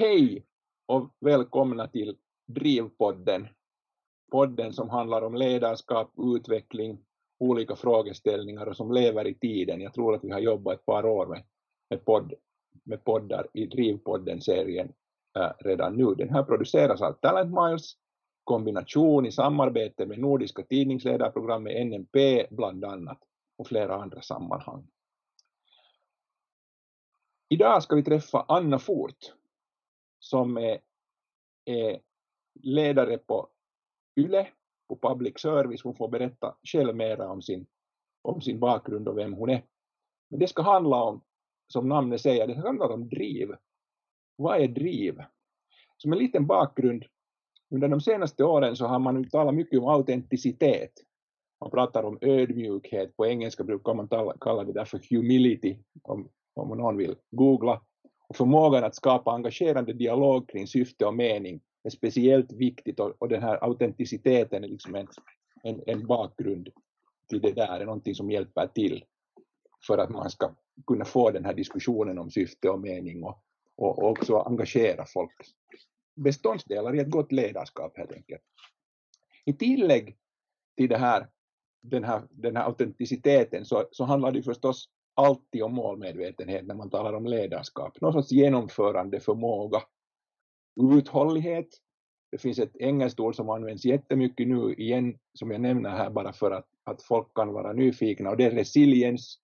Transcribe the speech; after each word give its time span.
Hej 0.00 0.44
och 0.86 1.10
välkomna 1.20 1.88
till 1.88 2.16
Drivpodden, 2.46 3.48
podden 4.30 4.72
som 4.72 4.90
handlar 4.90 5.22
om 5.22 5.34
ledarskap, 5.34 6.12
utveckling, 6.36 6.98
olika 7.38 7.76
frågeställningar 7.76 8.66
och 8.66 8.76
som 8.76 8.92
lever 8.92 9.26
i 9.26 9.34
tiden. 9.34 9.80
Jag 9.80 9.94
tror 9.94 10.14
att 10.14 10.24
vi 10.24 10.30
har 10.30 10.40
jobbat 10.40 10.78
ett 10.78 10.86
par 10.86 11.06
år 11.06 11.26
med, 11.26 11.42
med, 11.90 12.04
podd, 12.04 12.34
med 12.84 13.04
poddar 13.04 13.46
i 13.52 13.66
Drivpodden-serien 13.66 14.92
äh, 15.38 15.50
redan 15.58 15.96
nu. 15.96 16.14
Den 16.14 16.30
här 16.30 16.42
produceras 16.42 17.02
av 17.02 17.12
Talent 17.12 17.54
Miles, 17.54 17.92
kombination 18.44 19.26
i 19.26 19.32
samarbete 19.32 20.06
med 20.06 20.18
Nordiska 20.18 20.62
tidningsledarprogrammet 20.62 21.86
NMP 21.86 22.46
bland 22.50 22.84
annat 22.84 23.18
och 23.58 23.66
flera 23.66 23.94
andra 23.94 24.20
sammanhang. 24.20 24.86
Idag 27.48 27.82
ska 27.82 27.96
vi 27.96 28.02
träffa 28.02 28.44
Anna 28.48 28.78
Fort 28.78 29.39
som 30.20 30.56
är, 30.56 30.80
är 31.64 32.00
ledare 32.62 33.18
på 33.18 33.48
YLE, 34.16 34.48
på 34.88 34.96
public 34.96 35.40
service. 35.40 35.82
Hon 35.82 35.94
får 35.94 36.08
berätta 36.08 36.56
själv 36.62 36.96
mera 36.96 37.28
om 37.28 37.42
sin, 37.42 37.66
om 38.22 38.40
sin 38.40 38.60
bakgrund 38.60 39.08
och 39.08 39.18
vem 39.18 39.32
hon 39.32 39.50
är. 39.50 39.62
Men 40.30 40.40
det 40.40 40.46
ska 40.46 40.62
handla 40.62 41.02
om, 41.02 41.20
som 41.66 41.88
namnet 41.88 42.20
säger, 42.20 42.46
det 42.46 42.54
ska 42.54 42.66
handla 42.66 42.86
om 42.86 43.08
driv. 43.08 43.54
Vad 44.36 44.60
är 44.60 44.68
driv? 44.68 45.18
Som 45.96 46.12
en 46.12 46.18
liten 46.18 46.46
bakgrund, 46.46 47.04
under 47.70 47.88
de 47.88 48.00
senaste 48.00 48.44
åren 48.44 48.76
så 48.76 48.86
har 48.86 48.98
man 48.98 49.30
talat 49.30 49.54
mycket 49.54 49.80
om 49.80 49.88
autenticitet. 49.88 50.92
Man 51.60 51.70
pratar 51.70 52.02
om 52.02 52.18
ödmjukhet, 52.20 53.16
på 53.16 53.26
engelska 53.26 53.64
brukar 53.64 53.94
man 53.94 54.08
tala, 54.08 54.36
kalla 54.40 54.64
det 54.64 54.72
därför 54.72 55.00
humility, 55.10 55.78
om, 56.02 56.28
om 56.54 56.78
någon 56.78 56.96
vill 56.96 57.16
googla. 57.30 57.82
Och 58.30 58.36
förmågan 58.36 58.84
att 58.84 58.94
skapa 58.94 59.32
engagerande 59.32 59.92
dialog 59.92 60.48
kring 60.48 60.66
syfte 60.66 61.06
och 61.06 61.14
mening 61.14 61.60
är 61.82 61.90
speciellt 61.90 62.52
viktigt 62.52 63.00
och, 63.00 63.14
och 63.18 63.28
den 63.28 63.42
här 63.42 63.64
autenticiteten 63.64 64.64
är 64.64 64.68
liksom 64.68 64.94
en, 64.94 65.06
en, 65.62 65.82
en 65.86 66.06
bakgrund 66.06 66.68
till 67.28 67.40
det 67.40 67.52
där, 67.52 67.80
är 67.80 67.84
någonting 67.84 68.14
som 68.14 68.30
hjälper 68.30 68.66
till 68.66 69.04
för 69.86 69.98
att 69.98 70.10
man 70.10 70.30
ska 70.30 70.54
kunna 70.86 71.04
få 71.04 71.30
den 71.30 71.44
här 71.44 71.54
diskussionen 71.54 72.18
om 72.18 72.30
syfte 72.30 72.70
och 72.70 72.80
mening 72.80 73.24
och, 73.24 73.44
och, 73.76 73.98
och 73.98 74.10
också 74.10 74.36
engagera 74.36 75.04
folk. 75.06 75.34
Beståndsdelar 76.16 76.94
i 76.94 76.98
ett 76.98 77.10
gott 77.10 77.32
ledarskap 77.32 77.98
helt 77.98 78.12
enkelt. 78.12 78.42
I 79.44 79.52
tillägg 79.52 80.16
till 80.76 80.88
det 80.88 80.98
här, 80.98 81.28
den, 81.82 82.04
här, 82.04 82.22
den 82.30 82.56
här 82.56 82.64
autenticiteten 82.64 83.64
så, 83.64 83.88
så 83.90 84.04
handlar 84.04 84.32
det 84.32 84.42
förstås 84.42 84.88
alltid 85.26 85.62
om 85.62 85.74
målmedvetenhet 85.74 86.66
när 86.66 86.74
man 86.74 86.90
talar 86.90 87.12
om 87.12 87.26
ledarskap. 87.26 88.00
Någon 88.00 88.12
sorts 88.12 88.32
genomförande 88.32 89.20
förmåga. 89.20 89.82
Uthållighet. 90.80 91.68
Det 92.32 92.38
finns 92.38 92.58
ett 92.58 92.76
engelskt 92.76 93.20
ord 93.20 93.36
som 93.36 93.50
används 93.50 93.84
jättemycket 93.84 94.48
nu 94.48 94.74
igen, 94.74 95.18
som 95.38 95.50
jag 95.50 95.60
nämner 95.60 95.90
här 95.90 96.10
bara 96.10 96.32
för 96.32 96.50
att, 96.50 96.66
att 96.84 97.02
folk 97.02 97.34
kan 97.34 97.52
vara 97.52 97.72
nyfikna, 97.72 98.30
och 98.30 98.36
det 98.36 98.44
är 98.44 98.50
resiliens. 98.50 99.38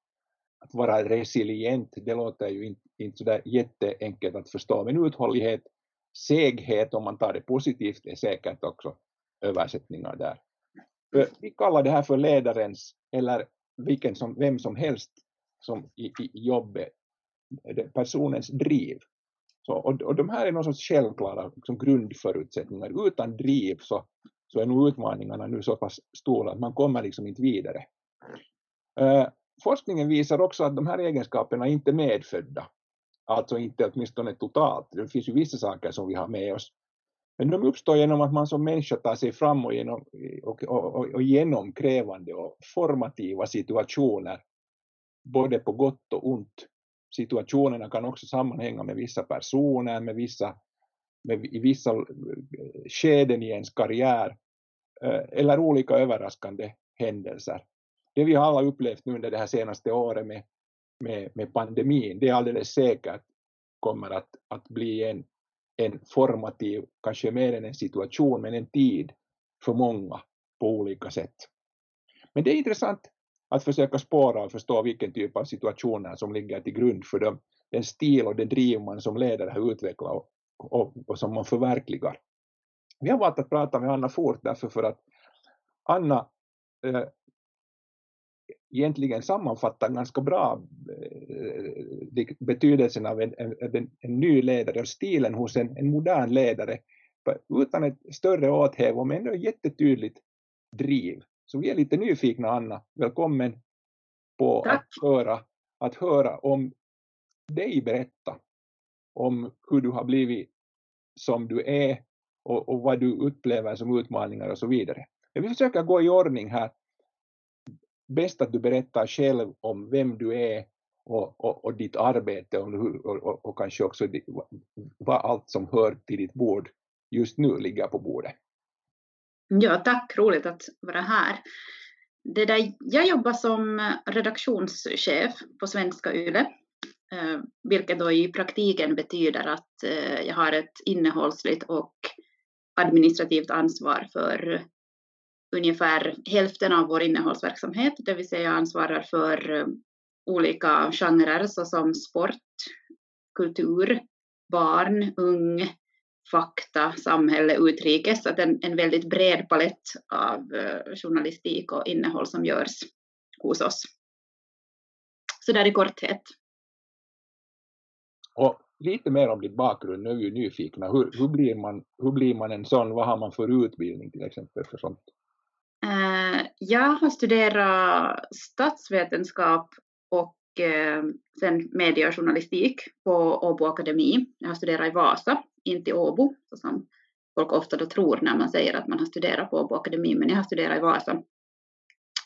Att 0.58 0.74
vara 0.74 1.08
resilient, 1.08 1.94
det 1.96 2.14
låter 2.14 2.48
ju 2.48 2.66
inte, 2.66 2.80
inte 2.98 3.18
sådär 3.18 3.42
jätteenkelt 3.44 4.36
att 4.36 4.50
förstå, 4.50 4.84
men 4.84 5.06
uthållighet, 5.06 5.60
seghet 6.16 6.94
om 6.94 7.04
man 7.04 7.18
tar 7.18 7.32
det 7.32 7.40
positivt, 7.40 8.06
är 8.06 8.14
säkert 8.14 8.64
också 8.64 8.96
översättningar 9.40 10.16
där. 10.16 10.40
Vi 11.40 11.50
kallar 11.50 11.82
det 11.82 11.90
här 11.90 12.02
för 12.02 12.16
ledarens, 12.16 12.94
eller 13.12 13.46
vilken 13.76 14.14
som, 14.14 14.34
vem 14.38 14.58
som 14.58 14.76
helst 14.76 15.25
i, 15.96 16.06
i 16.06 16.30
jobbet, 16.32 16.88
personens 17.94 18.48
driv. 18.48 18.98
Så, 19.66 19.72
och, 19.72 20.02
och 20.02 20.14
de 20.14 20.28
här 20.28 20.46
är 20.46 20.52
någon 20.52 20.64
sorts 20.64 20.88
självklara 20.88 21.52
liksom 21.54 21.78
grundförutsättningar. 21.78 23.06
Utan 23.06 23.36
driv 23.36 23.78
så, 23.80 24.04
så 24.46 24.60
är 24.60 24.66
nog 24.66 24.88
utmaningarna 24.88 25.46
nu 25.46 25.62
så 25.62 25.76
pass 25.76 26.00
stora 26.18 26.52
att 26.52 26.58
man 26.58 26.72
kommer 26.72 27.02
liksom 27.02 27.26
inte 27.26 27.42
vidare. 27.42 27.84
Eh, 29.00 29.26
forskningen 29.62 30.08
visar 30.08 30.40
också 30.40 30.64
att 30.64 30.76
de 30.76 30.86
här 30.86 30.98
egenskaperna 30.98 31.66
inte 31.66 31.90
är 31.90 31.94
medfödda, 31.94 32.68
alltså 33.24 33.58
inte 33.58 33.90
åtminstone 33.94 34.34
totalt. 34.34 34.88
Det 34.90 35.08
finns 35.08 35.28
ju 35.28 35.32
vissa 35.32 35.56
saker 35.56 35.90
som 35.90 36.08
vi 36.08 36.14
har 36.14 36.28
med 36.28 36.54
oss. 36.54 36.72
Men 37.38 37.50
de 37.50 37.62
uppstår 37.62 37.96
genom 37.96 38.20
att 38.20 38.32
man 38.32 38.46
som 38.46 38.64
människa 38.64 38.96
tar 38.96 39.14
sig 39.14 39.32
fram 39.32 39.66
och 39.66 39.74
genom, 39.74 40.04
och, 40.42 40.62
och, 40.62 40.94
och, 40.94 41.14
och 41.14 41.22
genom 41.22 41.72
krävande 41.72 42.34
och 42.34 42.56
formativa 42.74 43.46
situationer 43.46 44.42
både 45.26 45.58
på 45.58 45.72
gott 45.72 46.12
och 46.12 46.28
ont. 46.28 46.66
Situationerna 47.16 47.90
kan 47.90 48.04
också 48.04 48.26
sammanhänga 48.26 48.82
med 48.82 48.96
vissa 48.96 49.22
personer, 49.22 50.00
med 50.00 50.14
vissa, 50.14 50.58
med, 51.24 51.46
i 51.46 51.58
vissa 51.58 51.90
eh, 51.90 52.04
skeden 52.86 53.42
i 53.42 53.48
ens 53.48 53.70
karriär 53.70 54.36
eh, 55.00 55.20
eller 55.32 55.58
olika 55.58 55.94
överraskande 55.94 56.72
händelser. 56.94 57.64
Det 58.14 58.24
vi 58.24 58.36
alla 58.36 58.62
upplevt 58.62 59.04
nu 59.04 59.14
under 59.14 59.30
det 59.30 59.38
här 59.38 59.46
senaste 59.46 59.92
året 59.92 60.26
med, 60.26 60.42
med, 61.00 61.30
med 61.34 61.52
pandemin, 61.52 62.18
det 62.18 62.28
är 62.28 62.34
alldeles 62.34 62.72
säkert 62.72 63.22
kommer 63.80 64.10
att, 64.10 64.28
att 64.48 64.68
bli 64.68 65.04
en, 65.04 65.24
en 65.76 66.00
formativ, 66.04 66.84
kanske 67.02 67.30
mer 67.30 67.52
än 67.52 67.64
en 67.64 67.74
situation, 67.74 68.40
men 68.40 68.54
en 68.54 68.66
tid 68.66 69.12
för 69.64 69.74
många 69.74 70.22
på 70.60 70.70
olika 70.70 71.10
sätt. 71.10 71.34
Men 72.34 72.44
det 72.44 72.50
är 72.50 72.54
intressant 72.54 73.10
att 73.48 73.64
försöka 73.64 73.98
spåra 73.98 74.44
och 74.44 74.52
förstå 74.52 74.82
vilken 74.82 75.12
typ 75.12 75.36
av 75.36 75.44
situationer 75.44 76.16
som 76.16 76.32
ligger 76.32 76.60
till 76.60 76.72
grund 76.72 77.04
för 77.04 77.18
dem, 77.18 77.40
den 77.70 77.84
stil 77.84 78.26
och 78.26 78.36
den 78.36 78.48
driv 78.48 78.80
man 78.80 79.00
som 79.00 79.16
ledare 79.16 79.50
har 79.50 79.72
utvecklat 79.72 80.12
och, 80.12 80.30
och, 80.56 80.92
och, 81.06 81.18
som 81.18 81.34
man 81.34 81.44
förverkligar. 81.44 82.18
Vi 83.00 83.10
har 83.10 83.18
valt 83.18 83.38
att 83.38 83.50
prata 83.50 83.80
med 83.80 83.90
Anna 83.90 84.08
Fort 84.08 84.38
därför 84.42 84.68
för 84.68 84.82
att 84.82 85.00
Anna 85.82 86.28
eh, 86.86 87.04
egentligen 88.70 89.22
sammanfattar 89.22 89.88
ganska 89.88 90.20
bra 90.20 90.62
eh, 90.88 92.26
betydelsen 92.38 93.06
av 93.06 93.20
en, 93.20 93.34
en, 93.38 93.90
en, 94.00 94.20
ny 94.20 94.42
ledare 94.42 94.80
och 94.80 94.88
stilen 94.88 95.34
hos 95.34 95.56
en, 95.56 95.76
en 95.76 95.90
modern 95.90 96.30
ledare 96.30 96.78
utan 97.62 97.84
ett 97.84 98.14
större 98.14 98.50
åthäv 98.50 99.06
men 99.06 99.16
ändå 99.16 99.34
jättetydligt 99.34 100.18
driv 100.76 101.22
så 101.46 101.58
vi 101.58 101.70
är 101.70 101.74
lite 101.74 101.96
nyfikna 101.96 102.48
Anna, 102.48 102.82
välkommen 102.94 103.62
på 104.38 104.62
att 104.62 104.88
höra, 105.02 105.44
att 105.78 105.94
höra 105.94 106.38
om 106.38 106.72
dig 107.52 107.82
berätta 107.82 108.38
om 109.14 109.50
hur 109.70 109.80
du 109.80 109.88
har 109.88 110.04
blivit 110.04 110.50
som 111.20 111.48
du 111.48 111.62
är 111.66 112.02
och, 112.42 112.68
och 112.68 112.80
vad 112.80 113.00
du 113.00 113.16
upplever 113.16 113.76
som 113.76 113.98
utmaningar 113.98 114.48
och 114.48 114.58
så 114.58 114.66
vidare. 114.66 115.06
Men 115.34 115.42
vi 115.42 115.48
försöker 115.48 115.82
gå 115.82 116.02
i 116.02 116.08
ordning 116.08 116.50
här. 116.50 116.70
Bäst 118.08 118.42
att 118.42 118.52
du 118.52 118.58
berättar 118.58 119.06
själv 119.06 119.54
om 119.60 119.90
vem 119.90 120.18
du 120.18 120.34
är 120.34 120.64
och, 121.04 121.44
och, 121.44 121.64
och 121.64 121.74
ditt 121.74 121.96
arbete 121.96 122.58
och, 122.58 123.46
och, 123.46 123.58
kanske 123.58 123.84
också 123.84 124.08
vad 124.98 125.16
allt 125.16 125.50
som 125.50 125.68
hör 125.72 125.98
till 126.06 126.16
ditt 126.16 126.34
bord 126.34 126.70
just 127.10 127.38
nu 127.38 127.58
ligger 127.58 127.86
på 127.86 127.98
bordet. 127.98 128.34
Ja, 129.48 129.76
tack, 129.76 130.12
roligt 130.16 130.46
att 130.46 130.62
vara 130.80 131.00
här. 131.00 131.40
Det 132.34 132.44
där, 132.44 132.72
jag 132.78 133.06
jobbar 133.06 133.32
som 133.32 133.92
redaktionschef 134.06 135.34
på 135.60 135.66
Svenska 135.66 136.14
Yle, 136.14 136.40
eh, 137.12 137.40
vilket 137.68 137.98
då 137.98 138.12
i 138.12 138.32
praktiken 138.32 138.94
betyder 138.94 139.46
att 139.46 139.82
eh, 139.84 140.20
jag 140.20 140.34
har 140.34 140.52
ett 140.52 140.72
innehållsligt 140.84 141.62
och 141.62 141.94
administrativt 142.80 143.50
ansvar 143.50 144.08
för 144.12 144.64
ungefär 145.56 146.16
hälften 146.26 146.72
av 146.72 146.86
vår 146.86 147.02
innehållsverksamhet, 147.02 147.94
det 147.98 148.14
vill 148.14 148.28
säga 148.28 148.42
jag 148.42 148.54
ansvarar 148.54 149.02
för 149.02 149.50
eh, 149.50 149.66
olika 150.26 150.92
genrer 150.92 151.46
såsom 151.46 151.94
sport, 151.94 152.34
kultur, 153.34 154.00
barn, 154.52 155.14
ung, 155.16 155.74
fakta, 156.30 156.92
samhälle, 156.92 157.56
utrikes, 157.56 158.26
att 158.26 158.38
en, 158.38 158.58
en 158.62 158.76
väldigt 158.76 159.08
bred 159.08 159.48
palett 159.48 159.82
av 160.14 160.52
uh, 160.52 160.94
journalistik 160.96 161.72
och 161.72 161.86
innehåll 161.86 162.26
som 162.26 162.44
görs 162.44 162.80
hos 163.38 163.60
oss. 163.60 163.82
Så 165.40 165.52
där 165.52 165.66
i 165.66 165.72
korthet. 165.72 166.22
Och 168.34 168.60
lite 168.78 169.10
mer 169.10 169.28
om 169.28 169.40
din 169.40 169.56
bakgrund, 169.56 170.02
nu 170.02 170.10
är 170.10 170.14
vi 170.14 170.30
nyfikna. 170.30 170.92
Hur, 170.92 171.10
hur, 171.18 171.28
blir 171.28 171.54
man, 171.54 171.84
hur 172.02 172.12
blir 172.12 172.34
man 172.34 172.52
en 172.52 172.64
sån, 172.64 172.90
vad 172.90 173.06
har 173.06 173.16
man 173.16 173.32
för 173.32 173.64
utbildning 173.64 174.10
till 174.10 174.22
exempel 174.22 174.64
för 174.64 174.78
sånt? 174.78 175.00
Uh, 175.84 176.46
jag 176.58 176.88
har 176.88 177.10
studerat 177.10 178.36
statsvetenskap 178.36 179.74
och 180.08 180.36
uh, 180.60 181.12
sen 181.40 181.68
mediejournalistik 181.72 182.80
på 183.04 183.12
Åbo 183.42 183.66
Akademi. 183.66 184.26
Jag 184.38 184.48
har 184.48 184.54
studerat 184.54 184.88
i 184.88 184.90
Vasa 184.90 185.42
inte 185.66 185.90
i 185.90 185.92
Åbo, 185.92 186.34
som 186.56 186.86
folk 187.34 187.52
ofta 187.52 187.76
då 187.76 187.86
tror 187.86 188.18
när 188.22 188.36
man 188.38 188.48
säger 188.48 188.74
att 188.74 188.88
man 188.88 188.98
har 188.98 189.06
studerat 189.06 189.50
på 189.50 189.56
Åbo 189.56 189.74
Akademi, 189.74 190.14
men 190.14 190.28
jag 190.28 190.36
har 190.36 190.42
studerat 190.42 190.78
i 190.78 190.80
Vasa. 190.80 191.22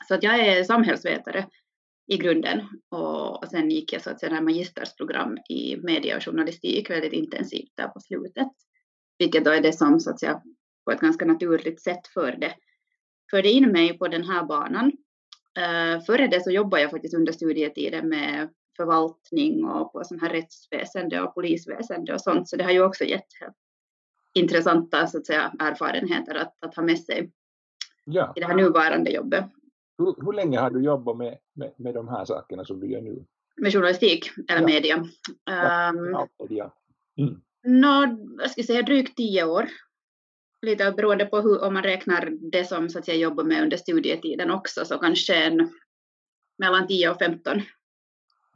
Så 0.08 0.14
att 0.14 0.22
jag 0.22 0.38
är 0.38 0.64
samhällsvetare 0.64 1.46
i 2.06 2.16
grunden 2.16 2.60
och, 2.88 3.42
och 3.42 3.48
sen 3.48 3.70
gick 3.70 3.92
jag 3.92 4.02
så 4.02 4.10
att 4.10 4.20
säga 4.20 4.40
magistersprogram 4.40 5.38
i 5.48 5.76
media 5.76 6.16
och 6.16 6.24
journalistik 6.24 6.90
väldigt 6.90 7.12
intensivt 7.12 7.72
där 7.74 7.88
på 7.88 8.00
slutet, 8.00 8.48
vilket 9.18 9.44
då 9.44 9.50
är 9.50 9.60
det 9.60 9.72
som 9.72 10.00
så 10.00 10.10
att 10.10 10.20
säga 10.20 10.42
på 10.84 10.90
ett 10.92 11.00
ganska 11.00 11.24
naturligt 11.24 11.82
sätt 11.82 12.06
förde, 12.14 12.54
förde 13.30 13.48
in 13.48 13.72
mig 13.72 13.98
på 13.98 14.08
den 14.08 14.24
här 14.24 14.44
banan. 14.44 14.92
Uh, 15.58 16.04
före 16.04 16.26
det 16.26 16.44
så 16.44 16.50
jobbade 16.50 16.82
jag 16.82 16.90
faktiskt 16.90 17.14
under 17.14 17.32
studietiden 17.32 18.08
med 18.08 18.48
förvaltning 18.76 19.64
och 19.64 19.92
på 19.92 20.04
sån 20.04 20.20
här 20.20 20.30
rättsväsende 20.30 21.22
och 21.22 21.34
polisväsende 21.34 22.14
och 22.14 22.20
sånt, 22.20 22.48
så 22.48 22.56
det 22.56 22.64
har 22.64 22.70
ju 22.70 22.84
också 22.84 23.04
gett 23.04 23.26
intressanta 24.34 25.06
så 25.06 25.18
att 25.18 25.26
säga, 25.26 25.52
erfarenheter 25.58 26.34
att, 26.34 26.64
att 26.64 26.76
ha 26.76 26.82
med 26.82 26.98
sig 26.98 27.30
ja. 28.04 28.32
i 28.36 28.40
det 28.40 28.46
här 28.46 28.54
nuvarande 28.54 29.10
jobbet. 29.10 29.44
Hur, 29.98 30.14
hur 30.24 30.32
länge 30.32 30.58
har 30.58 30.70
du 30.70 30.82
jobbat 30.82 31.16
med, 31.16 31.38
med, 31.52 31.72
med 31.76 31.94
de 31.94 32.08
här 32.08 32.24
sakerna 32.24 32.64
som 32.64 32.80
du 32.80 32.90
gör 32.90 33.00
nu? 33.00 33.24
Med 33.56 33.72
journalistik 33.72 34.30
eller 34.48 34.60
ja. 34.60 34.66
media? 34.66 34.96
Um, 34.96 36.10
ja, 36.10 36.28
media. 36.38 36.70
Mm. 37.18 37.40
Nå, 37.62 38.18
jag 38.38 38.50
ska 38.50 38.62
säga 38.62 38.82
drygt 38.82 39.16
tio 39.16 39.44
år. 39.44 39.68
Lite 40.62 40.92
beroende 40.92 41.26
på 41.26 41.40
hur, 41.40 41.64
om 41.64 41.74
man 41.74 41.82
räknar 41.82 42.50
det 42.50 42.64
som 42.64 42.88
så 42.88 42.98
att 42.98 43.08
jag 43.08 43.16
jobbar 43.16 43.44
med 43.44 43.62
under 43.62 43.76
studietiden 43.76 44.50
också, 44.50 44.84
så 44.84 44.98
kanske 44.98 45.34
en, 45.34 45.70
mellan 46.58 46.86
10 46.86 47.10
och 47.10 47.18
15. 47.18 47.62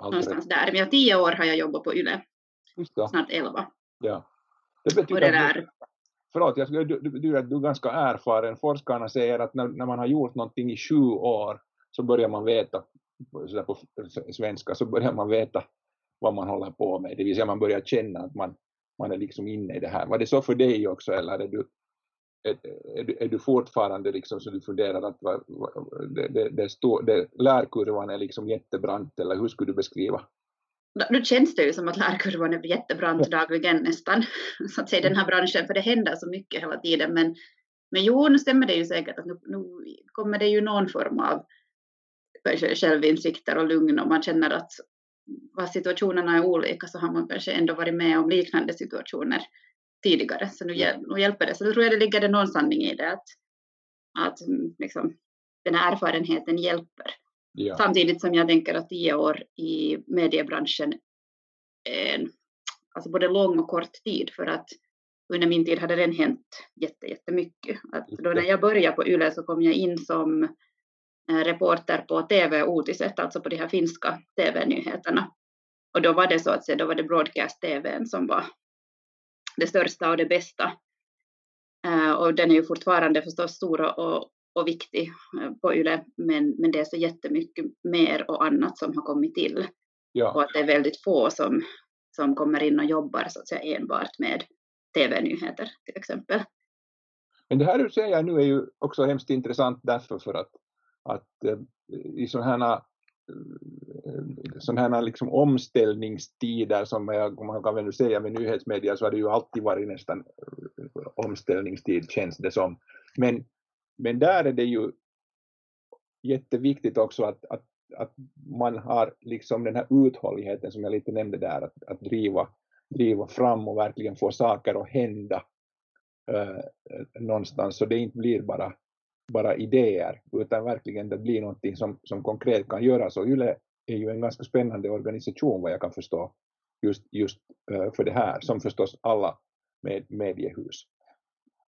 Någonstans 0.02 0.48
där. 0.48 0.66
Men 0.66 0.76
ja, 0.76 0.86
10 0.86 1.16
år 1.16 1.32
har 1.32 1.44
jag 1.44 1.56
jobbat 1.56 1.84
på 1.84 1.94
YLE. 1.94 2.22
Snart 3.10 3.30
11. 3.30 3.66
Ja. 3.98 4.30
Det 4.84 4.94
betyder 4.94 5.14
och 5.14 5.20
det 5.20 5.30
där, 5.30 5.68
förlåt, 6.32 6.56
jag 6.56 6.66
skulle, 6.66 6.84
du, 6.84 7.00
du, 7.00 7.10
du, 7.18 7.36
är 7.36 7.42
ganska 7.42 7.90
erfaren. 7.90 8.56
Forskarna 8.56 9.08
säger 9.08 9.38
att 9.38 9.54
när, 9.54 9.68
när 9.68 9.86
man 9.86 9.98
har 9.98 10.06
gjort 10.06 10.34
någonting 10.34 10.72
i 10.72 10.76
sju 10.76 11.00
år 11.10 11.60
så 11.90 12.02
börjar 12.02 12.28
man 12.28 12.44
veta, 12.44 12.84
så 13.48 13.62
på 13.62 13.78
svenska, 14.32 14.74
så 14.74 14.86
börjar 14.86 15.12
man 15.12 15.28
veta 15.28 15.64
vad 16.18 16.34
man 16.34 16.48
håller 16.48 16.70
på 16.70 16.98
med. 16.98 17.16
Det 17.16 17.24
vill 17.24 17.34
säga 17.34 17.46
man 17.46 17.58
börjar 17.58 17.80
känna 17.80 18.20
att 18.20 18.34
man, 18.34 18.54
man 18.98 19.12
är 19.12 19.18
liksom 19.18 19.48
inne 19.48 19.76
i 19.76 19.80
det 19.80 19.88
här. 19.88 20.06
Var 20.06 20.18
det 20.18 20.26
så 20.26 20.42
för 20.42 20.54
dig 20.54 20.88
också 20.88 21.12
eller 21.12 21.38
är 21.38 21.48
du, 21.48 21.68
är, 22.44 23.04
du, 23.04 23.16
är 23.20 23.28
du 23.28 23.38
fortfarande 23.38 24.12
liksom 24.12 24.40
så 24.40 24.50
du 24.50 24.60
funderar 24.60 25.02
att 25.02 25.16
va, 25.20 25.44
va, 25.48 25.70
det, 26.08 26.28
det, 26.28 26.48
det, 26.48 26.68
stå, 26.68 27.00
det, 27.00 27.26
lärkurvan 27.38 28.10
är 28.10 28.18
liksom 28.18 28.48
jättebrant 28.48 29.20
eller 29.20 29.36
hur 29.36 29.48
skulle 29.48 29.70
du 29.70 29.76
beskriva? 29.76 30.22
nu 31.10 31.24
känns 31.24 31.54
det 31.54 31.62
ju 31.62 31.72
som 31.72 31.88
att 31.88 31.96
lärkurvan 31.96 32.54
är 32.54 32.66
jättebrant 32.66 33.30
dagligen 33.30 33.76
nästan, 33.76 34.24
så 34.74 34.80
att 34.80 34.90
säga 34.90 35.02
den 35.02 35.16
här 35.16 35.26
branschen, 35.26 35.66
för 35.66 35.74
det 35.74 35.80
händer 35.80 36.16
så 36.16 36.30
mycket 36.30 36.62
hela 36.62 36.80
tiden. 36.80 37.14
Men, 37.14 37.34
men 37.90 38.04
jo, 38.04 38.28
nu 38.28 38.38
stämmer 38.38 38.66
det 38.66 38.74
ju 38.74 38.84
säkert 38.84 39.18
att 39.18 39.26
nu, 39.26 39.38
nu 39.42 39.64
kommer 40.12 40.38
det 40.38 40.48
ju 40.48 40.60
någon 40.60 40.88
form 40.88 41.20
av 41.20 41.44
självinsikter 42.74 43.58
och 43.58 43.68
lugn 43.68 43.98
och 43.98 44.08
man 44.08 44.22
känner 44.22 44.50
att 44.50 44.70
vad 45.52 45.70
situationerna 45.70 46.36
är 46.36 46.44
olika 46.44 46.86
så 46.86 46.98
har 46.98 47.12
man 47.12 47.28
kanske 47.28 47.52
ändå 47.52 47.74
varit 47.74 47.94
med 47.94 48.18
om 48.18 48.30
liknande 48.30 48.72
situationer 48.72 49.42
tidigare. 50.04 50.50
Så 50.50 50.64
nu, 50.64 50.74
nu 51.06 51.20
hjälper 51.20 51.46
det. 51.46 51.54
Så 51.54 51.64
då 51.64 51.72
tror 51.72 51.84
jag 51.84 51.92
det 51.92 51.98
ligger 51.98 52.20
det 52.20 52.28
någon 52.28 52.48
sanning 52.48 52.82
i 52.82 52.94
det 52.94 53.12
att, 53.12 53.24
att 54.18 54.38
liksom, 54.78 55.16
den 55.64 55.74
här 55.74 55.92
erfarenheten 55.92 56.58
hjälper. 56.58 57.10
Ja. 57.52 57.76
Samtidigt 57.76 58.20
som 58.20 58.34
jag 58.34 58.48
tänker 58.48 58.74
att 58.74 58.88
tio 58.88 59.14
år 59.14 59.42
i 59.56 59.98
mediebranschen 60.06 60.92
är 61.84 62.14
en, 62.14 62.30
alltså 62.94 63.10
både 63.10 63.28
lång 63.28 63.58
och 63.58 63.68
kort 63.68 63.92
tid 64.04 64.30
för 64.30 64.46
att 64.46 64.68
under 65.32 65.46
min 65.46 65.64
tid 65.64 65.78
hade 65.78 65.96
det 65.96 66.12
hänt 66.12 66.46
jätte, 66.80 67.06
jättemycket. 67.06 67.80
Att 67.92 68.08
då 68.08 68.30
när 68.30 68.42
jag 68.42 68.60
började 68.60 68.96
på 68.96 69.06
YLE 69.06 69.30
så 69.30 69.42
kom 69.42 69.62
jag 69.62 69.74
in 69.74 69.98
som 69.98 70.44
eh, 71.30 71.44
reporter 71.44 71.98
på 71.98 72.22
TV-uutiset, 72.22 73.18
alltså 73.18 73.40
på 73.40 73.48
de 73.48 73.56
här 73.56 73.68
finska 73.68 74.18
TV-nyheterna. 74.36 75.32
Och 75.94 76.02
då 76.02 76.12
var 76.12 76.26
det 76.26 76.38
så 76.38 76.50
att 76.50 76.64
säga, 76.64 76.76
då 76.76 76.86
var 76.86 76.94
det 76.94 77.02
broadcast-TVn 77.02 78.06
som 78.06 78.26
var 78.26 78.44
det 79.56 79.66
största 79.66 80.10
och 80.10 80.16
det 80.16 80.26
bästa. 80.26 80.72
Uh, 81.86 82.12
och 82.12 82.34
den 82.34 82.50
är 82.50 82.54
ju 82.54 82.64
fortfarande 82.64 83.22
förstås 83.22 83.52
stor 83.52 83.98
och, 84.00 84.30
och 84.54 84.68
viktig 84.68 85.12
eh, 85.42 85.52
på 85.62 85.74
YLE, 85.74 86.04
men, 86.16 86.54
men 86.58 86.72
det 86.72 86.80
är 86.80 86.84
så 86.84 86.96
jättemycket 86.96 87.66
mer 87.82 88.30
och 88.30 88.44
annat 88.44 88.78
som 88.78 88.94
har 88.96 89.02
kommit 89.02 89.34
till. 89.34 89.66
Ja. 90.12 90.32
Och 90.32 90.42
att 90.42 90.50
det 90.54 90.58
är 90.58 90.66
väldigt 90.66 91.02
få 91.02 91.30
som, 91.30 91.62
som 92.16 92.34
kommer 92.34 92.62
in 92.62 92.78
och 92.78 92.84
jobbar 92.84 93.26
så 93.28 93.40
att 93.40 93.48
säga 93.48 93.76
enbart 93.76 94.18
med 94.18 94.44
TV-nyheter 94.94 95.70
till 95.84 95.96
exempel. 95.96 96.42
Men 97.48 97.58
det 97.58 97.64
här 97.64 97.78
du 97.78 97.90
säger 97.90 98.22
nu 98.22 98.36
är 98.36 98.44
ju 98.44 98.66
också 98.78 99.04
hemskt 99.04 99.30
intressant 99.30 99.80
därför 99.82 100.18
för 100.18 100.34
att, 100.34 100.50
att 101.02 101.44
eh, 101.44 101.58
i 102.14 102.26
sådana 102.26 102.66
här 102.66 102.82
Eh, 103.28 104.58
sådana 104.58 104.96
här 104.96 105.02
liksom 105.02 105.28
omställningstider 105.28 106.84
som 106.84 107.08
jag, 107.08 107.44
man 107.44 107.62
kan 107.62 107.74
väl 107.74 107.92
säga 107.92 108.20
med 108.20 108.32
nyhetsmedia 108.32 108.96
så 108.96 109.04
har 109.04 109.10
det 109.10 109.16
ju 109.16 109.28
alltid 109.28 109.62
varit 109.62 109.88
nästan 109.88 110.18
eh, 110.18 111.02
omställningstid 111.14 112.10
känns 112.10 112.36
det 112.36 112.50
som. 112.50 112.78
Men 113.16 113.44
men 113.96 114.18
där 114.18 114.44
är 114.44 114.52
det 114.52 114.64
ju 114.64 114.92
jätteviktigt 116.22 116.98
också 116.98 117.24
att, 117.24 117.44
att, 117.44 117.64
att 117.96 118.14
man 118.46 118.78
har 118.78 119.14
liksom 119.20 119.64
den 119.64 119.76
här 119.76 120.06
uthålligheten 120.06 120.72
som 120.72 120.82
jag 120.82 120.92
lite 120.92 121.12
nämnde 121.12 121.38
där, 121.38 121.62
att, 121.62 121.84
att 121.86 122.00
driva, 122.00 122.48
driva 122.90 123.26
fram 123.26 123.68
och 123.68 123.76
verkligen 123.76 124.16
få 124.16 124.32
saker 124.32 124.82
att 124.82 124.88
hända 124.88 125.42
eh, 126.30 126.58
eh 126.90 127.20
någonstans 127.20 127.76
så 127.76 127.86
det 127.86 127.98
inte 127.98 128.18
blir 128.18 128.42
bara, 128.42 128.72
bara 129.32 129.56
idéer 129.56 130.22
utan 130.32 130.64
verkligen 130.64 131.08
det 131.08 131.18
blir 131.18 131.40
någonting 131.40 131.76
som, 131.76 131.98
som 132.02 132.22
konkret 132.22 132.68
kan 132.68 132.82
göras 132.82 133.16
och 133.16 133.28
YLE 133.28 133.56
är 133.86 133.96
ju 133.96 134.10
en 134.10 134.20
ganska 134.20 134.44
spännande 134.44 134.90
organisation 134.90 135.62
vad 135.62 135.72
jag 135.72 135.80
kan 135.80 135.92
förstå 135.92 136.32
just, 136.82 137.02
just 137.10 137.38
uh, 137.72 137.92
för 137.92 138.04
det 138.04 138.12
här 138.12 138.40
som 138.40 138.60
förstås 138.60 138.96
alla 139.00 139.38
med, 139.82 140.04
mediehus. 140.08 140.86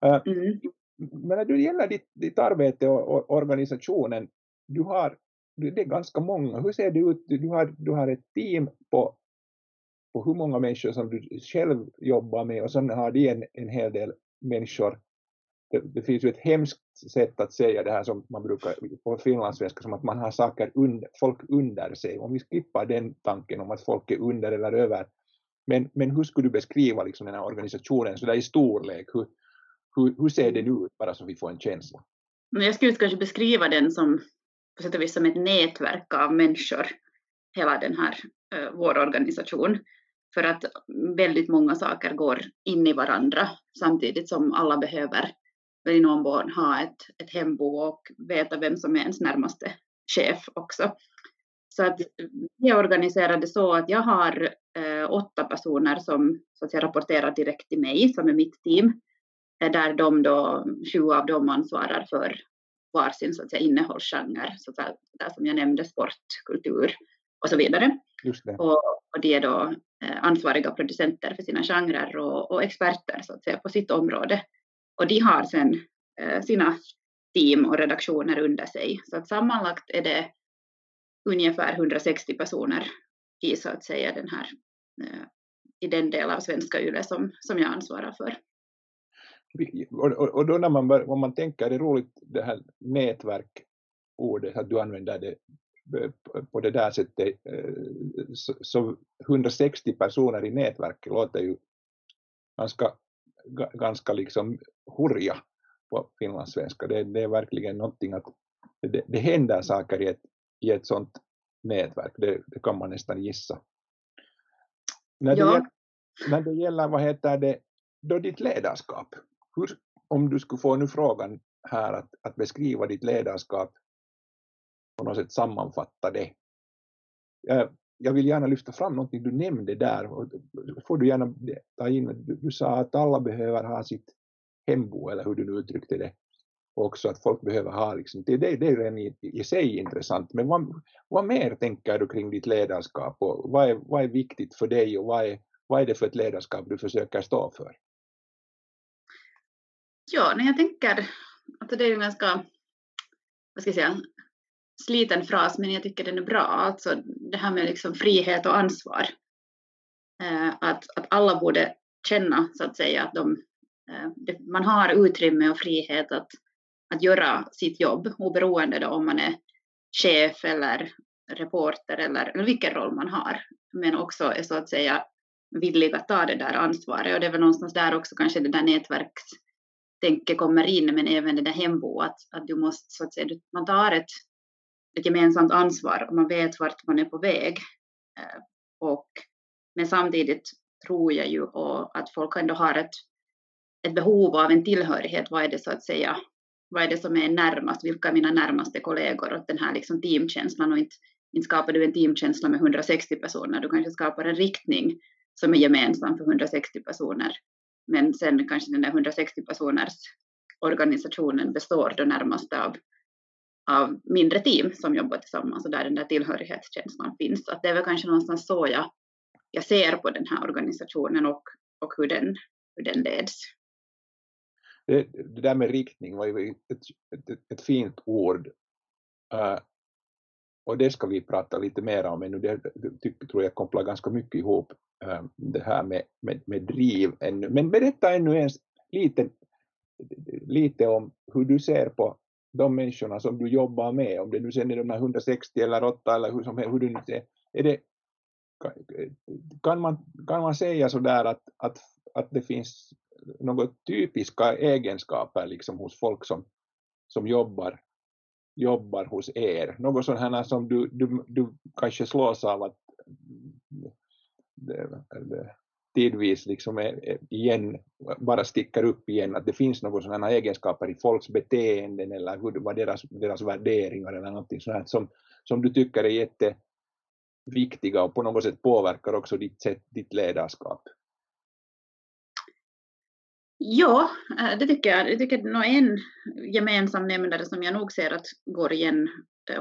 Uh, 0.04 0.20
mm 0.26 0.60
men 0.98 1.38
när 1.38 1.44
det 1.44 1.56
gäller 1.56 1.88
ditt, 1.88 2.10
ditt 2.14 2.38
arbete 2.38 2.88
och, 2.88 3.08
och, 3.08 3.30
organisationen, 3.30 4.28
du 4.66 4.82
har, 4.82 5.18
det 5.56 5.80
är 5.80 5.84
ganska 5.84 6.20
många, 6.20 6.60
hur 6.60 6.72
ser 6.72 6.90
det 6.90 7.00
ut? 7.00 7.24
Du 7.26 7.48
har, 7.48 7.74
du 7.78 7.90
har 7.90 8.08
ett 8.08 8.34
team 8.34 8.70
på, 8.90 9.16
på 10.12 10.24
hur 10.24 10.34
många 10.34 10.58
människor 10.58 10.92
som 10.92 11.10
du 11.10 11.40
själv 11.40 11.86
jobbar 11.98 12.44
med 12.44 12.62
och 12.62 12.72
sen 12.72 12.90
har 12.90 13.10
de 13.10 13.28
en, 13.28 13.44
en 13.52 13.68
hel 13.68 13.92
del 13.92 14.12
människor. 14.40 15.00
Det, 15.70 15.80
det, 15.84 16.02
finns 16.02 16.24
ju 16.24 16.28
ett 16.28 16.38
hemskt 16.38 16.98
sätt 17.12 17.40
att 17.40 17.52
säga 17.52 17.82
det 17.82 17.90
här 17.90 18.02
som 18.02 18.26
man 18.28 18.42
brukar 18.42 18.74
på 19.04 19.18
finlandssvenska 19.18 19.82
som 19.82 19.92
att 19.92 20.02
man 20.02 20.18
har 20.18 20.30
saker 20.30 20.70
under, 20.74 21.08
folk 21.20 21.40
under 21.48 21.94
sig. 21.94 22.18
Om 22.18 22.32
vi 22.32 22.40
skippar 22.40 22.86
den 22.86 23.14
tanken 23.14 23.60
om 23.60 23.70
att 23.70 23.84
folk 23.84 24.10
är 24.10 24.18
under 24.18 24.52
eller 24.52 24.72
över. 24.72 25.06
Men, 25.66 25.90
men 25.92 26.10
hur 26.10 26.24
skulle 26.24 26.46
du 26.46 26.52
beskriva 26.52 27.04
liksom 27.04 27.26
den 27.26 27.34
här 27.34 27.44
organisationen 27.44 28.18
så 28.18 28.26
där 28.26 28.34
i 28.34 28.42
storlek? 28.42 29.06
Hur, 29.12 29.26
hur, 29.96 30.14
hur 30.18 30.28
ser 30.28 30.52
den 30.52 30.84
ut, 30.84 30.98
bara 30.98 31.14
så 31.14 31.24
vi 31.24 31.36
får 31.36 31.50
en 31.50 31.58
känsla? 31.58 32.04
Jag 32.50 32.74
skulle 32.74 32.92
kanske 32.92 33.18
beskriva 33.18 33.68
den 33.68 33.90
som 33.90 34.20
på 34.76 34.82
sätt 34.82 34.94
och 34.94 35.00
vis 35.00 35.12
som 35.12 35.26
ett 35.26 35.36
nätverk 35.36 36.14
av 36.14 36.32
människor, 36.32 36.86
hela 37.52 37.78
den 37.78 37.96
här 37.96 38.18
eh, 38.54 38.70
vår 38.72 38.98
organisation. 38.98 39.78
För 40.34 40.42
att 40.42 40.64
väldigt 41.16 41.48
många 41.48 41.74
saker 41.74 42.14
går 42.14 42.42
in 42.64 42.86
i 42.86 42.92
varandra 42.92 43.48
samtidigt 43.78 44.28
som 44.28 44.52
alla 44.52 44.76
behöver 44.76 45.32
i 45.90 46.00
någon 46.00 46.22
mån 46.22 46.50
ha 46.50 46.82
ett, 46.82 47.06
ett 47.18 47.30
hembo 47.30 47.64
och 47.64 48.00
veta 48.18 48.58
vem 48.58 48.76
som 48.76 48.96
är 48.96 49.00
ens 49.00 49.20
närmaste 49.20 49.72
chef 50.16 50.48
också. 50.54 50.92
Så 51.68 51.84
att 51.84 52.00
vi 52.58 52.68
är 52.70 52.76
organiserade 52.76 53.46
så 53.46 53.72
att 53.72 53.88
jag 53.88 54.00
har 54.00 54.48
eh, 54.78 55.10
åtta 55.10 55.44
personer 55.44 55.98
som 55.98 56.40
så 56.52 56.64
att 56.64 56.70
säga, 56.70 56.82
rapporterar 56.82 57.30
direkt 57.30 57.68
till 57.68 57.80
mig, 57.80 58.08
som 58.08 58.28
är 58.28 58.32
mitt 58.32 58.62
team 58.62 59.00
där 59.60 59.94
de 59.94 60.22
då, 60.22 60.66
sju 60.92 61.02
av 61.02 61.26
dem 61.26 61.48
ansvarar 61.48 62.06
för 62.10 62.40
varsin 62.92 63.34
så 63.34 63.42
att 63.42 63.50
säga, 63.50 63.62
innehållsgenre, 63.62 64.54
så 64.58 64.70
att 64.70 64.96
där 65.18 65.30
som 65.34 65.46
jag 65.46 65.56
nämnde, 65.56 65.84
sport, 65.84 66.18
kultur 66.44 66.94
och 67.44 67.48
så 67.48 67.56
vidare. 67.56 67.98
Och, 68.58 68.84
och 69.16 69.20
de 69.20 69.34
är 69.34 69.40
då 69.40 69.74
eh, 70.04 70.24
ansvariga 70.24 70.70
producenter 70.70 71.34
för 71.34 71.42
sina 71.42 71.62
genrer 71.62 72.16
och, 72.16 72.50
och, 72.50 72.62
experter 72.62 73.20
så 73.22 73.32
att 73.32 73.44
säga, 73.44 73.58
på 73.58 73.68
sitt 73.68 73.90
område. 73.90 74.42
Och 74.96 75.06
de 75.06 75.18
har 75.18 75.44
sen 75.44 75.80
eh, 76.20 76.42
sina 76.42 76.78
team 77.34 77.64
och 77.64 77.78
redaktioner 77.78 78.38
under 78.38 78.66
sig. 78.66 79.00
Så 79.04 79.16
att 79.16 79.28
sammanlagt 79.28 79.90
är 79.90 80.02
det 80.02 80.30
ungefär 81.24 81.72
160 81.72 82.34
personer 82.34 82.86
i 83.40 83.56
så 83.56 83.68
att 83.68 83.84
säga 83.84 84.12
den 84.12 84.28
här 84.28 84.46
eh, 85.02 85.26
i 85.80 85.86
den 85.86 86.10
del 86.10 86.30
av 86.30 86.40
svenska 86.40 86.80
YLE 86.80 87.02
som, 87.02 87.32
som 87.40 87.58
jag 87.58 87.72
ansvarar 87.72 88.12
för 88.12 88.36
och, 89.90 90.34
och 90.34 90.46
då 90.46 90.58
när 90.58 90.68
man, 90.68 90.88
bör, 90.88 91.10
om 91.10 91.20
man 91.20 91.34
tänker, 91.34 91.68
det 91.68 91.74
är 91.74 91.78
roligt 91.78 92.18
det 92.22 92.42
här 92.42 92.62
nätverkordet, 92.78 94.56
att 94.56 94.68
du 94.68 94.80
använder 94.80 95.18
det 95.18 95.34
eh, 96.00 96.10
på 96.50 96.60
det 96.60 96.70
där 96.70 96.90
sättet, 96.90 97.34
så, 98.34 98.54
så 98.60 98.96
160 99.28 99.92
personer 99.92 100.44
i 100.44 100.50
nätverket 100.50 101.12
låter 101.12 101.40
ju 101.40 101.56
ganska, 102.58 102.92
ganska 103.72 104.12
liksom 104.12 104.58
hurja 104.96 105.36
på 105.90 106.10
finlandssvenska. 106.18 106.86
Det, 106.86 107.04
det 107.04 107.22
är 107.22 107.28
verkligen 107.28 107.78
någonting 107.78 108.12
att 108.12 108.24
det, 108.82 109.02
det 109.08 109.18
händer 109.18 109.62
saker 109.62 110.02
i 110.02 110.06
ett, 110.06 110.20
i 110.60 110.70
ett 110.70 110.86
sånt 110.86 111.18
nätverk, 111.62 112.12
det, 112.16 112.42
det 112.46 112.60
kan 112.62 112.78
man 112.78 112.90
nästan 112.90 113.22
gissa. 113.22 113.60
När 115.20 115.36
det, 115.36 115.40
Ja. 115.40 115.52
gäller, 115.52 115.66
när 116.30 116.40
det 116.40 116.52
gäller, 116.52 116.88
vad 116.88 117.02
heter 117.02 117.38
det, 117.38 117.58
då 118.02 118.18
ditt 118.18 118.40
ledarskap, 118.40 119.14
hur, 119.56 119.78
om 120.08 120.30
du 120.30 120.38
skulle 120.38 120.60
få 120.60 120.76
nu 120.76 120.86
frågan 120.88 121.40
här 121.68 121.92
att, 121.92 122.14
att 122.22 122.36
beskriva 122.36 122.86
ditt 122.86 123.04
ledarskap, 123.04 123.72
på 124.96 125.04
något 125.04 125.16
sätt 125.16 125.32
sammanfatta 125.32 126.10
det. 126.10 126.32
Jag, 127.98 128.12
vill 128.12 128.26
gärna 128.26 128.46
lyfta 128.46 128.72
fram 128.72 128.96
någonting 128.96 129.22
du 129.22 129.32
nämnde 129.32 129.74
där, 129.74 130.06
och 130.06 130.28
får 130.86 130.98
du 130.98 131.06
gärna 131.06 131.34
ta 131.76 131.88
in, 131.88 132.24
du, 132.26 132.34
du 132.34 132.50
sa 132.50 132.76
att 132.76 132.94
alla 132.94 133.20
behöver 133.20 133.64
ha 133.64 133.84
sitt 133.84 134.14
hembo, 134.66 135.08
eller 135.08 135.24
hur 135.24 135.34
du 135.34 135.44
nu 135.44 135.52
uttryckte 135.52 135.96
det, 135.96 136.12
och 136.74 136.84
också 136.84 137.08
att 137.08 137.22
folk 137.22 137.40
behöver 137.40 137.70
ha, 137.70 137.94
liksom, 137.94 138.22
det, 138.22 138.36
det, 138.36 138.56
det 138.56 138.66
är 138.66 138.76
redan 138.76 138.98
i, 138.98 139.16
i 139.20 139.44
sig 139.44 139.78
intressant, 139.78 140.32
men 140.32 140.46
vad, 140.46 140.82
vad 141.08 141.24
mer 141.24 141.54
tänker 141.54 141.98
du 141.98 142.06
kring 142.08 142.30
ditt 142.30 142.46
ledarskap 142.46 143.16
och 143.20 143.50
vad 143.50 143.70
är, 143.70 143.74
vad 143.74 144.04
är 144.04 144.08
viktigt 144.08 144.54
för 144.54 144.66
dig 144.66 144.98
och 144.98 145.04
vad 145.04 145.26
är, 145.26 145.40
vad 145.66 145.82
är 145.82 145.86
det 145.86 145.94
för 145.94 146.06
ett 146.06 146.14
ledarskap 146.14 146.68
du 146.68 146.78
försöker 146.78 147.20
stå 147.20 147.50
för? 147.50 147.76
Ja, 150.12 150.34
när 150.36 150.44
jag 150.44 150.56
tänker, 150.56 151.10
alltså 151.60 151.76
det 151.76 151.84
är 151.84 151.88
ju 151.88 151.94
en 151.94 152.00
ganska, 152.00 152.44
vad 153.54 153.62
ska 153.62 153.68
jag 153.68 153.74
säga, 153.74 153.96
sliten 154.82 155.24
fras, 155.24 155.58
men 155.58 155.72
jag 155.72 155.82
tycker 155.82 156.04
den 156.04 156.18
är 156.18 156.22
bra. 156.22 156.40
Alltså 156.40 157.02
det 157.04 157.36
här 157.36 157.50
med 157.50 157.64
liksom 157.64 157.94
frihet 157.94 158.46
och 158.46 158.56
ansvar. 158.56 159.06
Eh, 160.22 160.48
att, 160.60 160.84
att 160.96 161.06
alla 161.10 161.40
borde 161.40 161.74
känna, 162.08 162.48
så 162.54 162.64
att 162.64 162.76
säga, 162.76 163.02
att 163.02 163.14
de, 163.14 163.32
eh, 163.90 164.10
det, 164.16 164.40
man 164.40 164.64
har 164.64 165.06
utrymme 165.06 165.48
och 165.48 165.58
frihet 165.58 166.12
att, 166.12 166.28
att 166.94 167.02
göra 167.02 167.48
sitt 167.52 167.80
jobb, 167.80 168.14
oberoende 168.18 168.78
då 168.78 168.88
om 168.88 169.06
man 169.06 169.18
är 169.18 169.34
chef 170.02 170.44
eller 170.44 170.92
reporter 171.32 171.96
eller, 171.96 172.26
eller 172.26 172.44
vilken 172.44 172.74
roll 172.74 172.94
man 172.94 173.08
har. 173.08 173.42
Men 173.72 173.96
också 173.96 174.24
är 174.24 174.42
så 174.42 174.54
att 174.54 174.68
säga 174.68 175.04
villig 175.50 175.94
att 175.94 176.08
ta 176.08 176.26
det 176.26 176.34
där 176.34 176.54
ansvaret. 176.54 177.14
Och 177.14 177.20
det 177.20 177.26
är 177.26 177.32
väl 177.32 177.40
någonstans 177.40 177.72
där 177.72 177.94
också 177.94 178.14
kanske 178.14 178.40
det 178.40 178.48
där 178.48 178.62
nätverkstänket 178.62 180.38
kommer 180.38 180.64
in, 180.64 180.94
men 180.94 181.06
även 181.06 181.36
det 181.36 181.42
där 181.42 181.52
hembo, 181.52 182.00
att, 182.00 182.16
att 182.30 182.46
du 182.46 182.54
måste 182.54 182.86
så 182.88 183.04
att 183.04 183.14
säga, 183.14 183.26
man 183.52 183.64
tar 183.64 183.92
ett, 183.92 184.10
ett 184.96 185.06
gemensamt 185.06 185.52
ansvar 185.52 186.06
och 186.08 186.14
man 186.14 186.28
vet 186.28 186.60
vart 186.60 186.86
man 186.86 186.98
är 186.98 187.04
på 187.04 187.18
väg. 187.18 187.58
Eh, 188.18 188.42
och, 188.80 189.08
men 189.74 189.86
samtidigt 189.86 190.50
tror 190.86 191.12
jag 191.12 191.28
ju 191.28 191.42
och 191.42 191.98
att 191.98 192.10
folk 192.14 192.36
ändå 192.36 192.54
har 192.54 192.74
ett, 192.74 192.90
ett 193.86 193.94
behov 193.94 194.36
av 194.36 194.50
en 194.50 194.64
tillhörighet. 194.64 195.30
Vad 195.30 195.44
är 195.44 195.48
det 195.48 195.58
så 195.58 195.70
att 195.70 195.84
säga, 195.84 196.16
vad 196.68 196.82
är 196.82 196.88
det 196.88 196.96
som 196.96 197.16
är 197.16 197.28
närmast, 197.28 197.84
vilka 197.84 198.08
är 198.08 198.12
mina 198.12 198.30
närmaste 198.30 198.80
kollegor 198.80 199.32
och 199.32 199.44
den 199.48 199.58
här 199.58 199.74
liksom 199.74 200.00
teamkänslan 200.02 200.72
och 200.72 200.78
inte, 200.78 200.96
inte 201.32 201.44
skapar 201.44 201.72
du 201.72 201.84
en 201.84 201.92
teamkänsla 201.92 202.48
med 202.48 202.60
160 202.60 203.16
personer, 203.16 203.60
du 203.60 203.68
kanske 203.68 203.90
skapar 203.90 204.24
en 204.24 204.34
riktning 204.34 205.00
som 205.40 205.54
är 205.54 205.58
gemensam 205.58 206.18
för 206.18 206.24
160 206.24 206.80
personer. 206.80 207.32
Men 207.86 208.14
sen 208.14 208.48
kanske 208.48 208.72
den 208.72 208.82
där 208.82 208.88
160 208.88 209.42
personers 209.42 209.92
organisationen 210.60 211.52
består 211.52 211.94
då 211.96 212.04
närmast 212.04 212.52
av, 212.52 212.76
av 213.66 214.00
mindre 214.04 214.40
team 214.40 214.72
som 214.72 214.94
jobbar 214.94 215.18
tillsammans 215.18 215.64
och 215.64 215.70
där 215.70 215.84
den 215.84 215.94
där 215.94 216.04
tillhörighetskänslan 216.04 217.16
finns. 217.18 217.48
Att 217.48 217.62
det 217.62 217.68
är 217.68 217.74
väl 217.74 217.84
kanske 217.84 218.06
någonstans 218.06 218.46
så 218.46 218.66
jag, 218.70 218.90
jag 219.50 219.64
ser 219.64 219.96
på 219.96 220.10
den 220.10 220.26
här 220.26 220.44
organisationen 220.44 221.26
och, 221.26 221.42
och 221.78 221.94
hur, 221.96 222.06
den, 222.06 222.36
hur 222.76 222.84
den 222.84 223.02
leds. 223.02 223.42
Det, 224.86 225.02
det 225.12 225.40
där 225.40 225.54
med 225.54 225.70
riktning 225.70 226.16
var 226.16 226.26
ju 226.26 226.50
ett, 226.50 226.78
ett, 227.30 227.38
ett 227.48 227.60
fint 227.60 228.00
ord. 228.04 228.46
Uh, 229.34 229.58
och 230.64 230.78
det 230.78 230.90
ska 230.90 231.06
vi 231.06 231.20
prata 231.20 231.58
lite 231.58 231.82
mer 231.82 232.04
om 232.04 232.22
ännu. 232.22 232.38
Det, 232.38 232.60
det 232.74 233.26
tror 233.26 233.42
jag 233.42 233.54
kopplar 233.54 233.82
ganska 233.82 234.10
mycket 234.10 234.34
ihop 234.34 234.72
uh, 235.06 235.22
det 235.36 235.62
här 235.62 235.82
med, 235.82 236.02
med, 236.20 236.42
med 236.46 236.62
driv 236.62 237.12
ännu. 237.20 237.48
Men 237.50 237.70
berätta 237.70 238.14
ännu 238.14 238.36
ens 238.36 238.56
lite, 238.90 239.28
lite 240.46 240.86
om 240.86 241.12
hur 241.32 241.44
du 241.44 241.58
ser 241.58 241.88
på 241.88 242.18
de 242.56 242.74
människorna 242.74 243.20
som 243.20 243.38
du 243.38 243.48
jobbar 243.48 243.92
med, 243.92 244.20
om 244.20 244.30
det 244.30 244.40
nu 244.40 244.52
sen 244.52 244.70
är 244.70 244.76
de 244.76 244.90
här 244.90 244.96
160 244.96 245.60
eller 245.60 245.84
8 245.84 246.14
eller 246.14 246.32
hur, 246.32 246.42
som, 246.42 246.58
hur 246.58 246.78
du 246.78 246.90
nu 246.90 247.00
ser. 247.06 247.24
Är 247.52 247.62
det, 247.62 247.80
kan, 249.62 249.80
man, 249.80 249.96
kan 250.26 250.42
man 250.42 250.54
säga 250.54 250.88
sådär 250.88 251.24
att, 251.24 251.42
att, 251.56 251.78
att 252.14 252.30
det 252.30 252.42
finns 252.42 252.92
några 253.40 253.68
typiska 253.86 254.56
egenskaper 254.56 255.46
liksom 255.46 255.78
hos 255.78 255.98
folk 255.98 256.24
som, 256.24 256.44
som 257.06 257.26
jobbar, 257.26 257.80
jobbar 258.54 259.04
hos 259.04 259.30
er? 259.34 259.76
Något 259.78 260.04
sånt 260.04 260.20
här 260.20 260.42
som 260.42 260.68
du, 260.68 260.88
du, 260.92 261.24
du 261.26 261.54
kanske 261.76 262.06
slås 262.06 262.44
av 262.44 262.62
att 262.62 262.76
det, 264.54 264.88
det, 265.10 265.56
tidvis 265.96 266.46
liksom 266.46 266.78
är, 266.78 267.18
igen, 267.30 267.78
bara 268.18 268.44
sticker 268.44 268.84
upp 268.84 269.08
igen, 269.08 269.36
att 269.36 269.46
det 269.46 269.52
finns 269.52 269.82
några 269.82 270.02
sådana 270.02 270.30
egenskaper 270.30 270.90
i 270.90 270.94
folks 270.94 271.28
beteenden 271.28 272.12
eller 272.12 272.36
hur, 272.36 272.60
vad 272.60 272.76
deras, 272.76 273.02
deras 273.02 273.42
värderingar 273.42 274.12
eller 274.12 274.30
någonting 274.30 274.60
sånt 274.60 274.88
som, 274.88 275.08
som 275.44 275.62
du 275.62 275.70
tycker 275.70 276.04
är 276.04 276.08
jätteviktiga 277.48 278.02
och 278.02 278.14
på 278.14 278.22
något 278.22 278.42
sätt 278.42 278.62
påverkar 278.62 279.12
också 279.12 279.36
ditt, 279.36 279.60
sätt, 279.60 279.82
ditt 279.90 280.12
ledarskap? 280.12 280.82
Ja, 283.58 284.10
eh, 284.38 284.58
det 284.58 284.66
tycker 284.66 284.90
jag. 284.90 285.10
Jag 285.10 285.18
tycker 285.18 285.42
nog 285.42 285.64
en 285.64 285.98
gemensam 286.52 287.06
nämnare 287.08 287.44
som 287.44 287.62
jag 287.62 287.74
nog 287.74 287.92
ser 287.92 288.10
att 288.10 288.26
går 288.44 288.72
igen 288.72 289.08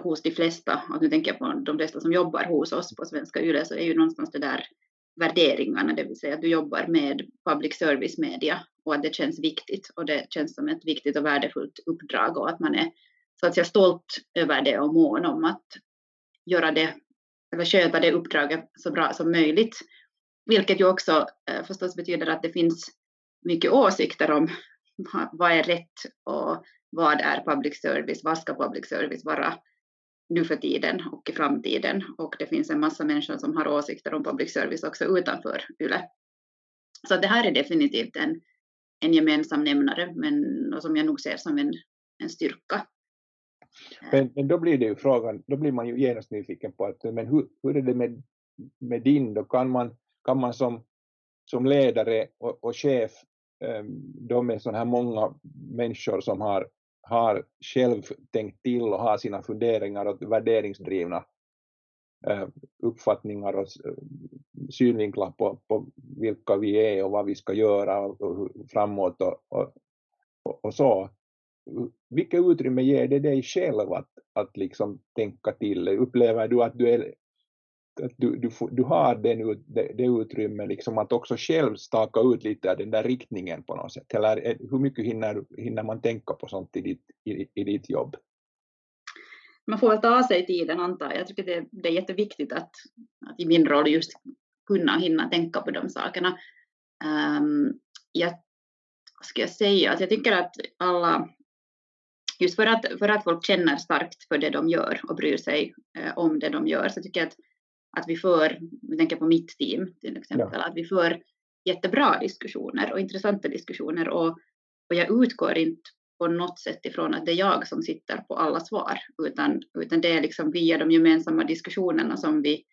hos 0.04 0.22
de 0.22 0.32
flesta, 0.32 0.82
och 0.94 1.02
nu 1.02 1.10
tänker 1.10 1.32
jag 1.32 1.40
på 1.40 1.62
de 1.66 1.78
flesta 1.78 2.00
som 2.00 2.12
jobbar 2.12 2.44
hos 2.44 2.72
oss 2.72 2.96
på 2.96 3.06
Svenska 3.06 3.42
Yle, 3.42 3.66
så 3.66 3.76
är 3.76 3.84
ju 3.84 3.96
någonstans 3.96 4.32
det 4.32 4.40
där 4.40 4.68
värderingarna, 5.16 5.94
det 5.94 6.04
vill 6.04 6.20
säga 6.20 6.34
att 6.34 6.42
du 6.42 6.48
jobbar 6.48 6.88
med 6.88 7.22
public 7.50 7.78
service 7.78 8.18
media 8.18 8.60
och 8.84 8.96
att 8.96 9.04
det 9.04 9.16
känns 9.16 9.40
viktigt 9.40 9.90
och 9.96 10.06
det 10.06 10.26
känns 10.30 10.56
som 10.56 10.68
ett 10.68 10.86
viktigt 10.86 11.18
och 11.18 11.26
värdefullt 11.26 11.80
uppdrag 11.86 12.38
och 12.38 12.50
att 12.50 12.60
man 12.60 12.76
är 12.76 12.92
så 13.40 13.48
att 13.48 13.54
säga 13.54 13.66
stolt 13.66 14.18
över 14.34 14.62
det 14.62 14.80
och 14.80 14.94
mån 14.94 15.26
om 15.26 15.44
att 15.44 15.66
göra 16.46 16.72
det 16.72 16.94
eller 17.54 17.66
sköta 17.66 18.00
det 18.00 18.12
uppdraget 18.12 18.72
så 18.76 18.92
bra 18.92 19.14
som 19.14 19.32
möjligt. 19.32 19.78
Vilket 20.46 20.80
ju 20.80 20.90
också 20.90 21.28
eh, 21.50 21.66
förstås 21.66 21.96
betyder 21.96 22.28
att 22.28 22.44
det 22.44 22.50
finns 22.50 22.90
mycket 23.42 23.72
åsikter 23.72 24.32
om 24.32 24.48
vad 25.32 25.52
är 25.52 25.64
rätt 25.64 25.94
och 26.24 26.66
vad 26.90 27.22
är 27.22 27.44
public 27.46 27.82
service, 27.82 28.22
vad 28.24 28.38
ska 28.38 28.56
public 28.56 28.90
service 28.90 29.26
vara 29.26 29.54
nu 30.30 30.46
för 30.46 30.56
tiden 30.56 31.02
och 31.12 31.30
i 31.30 31.34
framtiden. 31.34 32.04
Och 32.18 32.36
det 32.40 32.46
finns 32.46 32.70
en 32.70 32.80
massa 32.80 33.06
människor 33.06 33.38
som 33.38 33.58
har 33.58 33.68
åsikter 33.68 34.14
om 34.14 34.24
public 34.24 34.54
service 34.54 34.84
också 34.84 35.06
utanför 35.06 35.62
YLE. 35.80 36.10
Så 37.08 37.18
det 37.18 37.28
här 37.28 37.48
är 37.48 37.52
definitivt 37.52 38.16
en, 38.16 38.42
en 39.00 39.14
gemensam 39.14 39.64
nämnare, 39.64 40.14
men 40.16 40.46
som 40.82 40.96
jag 40.96 41.06
nog 41.06 41.22
ser 41.22 41.38
som 41.38 41.58
en, 41.58 41.74
en 42.24 42.30
styrka. 42.30 42.88
Men, 44.12 44.32
men 44.36 44.48
då 44.48 44.58
blir 44.58 44.78
det 44.78 44.86
ju 44.86 44.96
frågan, 44.96 45.44
då 45.48 45.58
blir 45.58 45.72
man 45.72 45.88
ju 45.88 46.00
genast 46.00 46.32
nyfiken 46.32 46.72
på 46.72 46.86
att 46.86 47.04
men 47.04 47.28
hur, 47.28 47.48
hur 47.64 47.78
är 47.78 47.82
det 47.82 47.94
med, 47.94 48.24
med 48.80 49.02
din 49.02 49.34
då? 49.34 49.44
Kan 49.44 49.70
man, 49.70 49.98
kan 50.24 50.40
man 50.40 50.54
som, 50.54 50.84
som 51.46 51.66
ledare 51.66 52.28
och, 52.38 52.64
och 52.64 52.76
chef, 52.76 53.12
ehm, 53.64 53.88
de 54.28 54.50
är 54.50 54.60
sådana 54.60 54.78
här 54.78 54.86
många 54.86 55.36
människor 55.72 56.22
som 56.22 56.42
har 56.42 56.70
har 57.08 57.46
själv 57.74 58.02
tänkt 58.32 58.64
till 58.64 58.82
och 58.82 59.00
har 59.00 59.18
sina 59.18 59.42
funderingar 59.42 60.06
och 60.06 60.32
värderingsdrivna 60.32 61.26
eh, 62.28 62.48
uppfattningar 62.84 63.54
och 63.54 63.68
synvinklar 64.70 65.32
på, 65.32 65.60
på 65.68 65.88
vilka 66.18 66.58
vi 66.58 66.76
är 66.76 67.04
och 67.04 67.12
vad 67.12 67.26
vi 67.26 67.36
ska 67.36 67.54
göra 67.54 68.00
och, 68.00 68.50
framåt 68.70 69.22
och, 69.22 69.38
och, 69.50 70.66
och, 70.66 70.74
så. 70.74 71.10
Vilket 72.10 72.46
utrymme 72.46 72.82
ger 72.82 73.08
det 73.08 73.20
dig 73.20 73.44
själv 73.44 73.94
att, 73.94 74.10
att 74.34 74.58
liksom 74.58 75.00
tänka 75.16 75.52
till? 75.52 75.88
Upplever 75.88 76.48
du 76.48 76.64
att 76.64 76.78
du, 76.78 76.90
är, 76.90 77.14
att 78.04 78.12
du, 78.18 78.36
du, 78.36 78.50
du 78.72 78.84
har 78.84 79.16
den, 79.16 79.64
det, 79.68 79.92
det 79.98 80.06
utrymme 80.06 80.66
liksom 80.66 80.98
att 80.98 81.12
också 81.12 81.36
själv 81.38 81.76
staka 81.76 82.20
ut 82.20 82.44
lite 82.44 82.72
av 82.72 82.78
den 82.78 82.92
där 82.92 83.04
riktningen 83.04 83.64
på 83.64 83.76
något 83.76 83.94
sätt? 83.94 84.14
Eller 84.14 84.48
eh, 84.48 84.56
hur 84.72 84.80
mycket 84.80 85.06
hinner, 85.06 85.44
hinner 85.58 85.84
man 85.84 86.02
tänka 86.02 86.34
på 86.34 86.48
sånt 86.48 86.76
i 86.76 86.82
ditt, 86.82 87.06
i, 87.24 87.48
i 87.54 87.64
ditt 87.64 87.90
jobb? 87.90 88.16
Man 89.68 89.80
får 89.80 89.90
väl 89.90 90.02
ta 90.02 90.24
sig 90.24 90.46
tiden 90.46 90.80
antar 90.80 91.06
jag. 91.06 91.20
Jag 91.20 91.28
tycker 91.28 91.44
det, 91.44 91.66
det 91.72 91.90
är 91.90 91.94
jätteviktigt 91.94 92.54
att, 92.54 92.72
att 93.26 93.40
i 93.40 93.46
min 93.46 93.66
roll 93.66 93.88
just 93.88 94.12
kunna 94.68 94.98
hinna 94.98 95.30
tänka 95.30 95.62
på 95.62 95.72
de 95.72 95.90
sakerna. 95.90 96.38
Um, 97.06 97.80
jag, 98.12 98.30
vad 99.20 99.26
ska 99.26 99.42
jag 99.42 99.50
säga, 99.50 99.92
att 99.92 100.00
jag 100.00 100.10
tycker 100.10 100.32
att 100.32 100.56
alla, 100.78 101.30
just 102.40 102.56
för 102.56 102.66
att, 102.66 102.86
för 103.00 103.10
att 103.10 103.24
folk 103.24 103.46
känner 103.46 103.78
starkt 103.78 104.28
för 104.28 104.38
det 104.38 104.50
de 104.50 104.70
gör 104.70 105.02
och 105.10 105.16
bryr 105.16 105.38
sig 105.38 105.74
eh, 105.98 106.18
om 106.18 106.40
det 106.40 106.50
de 106.50 106.68
gör, 106.68 106.90
så 106.90 107.02
tycker 107.02 107.20
jag 107.20 107.28
att 107.28 107.38
att 107.96 108.06
vi 108.08 108.16
för, 108.16 108.60
jag 108.82 108.98
tänker 108.98 109.16
på 109.16 109.26
mitt 109.26 109.58
team 109.58 109.94
till 110.02 110.18
exempel, 110.18 110.50
ja. 110.52 110.64
att 110.64 110.76
vi 110.76 110.86
för 110.86 111.22
jättebra 111.66 112.20
diskussioner 112.20 112.94
och 112.94 113.00
intressanta 113.00 113.48
diskussioner 113.48 114.10
och, 114.10 114.28
och 114.90 114.96
jag 114.96 115.24
utgår 115.24 115.58
inte 115.58 115.90
på 116.20 116.28
något 116.28 116.60
sätt 116.60 116.86
ifrån 116.86 117.14
att 117.14 117.26
det 117.26 117.32
är 117.32 117.36
jag 117.36 117.68
som 117.68 117.82
sitter 117.82 118.18
på 118.18 118.36
alla 118.36 118.60
svar, 118.60 119.00
utan, 119.24 119.62
utan 119.80 120.02
det 120.02 120.12
är 120.12 120.22
liksom 120.22 120.52
via 120.52 120.78
de 120.78 120.92
gemensamma 120.92 121.44
diskussionerna 121.44 122.18
som 122.18 122.42
vi 122.42 122.64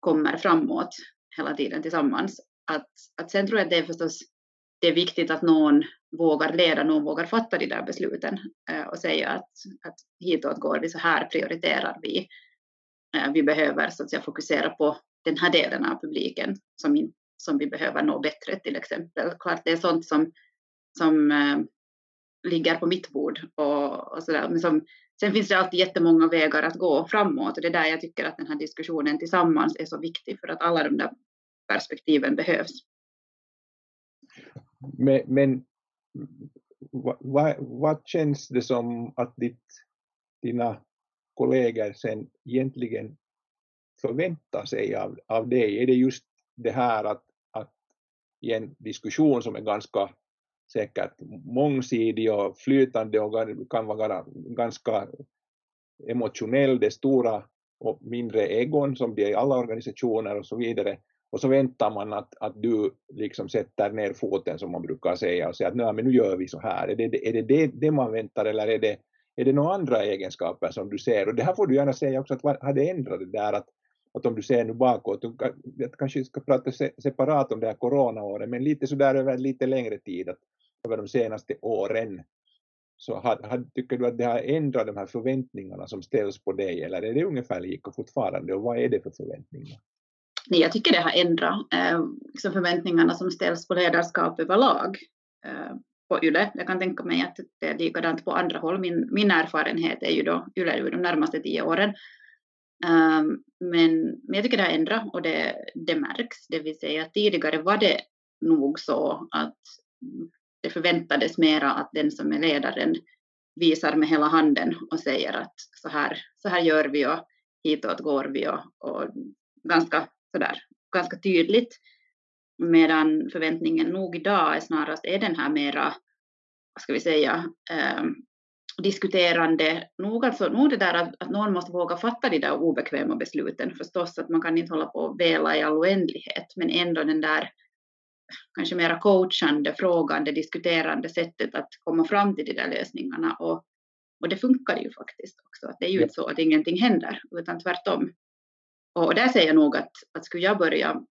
kommer 0.00 0.36
framåt 0.36 0.96
hela 1.36 1.54
tiden 1.54 1.82
tillsammans. 1.82 2.40
Att, 2.72 2.90
att 3.22 3.30
sen 3.30 3.46
tror 3.46 3.58
jag 3.58 3.64
att 3.64 3.70
det 3.70 3.76
är 3.76 3.82
förstås 3.82 4.20
det 4.82 4.88
är 4.88 4.94
viktigt 4.94 5.30
att 5.30 5.42
någon 5.42 5.82
vågar 6.18 6.52
leda, 6.52 6.84
någon 6.84 7.04
vågar 7.04 7.26
fatta 7.26 7.58
de 7.58 7.66
där 7.66 7.82
besluten 7.82 8.38
eh, 8.70 8.82
och 8.82 8.98
säga 8.98 9.28
att, 9.28 9.50
att 9.86 9.94
hitåt 10.20 10.60
går 10.60 10.78
vi, 10.80 10.88
så 10.88 10.98
här 10.98 11.24
prioriterar 11.24 11.98
vi. 12.02 12.28
Eh, 13.16 13.32
vi 13.32 13.42
behöver 13.42 13.90
så 13.90 14.02
att 14.02 14.10
säga, 14.10 14.22
fokusera 14.22 14.70
på 14.70 14.96
den 15.24 15.36
här 15.36 15.52
delen 15.52 15.84
av 15.84 16.00
publiken 16.00 16.56
som, 16.76 16.96
in, 16.96 17.12
som 17.36 17.58
vi 17.58 17.66
behöver 17.66 18.02
nå 18.02 18.18
bättre 18.18 18.58
till 18.58 18.76
exempel. 18.76 19.30
Klart 19.40 19.62
det 19.64 19.70
är 19.70 19.76
sånt 19.76 20.04
som, 20.04 20.32
som 20.98 21.30
äh, 21.30 21.58
ligger 22.50 22.76
på 22.76 22.86
mitt 22.86 23.08
bord 23.08 23.40
och, 23.54 24.12
och 24.12 24.24
sådär. 24.24 24.48
Men 24.48 24.60
som, 24.60 24.86
sen 25.20 25.32
finns 25.32 25.48
det 25.48 25.58
alltid 25.58 25.80
jättemånga 25.80 26.28
vägar 26.28 26.62
att 26.62 26.78
gå 26.78 27.06
framåt 27.08 27.56
och 27.56 27.62
det 27.62 27.68
är 27.68 27.72
där 27.72 27.86
jag 27.86 28.00
tycker 28.00 28.24
att 28.24 28.36
den 28.36 28.46
här 28.46 28.58
diskussionen 28.58 29.18
tillsammans 29.18 29.76
är 29.76 29.84
så 29.84 29.98
viktig 29.98 30.40
för 30.40 30.48
att 30.48 30.62
alla 30.62 30.84
de 30.84 30.96
där 30.96 31.10
perspektiven 31.68 32.36
behövs. 32.36 32.72
Men, 34.98 35.22
men 35.26 35.64
vad, 37.20 37.56
vad 37.58 38.02
känns 38.04 38.48
det 38.48 38.62
som 38.62 39.12
att 39.16 39.34
ditt, 39.36 39.64
dina 40.42 40.80
kollegor 41.34 41.92
sen 41.92 42.30
egentligen 42.44 43.16
förväntar 44.00 44.64
sig 44.64 44.94
av, 44.94 45.18
av 45.26 45.48
dig? 45.48 45.82
Är 45.82 45.86
det 45.86 45.92
just 45.92 46.24
det 46.56 46.70
här 46.70 47.04
att, 47.04 47.24
att 47.50 47.72
i 48.40 48.52
en 48.52 48.74
diskussion 48.78 49.42
som 49.42 49.56
är 49.56 49.60
ganska 49.60 50.10
säkert 50.72 51.20
mångsidig 51.44 52.32
och 52.32 52.58
flytande 52.58 53.20
och 53.20 53.70
kan 53.70 53.86
vara 53.86 54.24
ganska 54.28 55.08
emotionell, 56.08 56.80
det 56.80 56.90
stora 56.90 57.44
och 57.80 57.98
mindre 58.02 58.46
egon 58.46 58.96
som 58.96 59.14
det 59.14 59.24
är 59.24 59.30
i 59.30 59.34
alla 59.34 59.56
organisationer 59.56 60.38
och 60.38 60.46
så 60.46 60.56
vidare, 60.56 60.98
och 61.30 61.40
så 61.40 61.48
väntar 61.48 61.90
man 61.90 62.12
att, 62.12 62.34
att 62.40 62.62
du 62.62 62.94
liksom 63.12 63.48
sätter 63.48 63.92
ner 63.92 64.12
foten 64.12 64.58
som 64.58 64.72
man 64.72 64.82
brukar 64.82 65.16
säga 65.16 65.48
och 65.48 65.56
säger 65.56 65.70
att 65.70 65.76
Nej, 65.76 65.92
men 65.92 66.04
nu 66.04 66.12
gör 66.12 66.36
vi 66.36 66.48
så 66.48 66.60
här. 66.60 66.88
Är 66.88 66.96
det 66.96 67.28
är 67.28 67.42
det, 67.42 67.66
det 67.66 67.90
man 67.90 68.12
väntar 68.12 68.44
eller 68.44 68.66
är 68.66 68.78
det, 68.78 68.96
är 69.36 69.44
det 69.44 69.52
några 69.52 69.74
andra 69.74 70.04
egenskaper 70.04 70.70
som 70.70 70.90
du 70.90 70.98
ser? 70.98 71.28
Och 71.28 71.34
det 71.34 71.42
här 71.42 71.54
får 71.54 71.66
du 71.66 71.74
gärna 71.74 71.92
säga 71.92 72.20
också 72.20 72.34
att 72.34 72.42
vad 72.42 72.62
har 72.62 72.72
det 72.72 72.90
ändrat 72.90 73.18
det 73.18 73.26
där 73.26 73.52
att, 73.52 73.68
att 74.14 74.26
om 74.26 74.34
du 74.34 74.42
ser 74.42 74.64
nu 74.64 74.72
bakåt, 74.72 75.24
jag 75.76 75.92
kanske 75.92 76.24
ska 76.24 76.40
prata 76.40 76.72
separat 77.02 77.52
om 77.52 77.60
det 77.60 77.66
här 77.66 77.74
coronaåret, 77.74 78.48
men 78.48 78.64
lite 78.64 78.86
sådär 78.86 79.14
över 79.14 79.38
lite 79.38 79.66
längre 79.66 79.98
tid, 79.98 80.28
att 80.28 80.38
över 80.84 80.96
de 80.96 81.08
senaste 81.08 81.54
åren, 81.60 82.22
så 82.96 83.20
had, 83.20 83.46
had, 83.46 83.74
tycker 83.74 83.98
du 83.98 84.06
att 84.06 84.18
det 84.18 84.24
har 84.24 84.38
ändrat 84.38 84.86
de 84.86 84.96
här 84.96 85.06
förväntningarna 85.06 85.86
som 85.86 86.02
ställs 86.02 86.44
på 86.44 86.52
dig, 86.52 86.82
eller 86.82 87.02
är 87.02 87.14
det 87.14 87.24
ungefär 87.24 87.60
lika 87.60 87.90
fortfarande, 87.90 88.54
och 88.54 88.62
vad 88.62 88.78
är 88.78 88.88
det 88.88 89.02
för 89.02 89.10
förväntningar? 89.10 89.78
Nej, 90.48 90.60
jag 90.60 90.72
tycker 90.72 90.92
det 90.92 91.00
har 91.00 91.26
ändrat 91.26 91.72
eh, 91.72 92.04
liksom 92.32 92.52
förväntningarna 92.52 93.14
som 93.14 93.30
ställs 93.30 93.68
på 93.68 93.74
ledarskap 93.74 94.40
överlag 94.40 94.98
eh, 95.46 95.76
på 96.12 96.26
YLE. 96.26 96.50
Jag 96.54 96.66
kan 96.66 96.78
tänka 96.78 97.04
mig 97.04 97.22
att 97.22 97.36
det 97.60 97.66
är 97.66 97.78
likadant 97.78 98.24
på 98.24 98.32
andra 98.32 98.58
håll. 98.58 98.78
Min, 98.78 99.08
min 99.10 99.30
erfarenhet 99.30 100.02
är 100.02 100.10
ju 100.10 100.22
då 100.22 100.46
YLE 100.56 100.90
de 100.90 100.96
närmaste 100.96 101.40
tio 101.40 101.62
åren. 101.62 101.94
Um, 102.86 103.42
men, 103.60 104.02
men 104.02 104.34
jag 104.34 104.44
tycker 104.44 104.56
det 104.56 104.62
har 104.62 104.70
ändrat 104.70 105.02
och 105.12 105.22
det, 105.22 105.54
det 105.74 105.96
märks. 105.96 106.46
Det 106.48 106.58
vill 106.58 106.78
säga 106.78 107.04
tidigare 107.04 107.62
var 107.62 107.76
det 107.76 108.00
nog 108.40 108.80
så 108.80 109.28
att 109.30 109.58
det 110.62 110.70
förväntades 110.70 111.38
mera 111.38 111.72
att 111.72 111.90
den 111.92 112.10
som 112.10 112.32
är 112.32 112.38
ledaren 112.38 112.94
visar 113.54 113.96
med 113.96 114.08
hela 114.08 114.26
handen 114.26 114.74
och 114.90 115.00
säger 115.00 115.32
att 115.32 115.54
så 115.82 115.88
här, 115.88 116.18
så 116.36 116.48
här 116.48 116.60
gör 116.60 116.84
vi 116.84 117.06
och 117.06 117.26
hitåt 117.64 118.00
går 118.00 118.24
vi 118.24 118.48
och, 118.48 118.60
och 118.78 119.04
ganska 119.68 120.08
sådär 120.32 120.58
ganska 120.92 121.16
tydligt. 121.16 121.78
Medan 122.58 123.30
förväntningen 123.32 123.86
nog 123.86 124.16
idag 124.16 124.56
är 124.56 124.60
snarast 124.60 125.04
är 125.04 125.18
den 125.18 125.36
här 125.36 125.50
mera, 125.50 125.94
ska 126.80 126.92
vi 126.92 127.00
säga, 127.00 127.44
eh, 127.70 128.02
diskuterande, 128.82 129.88
nog, 129.98 130.24
alltså, 130.24 130.48
nog 130.48 130.70
det 130.70 130.76
där 130.76 130.94
att, 130.94 131.14
att 131.18 131.30
någon 131.30 131.52
måste 131.52 131.72
våga 131.72 131.96
fatta 131.96 132.28
de 132.28 132.38
där 132.38 132.52
obekväma 132.52 133.16
besluten 133.16 133.74
förstås, 133.74 134.18
att 134.18 134.28
man 134.28 134.42
kan 134.42 134.58
inte 134.58 134.72
hålla 134.72 134.86
på 134.86 134.98
och 134.98 135.20
vela 135.20 135.56
i 135.56 135.62
all 135.62 135.72
oändlighet, 135.72 136.46
men 136.56 136.70
ändå 136.70 137.04
den 137.04 137.20
där 137.20 137.50
kanske 138.54 138.74
mera 138.74 138.98
coachande, 138.98 139.74
frågande, 139.74 140.32
diskuterande 140.32 141.08
sättet 141.08 141.54
att 141.54 141.68
komma 141.80 142.04
fram 142.04 142.36
till 142.36 142.44
de 142.44 142.52
där 142.52 142.68
lösningarna. 142.68 143.36
Och, 143.40 143.64
och 144.20 144.28
det 144.28 144.36
funkar 144.36 144.76
ju 144.76 144.92
faktiskt 144.92 145.40
också, 145.48 145.66
att 145.66 145.76
det 145.80 145.86
är 145.86 145.90
ju 145.90 146.02
inte 146.02 146.14
så 146.14 146.26
att 146.26 146.38
ingenting 146.38 146.80
händer, 146.80 147.20
utan 147.30 147.60
tvärtom. 147.60 148.12
Och 148.94 149.14
där 149.14 149.28
säger 149.28 149.46
jag 149.46 149.56
nog 149.56 149.76
att, 149.76 149.92
att 150.12 150.24
skulle 150.24 150.42
jag 150.42 150.58
börja 150.58 151.02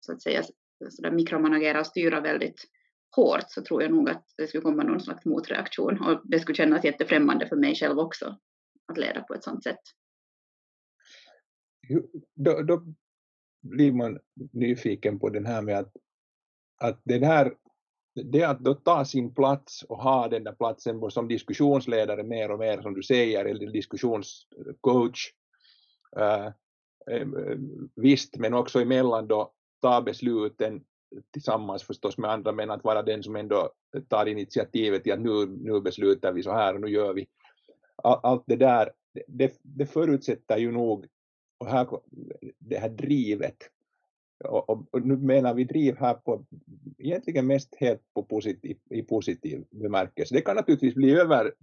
så 0.00 0.12
att 0.12 0.22
säga 0.22 0.42
så 0.90 1.02
där 1.02 1.10
mikromanagera 1.10 1.80
och 1.80 1.86
styra 1.86 2.20
väldigt 2.20 2.64
hårt 3.16 3.44
så 3.48 3.62
tror 3.62 3.82
jag 3.82 3.90
nog 3.90 4.10
att 4.10 4.24
det 4.36 4.46
skulle 4.46 4.62
komma 4.62 4.82
någon 4.82 5.00
slags 5.00 5.24
motreaktion 5.24 6.00
och 6.00 6.20
det 6.24 6.40
skulle 6.40 6.56
kännas 6.56 6.84
jättefrämmande 6.84 7.48
för 7.48 7.56
mig 7.56 7.74
själv 7.74 7.98
också 7.98 8.38
att 8.92 8.98
leda 8.98 9.22
på 9.22 9.34
ett 9.34 9.44
sådant 9.44 9.64
sätt. 9.64 9.80
Då, 12.34 12.62
då 12.62 12.82
blir 13.62 13.92
man 13.92 14.18
nyfiken 14.52 15.18
på 15.18 15.28
den 15.28 15.46
här 15.46 15.62
med 15.62 15.78
att, 15.78 15.92
att 16.78 17.00
den 17.04 17.22
här 17.22 17.54
det 18.24 18.42
att 18.42 18.60
då 18.60 18.74
ta 18.74 19.04
sin 19.04 19.34
plats 19.34 19.82
och 19.82 20.02
ha 20.02 20.28
den 20.28 20.44
där 20.44 20.52
platsen 20.52 21.10
som 21.10 21.28
diskussionsledare 21.28 22.22
mer 22.22 22.50
och 22.50 22.58
mer 22.58 22.82
som 22.82 22.94
du 22.94 23.02
säger, 23.02 23.44
eller 23.44 23.66
diskussionscoach, 23.66 25.32
uh, 26.18 26.50
visst, 27.94 28.36
men 28.36 28.54
också 28.54 28.80
emellan 28.80 29.26
då 29.26 29.52
ta 29.82 30.02
besluten 30.02 30.84
tillsammans 31.30 31.82
förstås 31.82 32.18
med 32.18 32.30
andra, 32.30 32.52
men 32.52 32.70
att 32.70 32.84
vara 32.84 33.02
den 33.02 33.22
som 33.22 33.36
ändå 33.36 33.70
tar 34.08 34.26
initiativet 34.26 35.04
till 35.04 35.12
att 35.12 35.20
nu, 35.20 35.46
nu 35.46 35.80
beslutar 35.80 36.32
vi 36.32 36.42
så 36.42 36.52
här 36.52 36.74
och 36.74 36.80
nu 36.80 36.88
gör 36.88 37.14
vi. 37.14 37.28
Allt 38.02 38.44
det 38.46 38.56
där, 38.56 38.92
det, 39.26 39.58
det 39.62 39.86
förutsätter 39.86 40.56
ju 40.56 40.72
nog 40.72 41.06
och 41.58 41.66
här, 41.66 41.88
det 42.58 42.78
här 42.78 42.88
drivet. 42.88 43.56
Och, 44.44 44.70
och, 44.70 44.86
och, 44.90 45.06
nu 45.06 45.16
menar 45.16 45.54
vi 45.54 45.64
driv 45.64 45.96
här 45.96 46.14
på 46.14 46.44
egentligen 46.98 47.46
mest 47.46 47.74
helt 47.76 48.02
på 48.14 48.22
positiv, 48.22 48.78
i 48.90 49.02
positiv 49.02 49.64
bemärkelse. 49.70 50.34
Det 50.34 50.40
kan 50.40 50.56
naturligtvis 50.56 50.94
bli 50.94 51.14
över, 51.14 51.54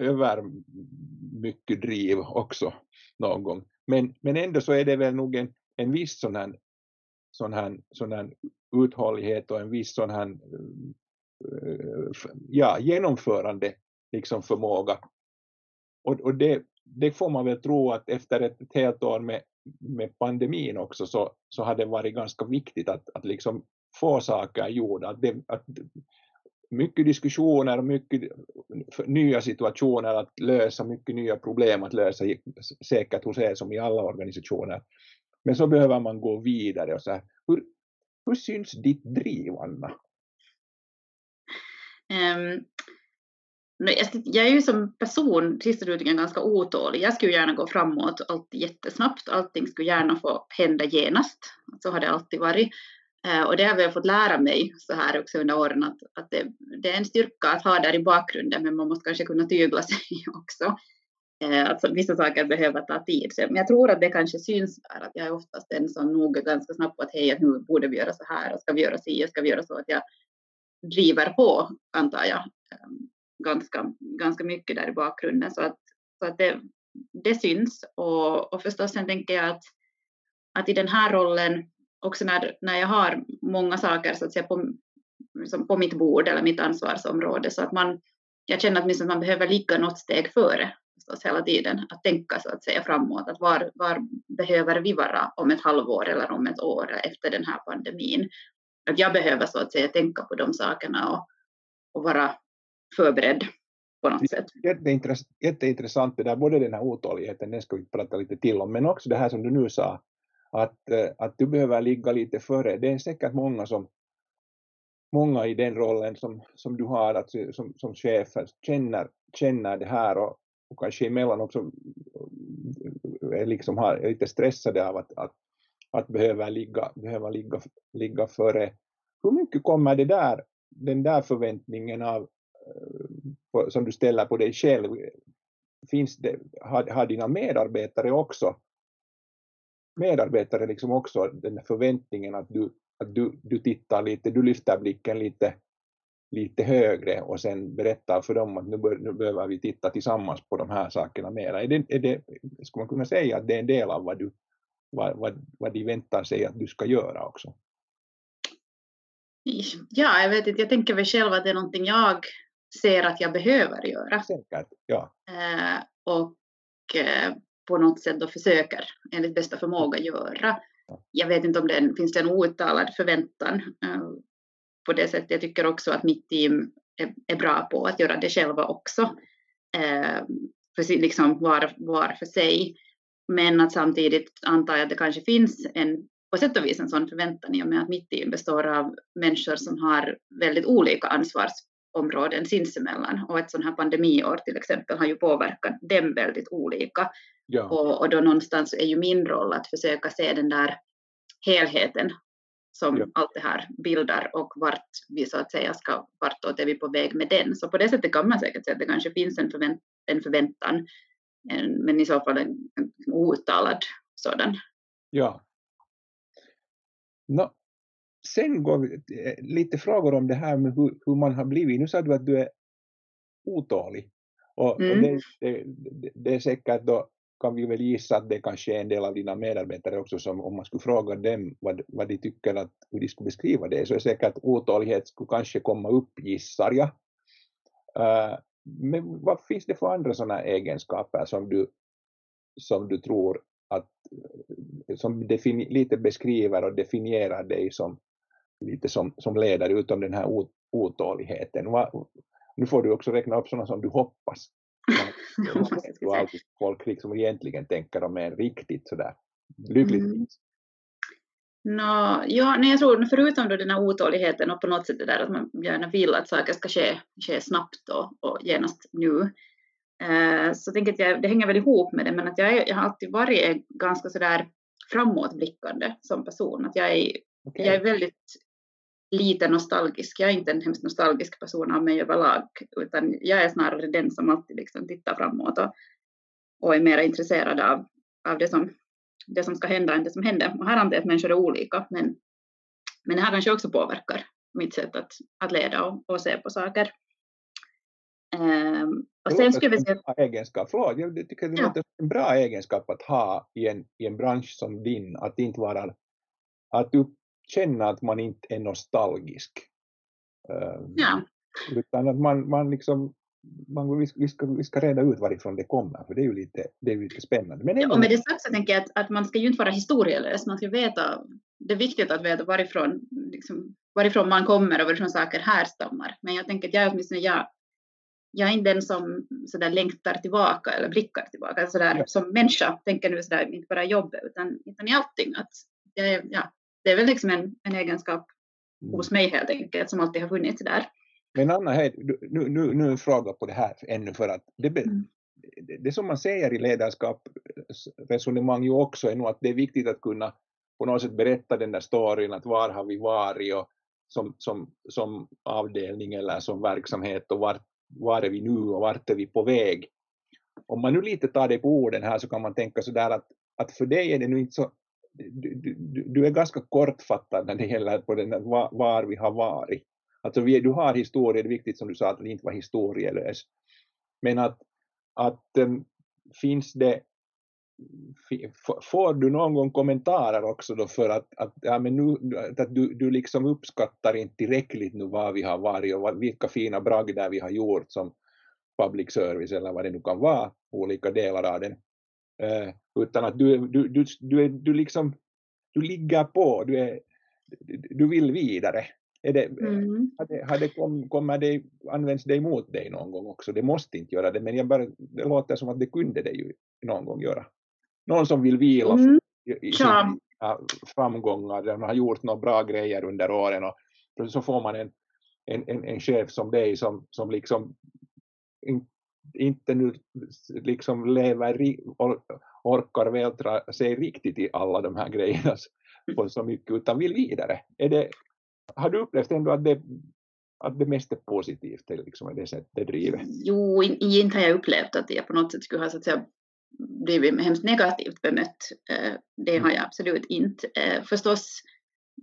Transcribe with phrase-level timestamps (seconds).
[0.00, 0.44] över
[1.32, 2.72] mycket driv också
[3.18, 3.64] någon gång.
[3.86, 6.58] Men, men ändå så är det väl nog en, en viss sån här,
[7.30, 8.34] sån här, sån här
[8.76, 10.38] uthållighet och en viss sån här
[11.52, 12.10] eh,
[12.48, 13.74] ja, genomförande
[14.12, 14.98] liksom förmåga.
[16.04, 19.42] Och, och det, det får man väl tro att efter ett, ett helt år med,
[19.78, 23.64] med pandemin också så, så har det varit ganska viktigt att, att liksom
[24.00, 25.08] få saker gjorda.
[25.08, 25.64] Att, det, att
[26.70, 28.22] mycket diskussioner och mycket
[29.06, 32.24] nya situationer att lösa, mycket nya problem att lösa,
[32.88, 34.82] säkert hos er som i alla organisationer.
[35.44, 37.22] Men så behöver man gå vidare och så här.
[37.46, 37.64] Hur,
[38.26, 39.90] hur syns ditt driv, Anna?
[42.12, 42.64] Um,
[44.24, 47.00] jag är ju som person sist och ganska otålig.
[47.00, 51.38] Jag skulle gärna gå framåt, allt jättesnabbt, allting skulle gärna få hända genast.
[51.82, 52.70] Så har det alltid varit.
[53.26, 56.30] Ehm, och det har vi fått lära mig så här också under åren att, att
[56.30, 56.46] det,
[56.82, 59.82] det, är en styrka att ha där i bakgrunden men man måste kanske kunna tygla
[59.82, 60.76] sig också.
[61.42, 63.32] Eh, alltså, att vissa saker behöver ta tid.
[63.36, 66.36] Men jag tror att det kanske syns där att jag är oftast den som nog
[66.36, 68.82] är ganska snabb på att hej, nu borde vi göra så här och ska vi
[68.82, 70.02] göra si och ska vi göra så att jag
[70.82, 72.38] driver på antar jag
[72.74, 72.98] ehm,
[73.44, 75.50] ganska, ganska mycket där i bakgrunden.
[75.50, 75.78] Så att,
[76.18, 76.60] så att det,
[77.24, 77.84] det syns.
[77.94, 79.62] Och, och förstås sen tänker jag att,
[80.58, 84.46] att i den här rollen också när, när jag har många saker så att säga,
[84.46, 84.72] på,
[85.46, 88.00] som på mitt bord eller mitt ansvarsområde så att man,
[88.44, 90.74] jag känner att liksom man behöver ligga något steg före
[91.10, 95.32] förstås hela tiden, att tänka så att säga framåt, att var, var behöver vi vara
[95.36, 98.28] om ett halvår eller om ett år efter den här pandemin?
[98.90, 101.26] Att jag behöver så att säga tänka på de sakerna och,
[101.94, 102.30] och vara
[102.96, 103.44] förberedd
[104.02, 104.46] på något sätt.
[104.62, 108.72] Jätteintress jätteintressant det där, både den här otåligheten, den ska vi prata lite till om,
[108.72, 110.02] men också det här som du nu sa,
[110.50, 112.76] att, eh, att du behöver ligga lite före.
[112.76, 113.88] Det är säkert många som
[115.12, 118.28] många i den rollen som, som du har att, som, som chef
[118.66, 120.36] känner, känner det här och,
[120.70, 121.70] och kanske emellan också
[123.22, 125.32] eh, är, liksom har, är lite stressade av att, att,
[125.90, 127.60] att behöva, ligga, behöva ligga,
[127.92, 128.74] ligga före.
[129.22, 132.28] Hur mycket kommer det där, den där förväntningen av,
[132.66, 134.96] eh, som du ställer på dig själv,
[135.90, 138.56] finns det, har, har dina medarbetare också
[140.00, 145.18] medarbetare liksom också den förväntningen att du, att du, du tittar lite, du lyfter blicken
[145.18, 145.54] lite,
[146.30, 150.40] lite högre och sen berättar för dem att nu, bör, nu behöver vi titta tillsammans
[150.40, 151.62] på de här sakerna mera.
[151.62, 152.22] Är det, är det,
[152.62, 154.30] skulle man kunna säga att det är en del av vad, du,
[154.90, 157.54] vad, vad, vad de väntar sig att du ska göra också?
[159.88, 162.24] Ja, jag vet inte, jag tänker väl själv att det är någonting jag
[162.82, 164.22] ser att jag behöver göra.
[164.22, 165.14] Säkert, ja.
[165.28, 166.36] Eh, och
[166.94, 167.34] eh,
[167.68, 170.60] på något sätt då försöker enligt bästa förmåga göra.
[171.10, 174.00] Jag vet inte om det finns det en outtalad förväntan eh,
[174.86, 175.30] på det sättet.
[175.30, 179.02] Jag tycker också att mitt team är, är bra på att göra det själva också,
[179.76, 180.24] eh,
[180.76, 182.76] för, liksom var, var för sig.
[183.28, 186.88] Men att samtidigt antar jag att det kanske finns en, på sätt och vis en
[186.88, 191.08] sån förväntan i och med att mitt team består av människor som har väldigt olika
[191.08, 193.26] ansvarsområden sinsemellan.
[193.28, 197.10] Och ett sånt här pandemiår till exempel har ju påverkat dem väldigt olika.
[197.46, 197.64] Ja.
[197.64, 200.76] Och, och då någonstans är ju min roll att försöka se den där
[201.46, 202.10] helheten
[202.72, 203.06] som ja.
[203.14, 206.88] allt det här bildar och vart vi så att säga ska, vartåt är vi på
[206.88, 207.56] väg med den.
[207.56, 210.22] Så på det sättet kan man säkert säga att det kanske finns en, förvänt, en
[210.22, 210.86] förväntan,
[211.50, 213.78] en, men i så fall en, en outtalad
[214.14, 214.56] sådan.
[215.10, 215.44] Ja.
[217.28, 217.50] No,
[218.28, 219.02] sen går vi
[219.38, 221.80] lite frågor om det här med hur, hur man har blivit.
[221.80, 222.48] Nu sa du att du är
[223.44, 224.10] otålig.
[224.54, 224.98] Och, mm.
[224.98, 225.20] och det,
[225.64, 229.04] det, det, är säkert då kan vi väl gissa att det kanske är en del
[229.04, 232.72] av dina medarbetare också som om man skulle fråga dem vad, vad de tycker att
[232.90, 236.72] hur de skulle beskriva det så är säkert att otålighet skulle kanske komma upp gissar
[236.72, 236.88] jag.
[237.98, 241.70] Uh, men vad finns det för andra sådana egenskaper som du,
[242.60, 243.88] som du tror att
[244.88, 247.98] eh, som lite beskriver och definierar dig som
[248.60, 251.66] lite som, som ledare utom den här otåligheten.
[252.56, 254.50] Nu får du också räkna upp sådana som du hoppas
[255.54, 255.68] och
[256.58, 259.14] folk liksom egentligen tänker de är riktigt sådär
[259.68, 260.12] lyckligtvis.
[260.12, 260.26] Mm.
[261.64, 265.04] No, ja, nej, jag tror förutom då den här otåligheten och på något sätt det
[265.04, 269.20] där att man gärna vill att saker ska ske, ske snabbt och, och genast nu,
[270.02, 272.76] eh, så tänker jag det hänger väl ihop med det, men att jag, är, jag
[272.76, 274.48] har alltid varit ganska sådär
[274.92, 276.66] framåtblickande som person.
[276.66, 277.66] Att jag, är, okay.
[277.66, 278.24] jag är väldigt
[279.10, 280.20] lite nostalgisk.
[280.20, 284.10] Jag är inte en hemskt nostalgisk person av mig överlag, utan jag är snarare den
[284.10, 285.72] som alltid liksom tittar framåt och,
[286.60, 287.86] och är mer intresserad av,
[288.28, 288.70] av det, som,
[289.26, 290.56] det som ska hända än det som händer.
[290.58, 292.16] Och här antar jag att människor är olika, men,
[293.04, 296.50] men det här kanske också påverkar mitt sätt att, att leda och, och se på
[296.50, 296.92] saker.
[298.36, 300.00] Um, och sen skulle vi säga...
[300.16, 300.70] Egenskap.
[300.70, 301.82] Förlåt, jag tycker det ja.
[301.98, 305.94] en bra egenskap att ha i en, i en bransch som din, att inte vara
[306.70, 307.14] att upp,
[307.50, 309.52] känna att man inte är nostalgisk.
[310.48, 311.22] Ehm, ja.
[311.76, 313.14] Utan att man, man liksom
[313.68, 316.34] man, vi, vi, ska, vi ska reda ut varifrån det kommer, för det är ju
[316.34, 317.64] lite, det är lite spännande.
[317.64, 319.58] Men ja, och med det sagt så tänker jag att, att man ska ju inte
[319.58, 321.24] vara historielös, man ska veta,
[321.58, 326.16] det är viktigt att veta varifrån, liksom, varifrån man kommer och varifrån saker härstammar.
[326.20, 327.48] Men jag tänker att jag åtminstone, jag,
[328.30, 332.04] jag är inte den som sådär längtar tillbaka eller blickar tillbaka, sådär, ja.
[332.06, 335.34] som människa tänker nu sådär, inte bara jobbet utan, utan i allting.
[335.36, 335.50] Att
[335.94, 336.52] jag, ja,
[336.90, 338.26] det är väl liksom en, en egenskap
[338.82, 338.94] mm.
[338.94, 340.86] hos mig helt enkelt som alltid har funnits där.
[341.34, 341.94] Men Anna, hej,
[342.30, 345.04] nu, nu, nu en fråga på det här ännu för att det, mm.
[345.62, 349.88] det, det som man säger i ledarskapsresonemang ju också är nog att det är viktigt
[349.88, 350.34] att kunna
[350.78, 353.68] på något sätt berätta den där storyn att var har vi varit och
[354.08, 359.10] som, som, som avdelning eller som verksamhet och vart, var är vi nu och vart
[359.10, 359.88] är vi på väg.
[360.66, 363.26] Om man nu lite tar det på orden här så kan man tänka sådär att,
[363.56, 364.72] att för dig är det nu inte så
[365.12, 369.30] du, du, du, är ganska kortfattad när det gäller på den, var, var vi har
[369.30, 369.84] varit.
[370.22, 372.52] Alltså vi, du har historia, det är viktigt som du sa att det inte var
[372.52, 373.42] historielös.
[374.22, 374.62] Men att,
[375.14, 375.84] att um,
[376.40, 377.00] finns det
[378.82, 382.94] Får du någon gång kommentarer också då för att, att, ja, men nu, att du,
[382.94, 387.38] du liksom uppskattar inte tillräckligt nu vad vi har varit och vilka fina bragder vi
[387.38, 388.14] har gjort som,
[388.82, 391.76] public service eller vad det nu kan vara, olika delar av den,
[392.42, 395.14] uh, utan att du, du, du, du, är, du, liksom,
[395.72, 397.00] du ligger på, du, är,
[397.90, 398.84] du vill vidare.
[399.22, 400.10] Är det, mm.
[400.18, 403.52] har det, har det kom, kommer det, används det emot dig någon gång också?
[403.52, 406.30] Det måste inte göra det, men jag bara, det låter som att det kunde det
[406.30, 407.46] ju någon gång göra.
[408.06, 409.18] Någon som vill vila mm.
[409.44, 410.18] i, i sina
[410.94, 414.90] framgångar, de har gjort några bra grejer under åren och så får man en,
[415.46, 417.74] en, en, en chef som dig som, som liksom
[419.34, 419.92] inte nu
[420.48, 422.22] liksom lever, or,
[422.64, 425.56] orkar vältra sig riktigt i alla de här grejerna
[426.16, 427.60] på så mycket utan vill vidare.
[427.78, 428.10] Är det,
[428.74, 429.82] har du upplevt ändå att det,
[430.64, 433.20] att det mest är positivt, det, liksom, är det sättet drivet?
[433.24, 436.24] Jo, inte har jag upplevt att jag på något sätt skulle ha så att säga,
[436.78, 438.56] blivit hemskt negativt bemött.
[438.90, 440.66] Eh, det har jag absolut inte.
[440.66, 441.62] Eh, förstås,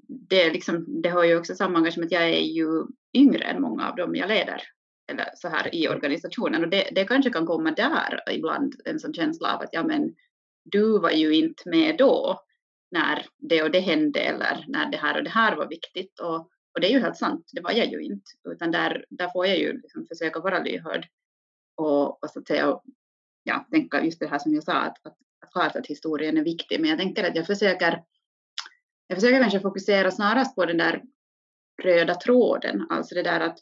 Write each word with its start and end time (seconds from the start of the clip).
det, 0.07 0.53
liksom, 0.53 1.01
det 1.01 1.10
har 1.10 1.23
ju 1.23 1.38
också 1.38 1.55
sammanhang 1.55 1.93
med 1.97 2.05
att 2.05 2.12
jag 2.12 2.29
är 2.29 2.41
ju 2.41 2.86
yngre 3.13 3.43
än 3.43 3.62
många 3.62 3.89
av 3.89 3.95
dem 3.95 4.15
jag 4.15 4.29
leder 4.29 4.63
eller 5.07 5.29
så 5.35 5.47
här 5.47 5.75
i 5.75 5.87
organisationen 5.87 6.63
och 6.63 6.69
det, 6.69 6.89
det 6.91 7.05
kanske 7.05 7.31
kan 7.31 7.45
komma 7.45 7.71
där 7.71 8.19
ibland 8.31 8.75
en 8.85 8.99
sån 8.99 9.13
känsla 9.13 9.55
av 9.55 9.61
att 9.61 9.69
ja 9.71 9.83
men 9.83 10.15
du 10.63 10.99
var 10.99 11.11
ju 11.11 11.35
inte 11.35 11.69
med 11.69 11.97
då 11.97 12.41
när 12.91 13.25
det 13.37 13.63
och 13.63 13.71
det 13.71 13.79
hände 13.79 14.19
eller 14.19 14.65
när 14.67 14.91
det 14.91 14.97
här 14.97 15.17
och 15.17 15.23
det 15.23 15.29
här 15.29 15.55
var 15.55 15.67
viktigt. 15.67 16.19
Och, 16.19 16.35
och 16.73 16.81
det 16.81 16.87
är 16.87 16.91
ju 16.91 16.99
helt 16.99 17.17
sant, 17.17 17.49
det 17.53 17.61
var 17.61 17.71
jag 17.71 17.91
ju 17.91 18.01
inte. 18.01 18.31
Utan 18.49 18.71
där, 18.71 19.05
där 19.09 19.29
får 19.29 19.47
jag 19.47 19.57
ju 19.57 19.81
liksom 19.81 20.05
försöka 20.05 20.39
vara 20.39 20.63
lyhörd 20.63 21.07
och, 21.75 22.23
och 22.23 22.29
så 22.29 22.39
att 22.39 22.47
säga, 22.47 22.79
ja, 23.43 23.67
tänka 23.71 24.03
just 24.03 24.19
det 24.19 24.27
här 24.27 24.39
som 24.39 24.53
jag 24.53 24.63
sa, 24.63 24.73
att, 24.73 25.05
att, 25.05 25.17
att 25.41 25.51
klart 25.51 25.75
att 25.75 25.87
historien 25.87 26.37
är 26.37 26.43
viktig, 26.43 26.79
men 26.81 26.89
jag 26.89 26.99
tänker 26.99 27.23
att 27.23 27.35
jag 27.35 27.45
försöker, 27.45 28.03
jag 29.07 29.17
försöker 29.17 29.39
kanske 29.39 29.59
fokusera 29.59 30.11
snarast 30.11 30.55
på 30.55 30.65
den 30.65 30.77
där 30.77 31.03
röda 31.83 32.15
tråden, 32.15 32.87
alltså 32.89 33.15
det 33.15 33.23
där 33.23 33.39
att, 33.39 33.59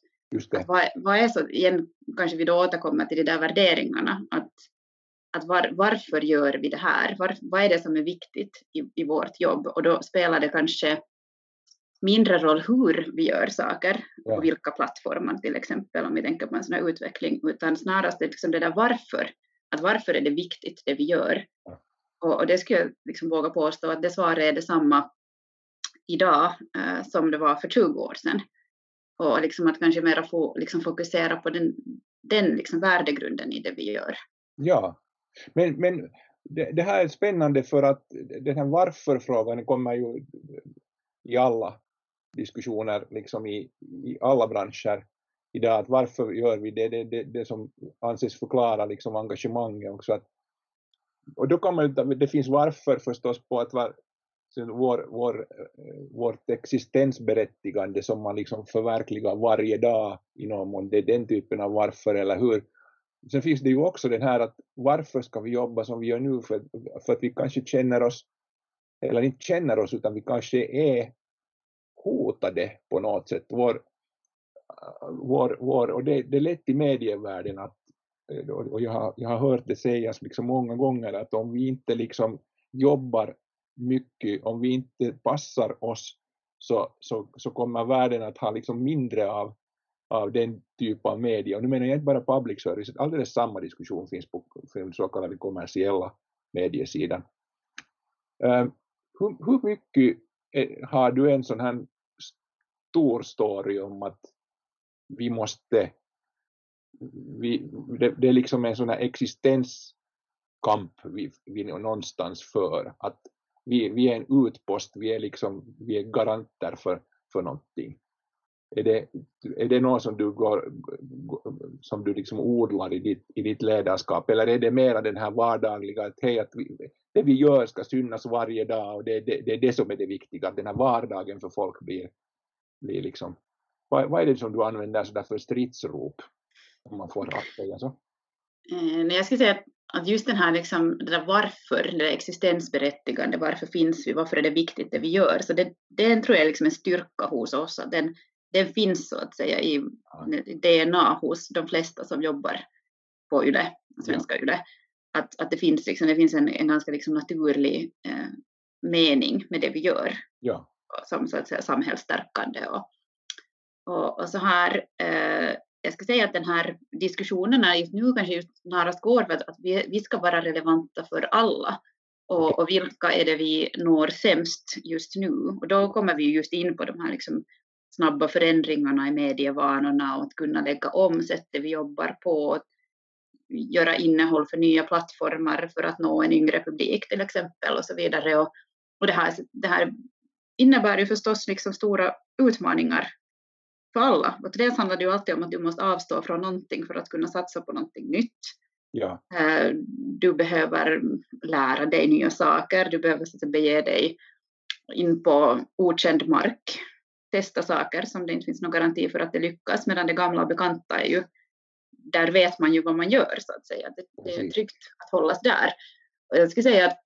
att 0.52 0.68
vad, 0.68 0.90
vad, 0.96 1.18
är 1.18 1.28
så, 1.28 1.50
igen 1.50 1.88
kanske 2.18 2.38
vi 2.38 2.46
då 2.46 2.60
återkommer 2.60 3.06
till 3.06 3.18
de 3.18 3.24
där 3.24 3.40
värderingarna, 3.40 4.26
att 4.32 4.52
att 5.36 5.46
var, 5.46 5.70
varför 5.72 6.22
gör 6.22 6.54
vi 6.54 6.70
det 6.70 6.78
här? 6.78 7.16
Var, 7.20 7.38
vad 7.42 7.64
är 7.64 7.70
det 7.70 7.80
som 7.80 7.98
är 7.98 8.04
viktigt 8.04 8.64
i, 8.74 9.02
i 9.02 9.04
vårt 9.04 9.40
jobb? 9.40 9.68
Och 9.68 9.84
då 9.84 10.02
spelar 10.02 10.40
det 10.40 10.50
kanske 10.50 11.02
mindre 12.02 12.38
roll 12.38 12.62
hur 12.62 13.12
vi 13.14 13.28
gör 13.28 13.48
saker 13.48 14.06
ja. 14.26 14.36
och 14.36 14.44
vilka 14.44 14.72
plattformar 14.72 15.38
till 15.38 15.56
exempel 15.56 16.06
om 16.06 16.14
vi 16.14 16.22
tänker 16.22 16.48
på 16.48 16.56
en 16.56 16.64
sån 16.64 16.76
här 16.76 16.90
utveckling 16.90 17.40
utan 17.44 17.78
snarast 17.78 18.22
liksom 18.22 18.52
det 18.52 18.60
där 18.60 18.74
varför. 18.76 19.32
Att 19.70 19.82
varför 19.82 20.14
är 20.14 20.22
det 20.22 20.30
viktigt 20.30 20.84
det 20.86 20.94
vi 20.94 21.04
gör? 21.04 21.46
Ja. 21.64 21.82
Och, 22.20 22.40
och, 22.40 22.48
det 22.48 22.58
skulle 22.58 22.80
jag 22.80 22.92
liksom 23.06 23.30
våga 23.30 23.50
påstå 23.50 23.92
att 23.92 24.02
det 24.02 24.10
svaret 24.10 24.44
är 24.44 24.54
detsamma 24.54 25.12
idag 26.08 26.54
eh, 26.78 27.04
som 27.04 27.32
det 27.32 27.38
var 27.38 27.56
för 27.56 27.70
20 27.70 28.00
år 28.00 28.14
sedan. 28.14 28.42
Och 29.18 29.42
liksom 29.42 29.68
att 29.68 29.80
kanske 29.80 30.02
mera 30.02 30.24
få, 30.24 30.58
liksom 30.58 30.82
fokusera 30.82 31.36
på 31.36 31.50
den, 31.50 31.76
den 32.24 32.46
liksom 32.46 32.80
värdegrunden 32.80 33.52
i 33.52 33.60
det 33.60 33.72
vi 33.72 33.92
gör. 33.92 34.16
Ja, 34.56 35.02
men, 35.54 35.76
men 35.76 36.10
det, 36.44 36.72
det, 36.72 36.82
här 36.82 37.04
är 37.04 37.08
spännande 37.08 37.64
för 37.64 37.84
att 37.84 38.06
den 38.40 38.58
här 38.58 38.66
varför-frågan 38.66 39.66
kommer 39.66 39.94
ju 39.94 40.26
i 41.24 41.38
alla 41.38 41.82
diskussioner 42.38 43.08
liksom 43.10 43.46
i, 43.46 43.72
i 44.04 44.18
alla 44.22 44.48
branscher 44.48 45.06
idag, 45.54 45.80
att 45.80 45.90
varför 45.90 46.32
gör 46.32 46.58
vi 46.58 46.72
det, 46.72 46.90
det, 46.90 47.04
det, 47.04 47.24
det 47.24 47.46
som 47.46 47.72
anses 48.00 48.40
förklara 48.40 48.86
liksom 48.86 49.16
engagemanget 49.16 49.92
också. 49.92 50.14
Att, 50.14 50.24
och 51.36 51.48
då 51.48 51.58
kan 51.58 51.76
man 51.76 51.94
det 52.20 52.28
finns 52.28 52.48
varför 52.48 52.98
förstås 52.98 53.48
på 53.48 53.60
att 53.60 53.74
var, 53.74 53.96
vår, 54.58 55.08
vår, 55.10 55.48
eh, 55.78 56.02
vårt 56.12 56.50
existensberättigande 56.50 58.04
som 58.04 58.22
man 58.22 58.36
liksom 58.36 58.66
förverkligar 58.66 59.36
varje 59.36 59.78
dag 59.78 60.20
i 60.34 60.48
någon 60.48 60.68
mån, 60.68 60.90
det 60.90 60.98
är 60.98 61.02
den 61.02 61.28
typen 61.28 61.62
av 61.62 61.72
varför 61.72 62.16
eller 62.16 62.40
hur. 62.40 62.64
Sen 63.32 63.42
finns 63.42 63.62
det 63.62 63.70
ju 63.70 63.78
också 63.78 64.10
den 64.10 64.22
här 64.22 64.40
att 64.40 64.56
varför 64.74 65.22
ska 65.22 65.40
vi 65.40 65.52
jobba 65.52 65.84
som 65.84 66.00
vi 66.00 66.08
gör 66.08 66.20
nu 66.20 66.42
för, 66.42 66.62
för 67.06 67.14
att 67.14 67.24
vi 67.24 67.30
kanske 67.30 67.66
känner 67.66 68.04
oss, 68.04 68.26
eller 69.02 69.22
inte 69.22 69.46
känner 69.46 69.80
oss 69.80 69.94
utan 69.94 70.14
vi 70.14 70.22
kanske 70.22 70.66
är 70.66 71.12
hotade 71.96 72.72
på 72.90 73.00
något 73.00 73.30
sätt. 73.30 73.46
Vår, 73.50 73.76
eh, 74.82 75.10
vår, 75.12 75.58
vår, 75.60 75.88
och 75.88 76.04
det, 76.04 76.22
det 76.24 76.38
är 76.38 76.42
lätt 76.42 76.70
i 76.70 76.74
medievärlden 76.74 77.60
att, 77.60 77.76
eh, 78.32 78.50
och 78.50 78.82
jag 78.82 78.92
har, 78.92 79.14
jag 79.18 79.30
har 79.30 79.38
hört 79.38 79.64
det 79.66 79.76
sägas 79.76 80.22
liksom 80.22 80.46
många 80.46 80.76
gånger 80.76 81.14
att 81.14 81.34
om 81.34 81.52
vi 81.52 81.68
inte 81.68 81.96
liksom 81.96 82.40
jobbar 82.72 83.36
mycket, 83.76 84.44
om 84.44 84.60
vi 84.60 84.74
inte 84.74 85.18
passar 85.24 85.84
oss 85.84 86.18
så, 86.58 86.96
så, 87.00 87.30
så 87.38 87.52
kommer 87.52 87.86
världen 87.86 88.24
att 88.24 88.38
ha 88.38 88.52
liksom 88.52 88.84
mindre 88.84 89.32
av 89.32 89.56
av 90.08 90.32
den 90.32 90.62
typ 90.80 91.06
av 91.06 91.22
media. 91.22 91.58
Och 91.58 91.64
nu 91.64 91.70
menar 91.70 91.86
jag 91.86 91.96
inte 91.96 92.06
bara 92.06 92.40
public 92.40 92.62
service, 92.62 92.96
alldeles 92.96 93.34
samma 93.34 93.60
diskussion 93.60 94.08
finns 94.08 94.26
på 94.26 94.46
den 94.74 94.94
så 94.94 95.08
kallade 95.08 95.38
kommersiella 95.38 96.16
mediesidan. 96.54 97.24
Uh, 98.44 98.52
ehm, 98.52 98.72
hur, 99.20 99.46
hur 99.46 99.60
mycket 99.64 100.18
är, 100.52 100.86
har 100.86 101.12
du 101.12 101.32
en 101.32 101.44
sån 101.44 101.60
här 101.60 101.86
stor 102.90 103.22
story 103.22 103.80
om 103.80 104.04
att 104.04 104.20
vi 105.08 105.30
måste, 105.30 105.92
vi, 107.40 107.70
det, 108.00 108.16
det 108.18 108.28
är 108.28 108.34
liksom 108.34 108.66
en 108.66 108.76
sån 108.76 108.90
här 108.90 109.00
existenskamp 109.00 109.96
vi, 111.04 111.32
vi 111.46 111.64
någonstans 111.64 112.44
för, 112.44 112.94
att 112.98 113.22
vi, 113.66 113.90
vi 113.90 114.08
är 114.08 114.16
en 114.16 114.46
utpost, 114.48 114.94
vi 114.96 115.14
är 115.14 115.20
liksom, 115.20 115.76
vi 115.80 115.98
är 115.98 116.04
garanter 116.04 116.76
för, 116.76 117.02
för 117.34 117.42
någonting. 117.42 117.98
Är 118.76 118.84
det, 118.84 119.08
är 119.58 119.66
det 119.66 119.80
något 119.80 120.04
som 120.04 120.18
du, 120.18 120.32
går, 120.32 120.74
som 121.82 122.04
du 122.04 122.14
liksom 122.14 122.40
odlar 122.40 122.94
i 122.94 123.00
ditt, 123.00 123.26
i 123.36 123.42
ditt 123.42 123.62
ledarskap 123.62 124.30
eller 124.30 124.48
är 124.48 124.60
det 124.60 124.72
mera 124.72 125.02
den 125.02 125.18
här 125.18 125.32
vardagliga 125.32 126.06
att, 126.06 126.20
hej, 126.22 126.40
att 126.40 126.52
vi, 126.54 126.78
det 127.14 127.24
vi 127.24 127.34
gör 127.34 127.66
ska 127.66 127.84
synas 127.84 128.26
varje 128.26 128.66
dag 128.66 128.96
och 128.96 129.04
det, 129.04 129.20
det, 129.20 129.42
det 129.42 129.54
är 129.54 129.58
det 129.58 129.74
som 129.74 129.92
är 129.92 129.96
det 129.96 130.06
viktiga, 130.06 130.48
att 130.48 130.56
den 130.56 130.68
här 130.68 130.74
vardagen 130.74 131.40
för 131.40 131.50
folk 131.50 131.80
blir, 131.80 132.10
blir 132.82 133.02
liksom, 133.02 133.36
vad, 133.90 134.10
vad 134.10 134.22
är 134.22 134.26
det 134.26 134.38
som 134.38 134.52
du 134.52 134.64
använder 134.64 135.04
sådär 135.04 135.24
för 135.24 135.38
stridsrop? 135.38 136.22
Om 136.84 136.98
man 136.98 137.10
får 137.10 137.30
säga 137.56 137.80
så. 137.80 138.00
Eh, 138.72 139.02
jag 139.02 139.26
skulle 139.26 139.38
säga 139.38 139.52
att 139.52 139.66
just 140.04 140.26
den 140.26 140.36
här 140.36 140.52
liksom, 140.52 140.98
det 140.98 141.12
där 141.12 141.26
varför, 141.26 141.84
det 141.84 141.98
där 141.98 142.06
existensberättigande, 142.06 143.38
varför 143.38 143.66
finns 143.66 144.08
vi, 144.08 144.14
varför 144.14 144.38
är 144.38 144.42
det 144.42 144.50
viktigt 144.50 144.92
det 144.92 145.00
vi 145.00 145.08
gör, 145.08 145.40
så 145.40 145.54
det, 145.54 145.74
det 145.90 146.22
tror 146.22 146.36
jag 146.36 146.44
är 146.44 146.48
liksom 146.48 146.66
en 146.66 146.72
styrka 146.72 147.26
hos 147.26 147.54
oss, 147.54 147.80
att 147.80 147.92
den, 147.92 148.16
den 148.54 148.74
finns 148.74 149.10
så 149.10 149.18
att 149.18 149.36
säga 149.36 149.60
i 149.60 149.84
DNA 150.62 151.14
hos 151.14 151.50
de 151.50 151.68
flesta 151.68 152.04
som 152.04 152.22
jobbar 152.22 152.66
på 153.30 153.46
YLE, 153.46 153.72
svenska 154.06 154.38
YLE. 154.38 154.64
Att, 155.14 155.42
att 155.42 155.52
det 155.52 155.58
finns, 155.58 155.88
liksom, 155.88 156.08
det 156.08 156.16
finns 156.16 156.34
en, 156.34 156.50
en 156.50 156.68
ganska 156.68 156.92
liksom 156.92 157.14
naturlig 157.14 157.92
eh, 158.08 158.28
mening 158.82 159.46
med 159.50 159.62
det 159.62 159.70
vi 159.70 159.80
gör. 159.80 160.18
Ja. 160.40 160.72
Som 161.06 161.28
så 161.28 161.38
att 161.38 161.48
säga 161.48 161.62
samhällsstärkande. 161.62 162.68
Och, 162.68 162.92
och, 163.86 164.20
och 164.20 164.30
så 164.30 164.38
här, 164.38 164.86
eh, 164.98 165.56
jag 165.82 165.94
ska 165.94 166.06
säga 166.06 166.26
att 166.26 166.34
den 166.34 166.46
här 166.46 166.78
diskussionerna 167.00 167.78
just 167.78 167.94
nu 167.94 168.14
kanske 168.14 168.34
just 168.34 168.62
snarast 168.62 169.02
går 169.02 169.24
för 169.24 169.34
att, 169.34 169.50
att 169.50 169.58
vi, 169.60 169.86
vi 169.90 170.00
ska 170.00 170.18
vara 170.18 170.42
relevanta 170.42 171.06
för 171.10 171.22
alla. 171.22 171.82
Och, 172.28 172.60
och, 172.60 172.70
vilka 172.70 173.12
är 173.12 173.26
det 173.26 173.36
vi 173.36 173.70
når 173.78 174.08
sämst 174.08 174.78
just 174.84 175.16
nu? 175.16 175.32
Och 175.32 175.68
då 175.68 175.94
kommer 175.94 176.16
vi 176.16 176.32
just 176.32 176.54
in 176.54 176.78
på 176.78 176.86
de 176.86 177.00
här 177.00 177.12
liksom 177.12 177.44
snabba 177.96 178.28
förändringarna 178.28 179.08
i 179.08 179.12
medievanorna 179.12 180.18
och 180.18 180.24
att 180.24 180.36
kunna 180.36 180.62
lägga 180.62 180.90
om 180.90 181.24
sättet 181.24 181.64
vi 181.64 181.70
jobbar 181.70 182.18
på, 182.24 182.62
göra 183.50 183.96
innehåll 183.96 184.48
för 184.48 184.58
nya 184.58 184.84
plattformar 184.84 185.70
för 185.74 185.84
att 185.84 186.00
nå 186.00 186.24
en 186.24 186.34
yngre 186.34 186.64
publik 186.64 187.10
till 187.10 187.22
exempel 187.22 187.78
och 187.78 187.86
så 187.86 187.96
vidare. 187.96 188.38
Och, 188.38 188.52
och 189.00 189.08
det, 189.08 189.14
här, 189.14 189.34
det 189.52 189.68
här 189.68 189.94
innebär 190.58 190.98
ju 190.98 191.06
förstås 191.06 191.48
liksom 191.48 191.74
stora 191.74 192.14
utmaningar 192.42 193.08
för 193.96 194.02
alla. 194.02 194.40
Och 194.44 194.52
dels 194.54 194.78
handlar 194.78 194.98
det 194.98 195.04
ju 195.04 195.12
alltid 195.12 195.36
om 195.36 195.44
att 195.44 195.52
du 195.52 195.60
måste 195.60 195.84
avstå 195.84 196.22
från 196.22 196.42
någonting 196.42 196.86
för 196.86 196.96
att 196.96 197.10
kunna 197.10 197.28
satsa 197.28 197.62
på 197.62 197.72
någonting 197.72 198.12
nytt. 198.12 198.40
Ja. 198.92 199.24
Eh, 199.36 199.72
du 199.98 200.34
behöver 200.34 201.02
lära 201.44 201.86
dig 201.86 202.08
nya 202.08 202.30
saker, 202.30 202.90
du 202.90 203.00
behöver 203.00 203.26
så 203.26 203.38
att 203.42 203.52
bege 203.52 203.82
dig 203.82 204.18
in 204.94 205.24
på 205.24 205.60
okänd 205.76 206.28
mark 206.28 206.80
testa 207.32 207.62
saker 207.62 208.06
som 208.06 208.26
det 208.26 208.34
inte 208.34 208.46
finns 208.46 208.62
någon 208.62 208.72
garanti 208.72 209.10
för 209.10 209.20
att 209.20 209.34
det 209.34 209.40
lyckas, 209.40 209.88
medan 209.88 210.08
det 210.08 210.14
gamla 210.14 210.42
och 210.42 210.48
bekanta 210.48 211.00
är 211.00 211.10
ju 211.10 211.24
där 211.92 212.32
vet 212.32 212.60
man 212.60 212.74
ju 212.74 212.82
vad 212.82 212.96
man 212.96 213.10
gör 213.10 213.38
så 213.40 213.54
att 213.54 213.68
säga. 213.68 213.90
Det, 213.98 214.24
det 214.24 214.36
är 214.36 214.52
tryggt 214.52 214.78
att 214.98 215.12
hållas 215.12 215.42
där. 215.42 215.74
Och 216.30 216.38
jag 216.38 216.52
skulle 216.52 216.64
säga 216.64 216.88
att 216.88 217.00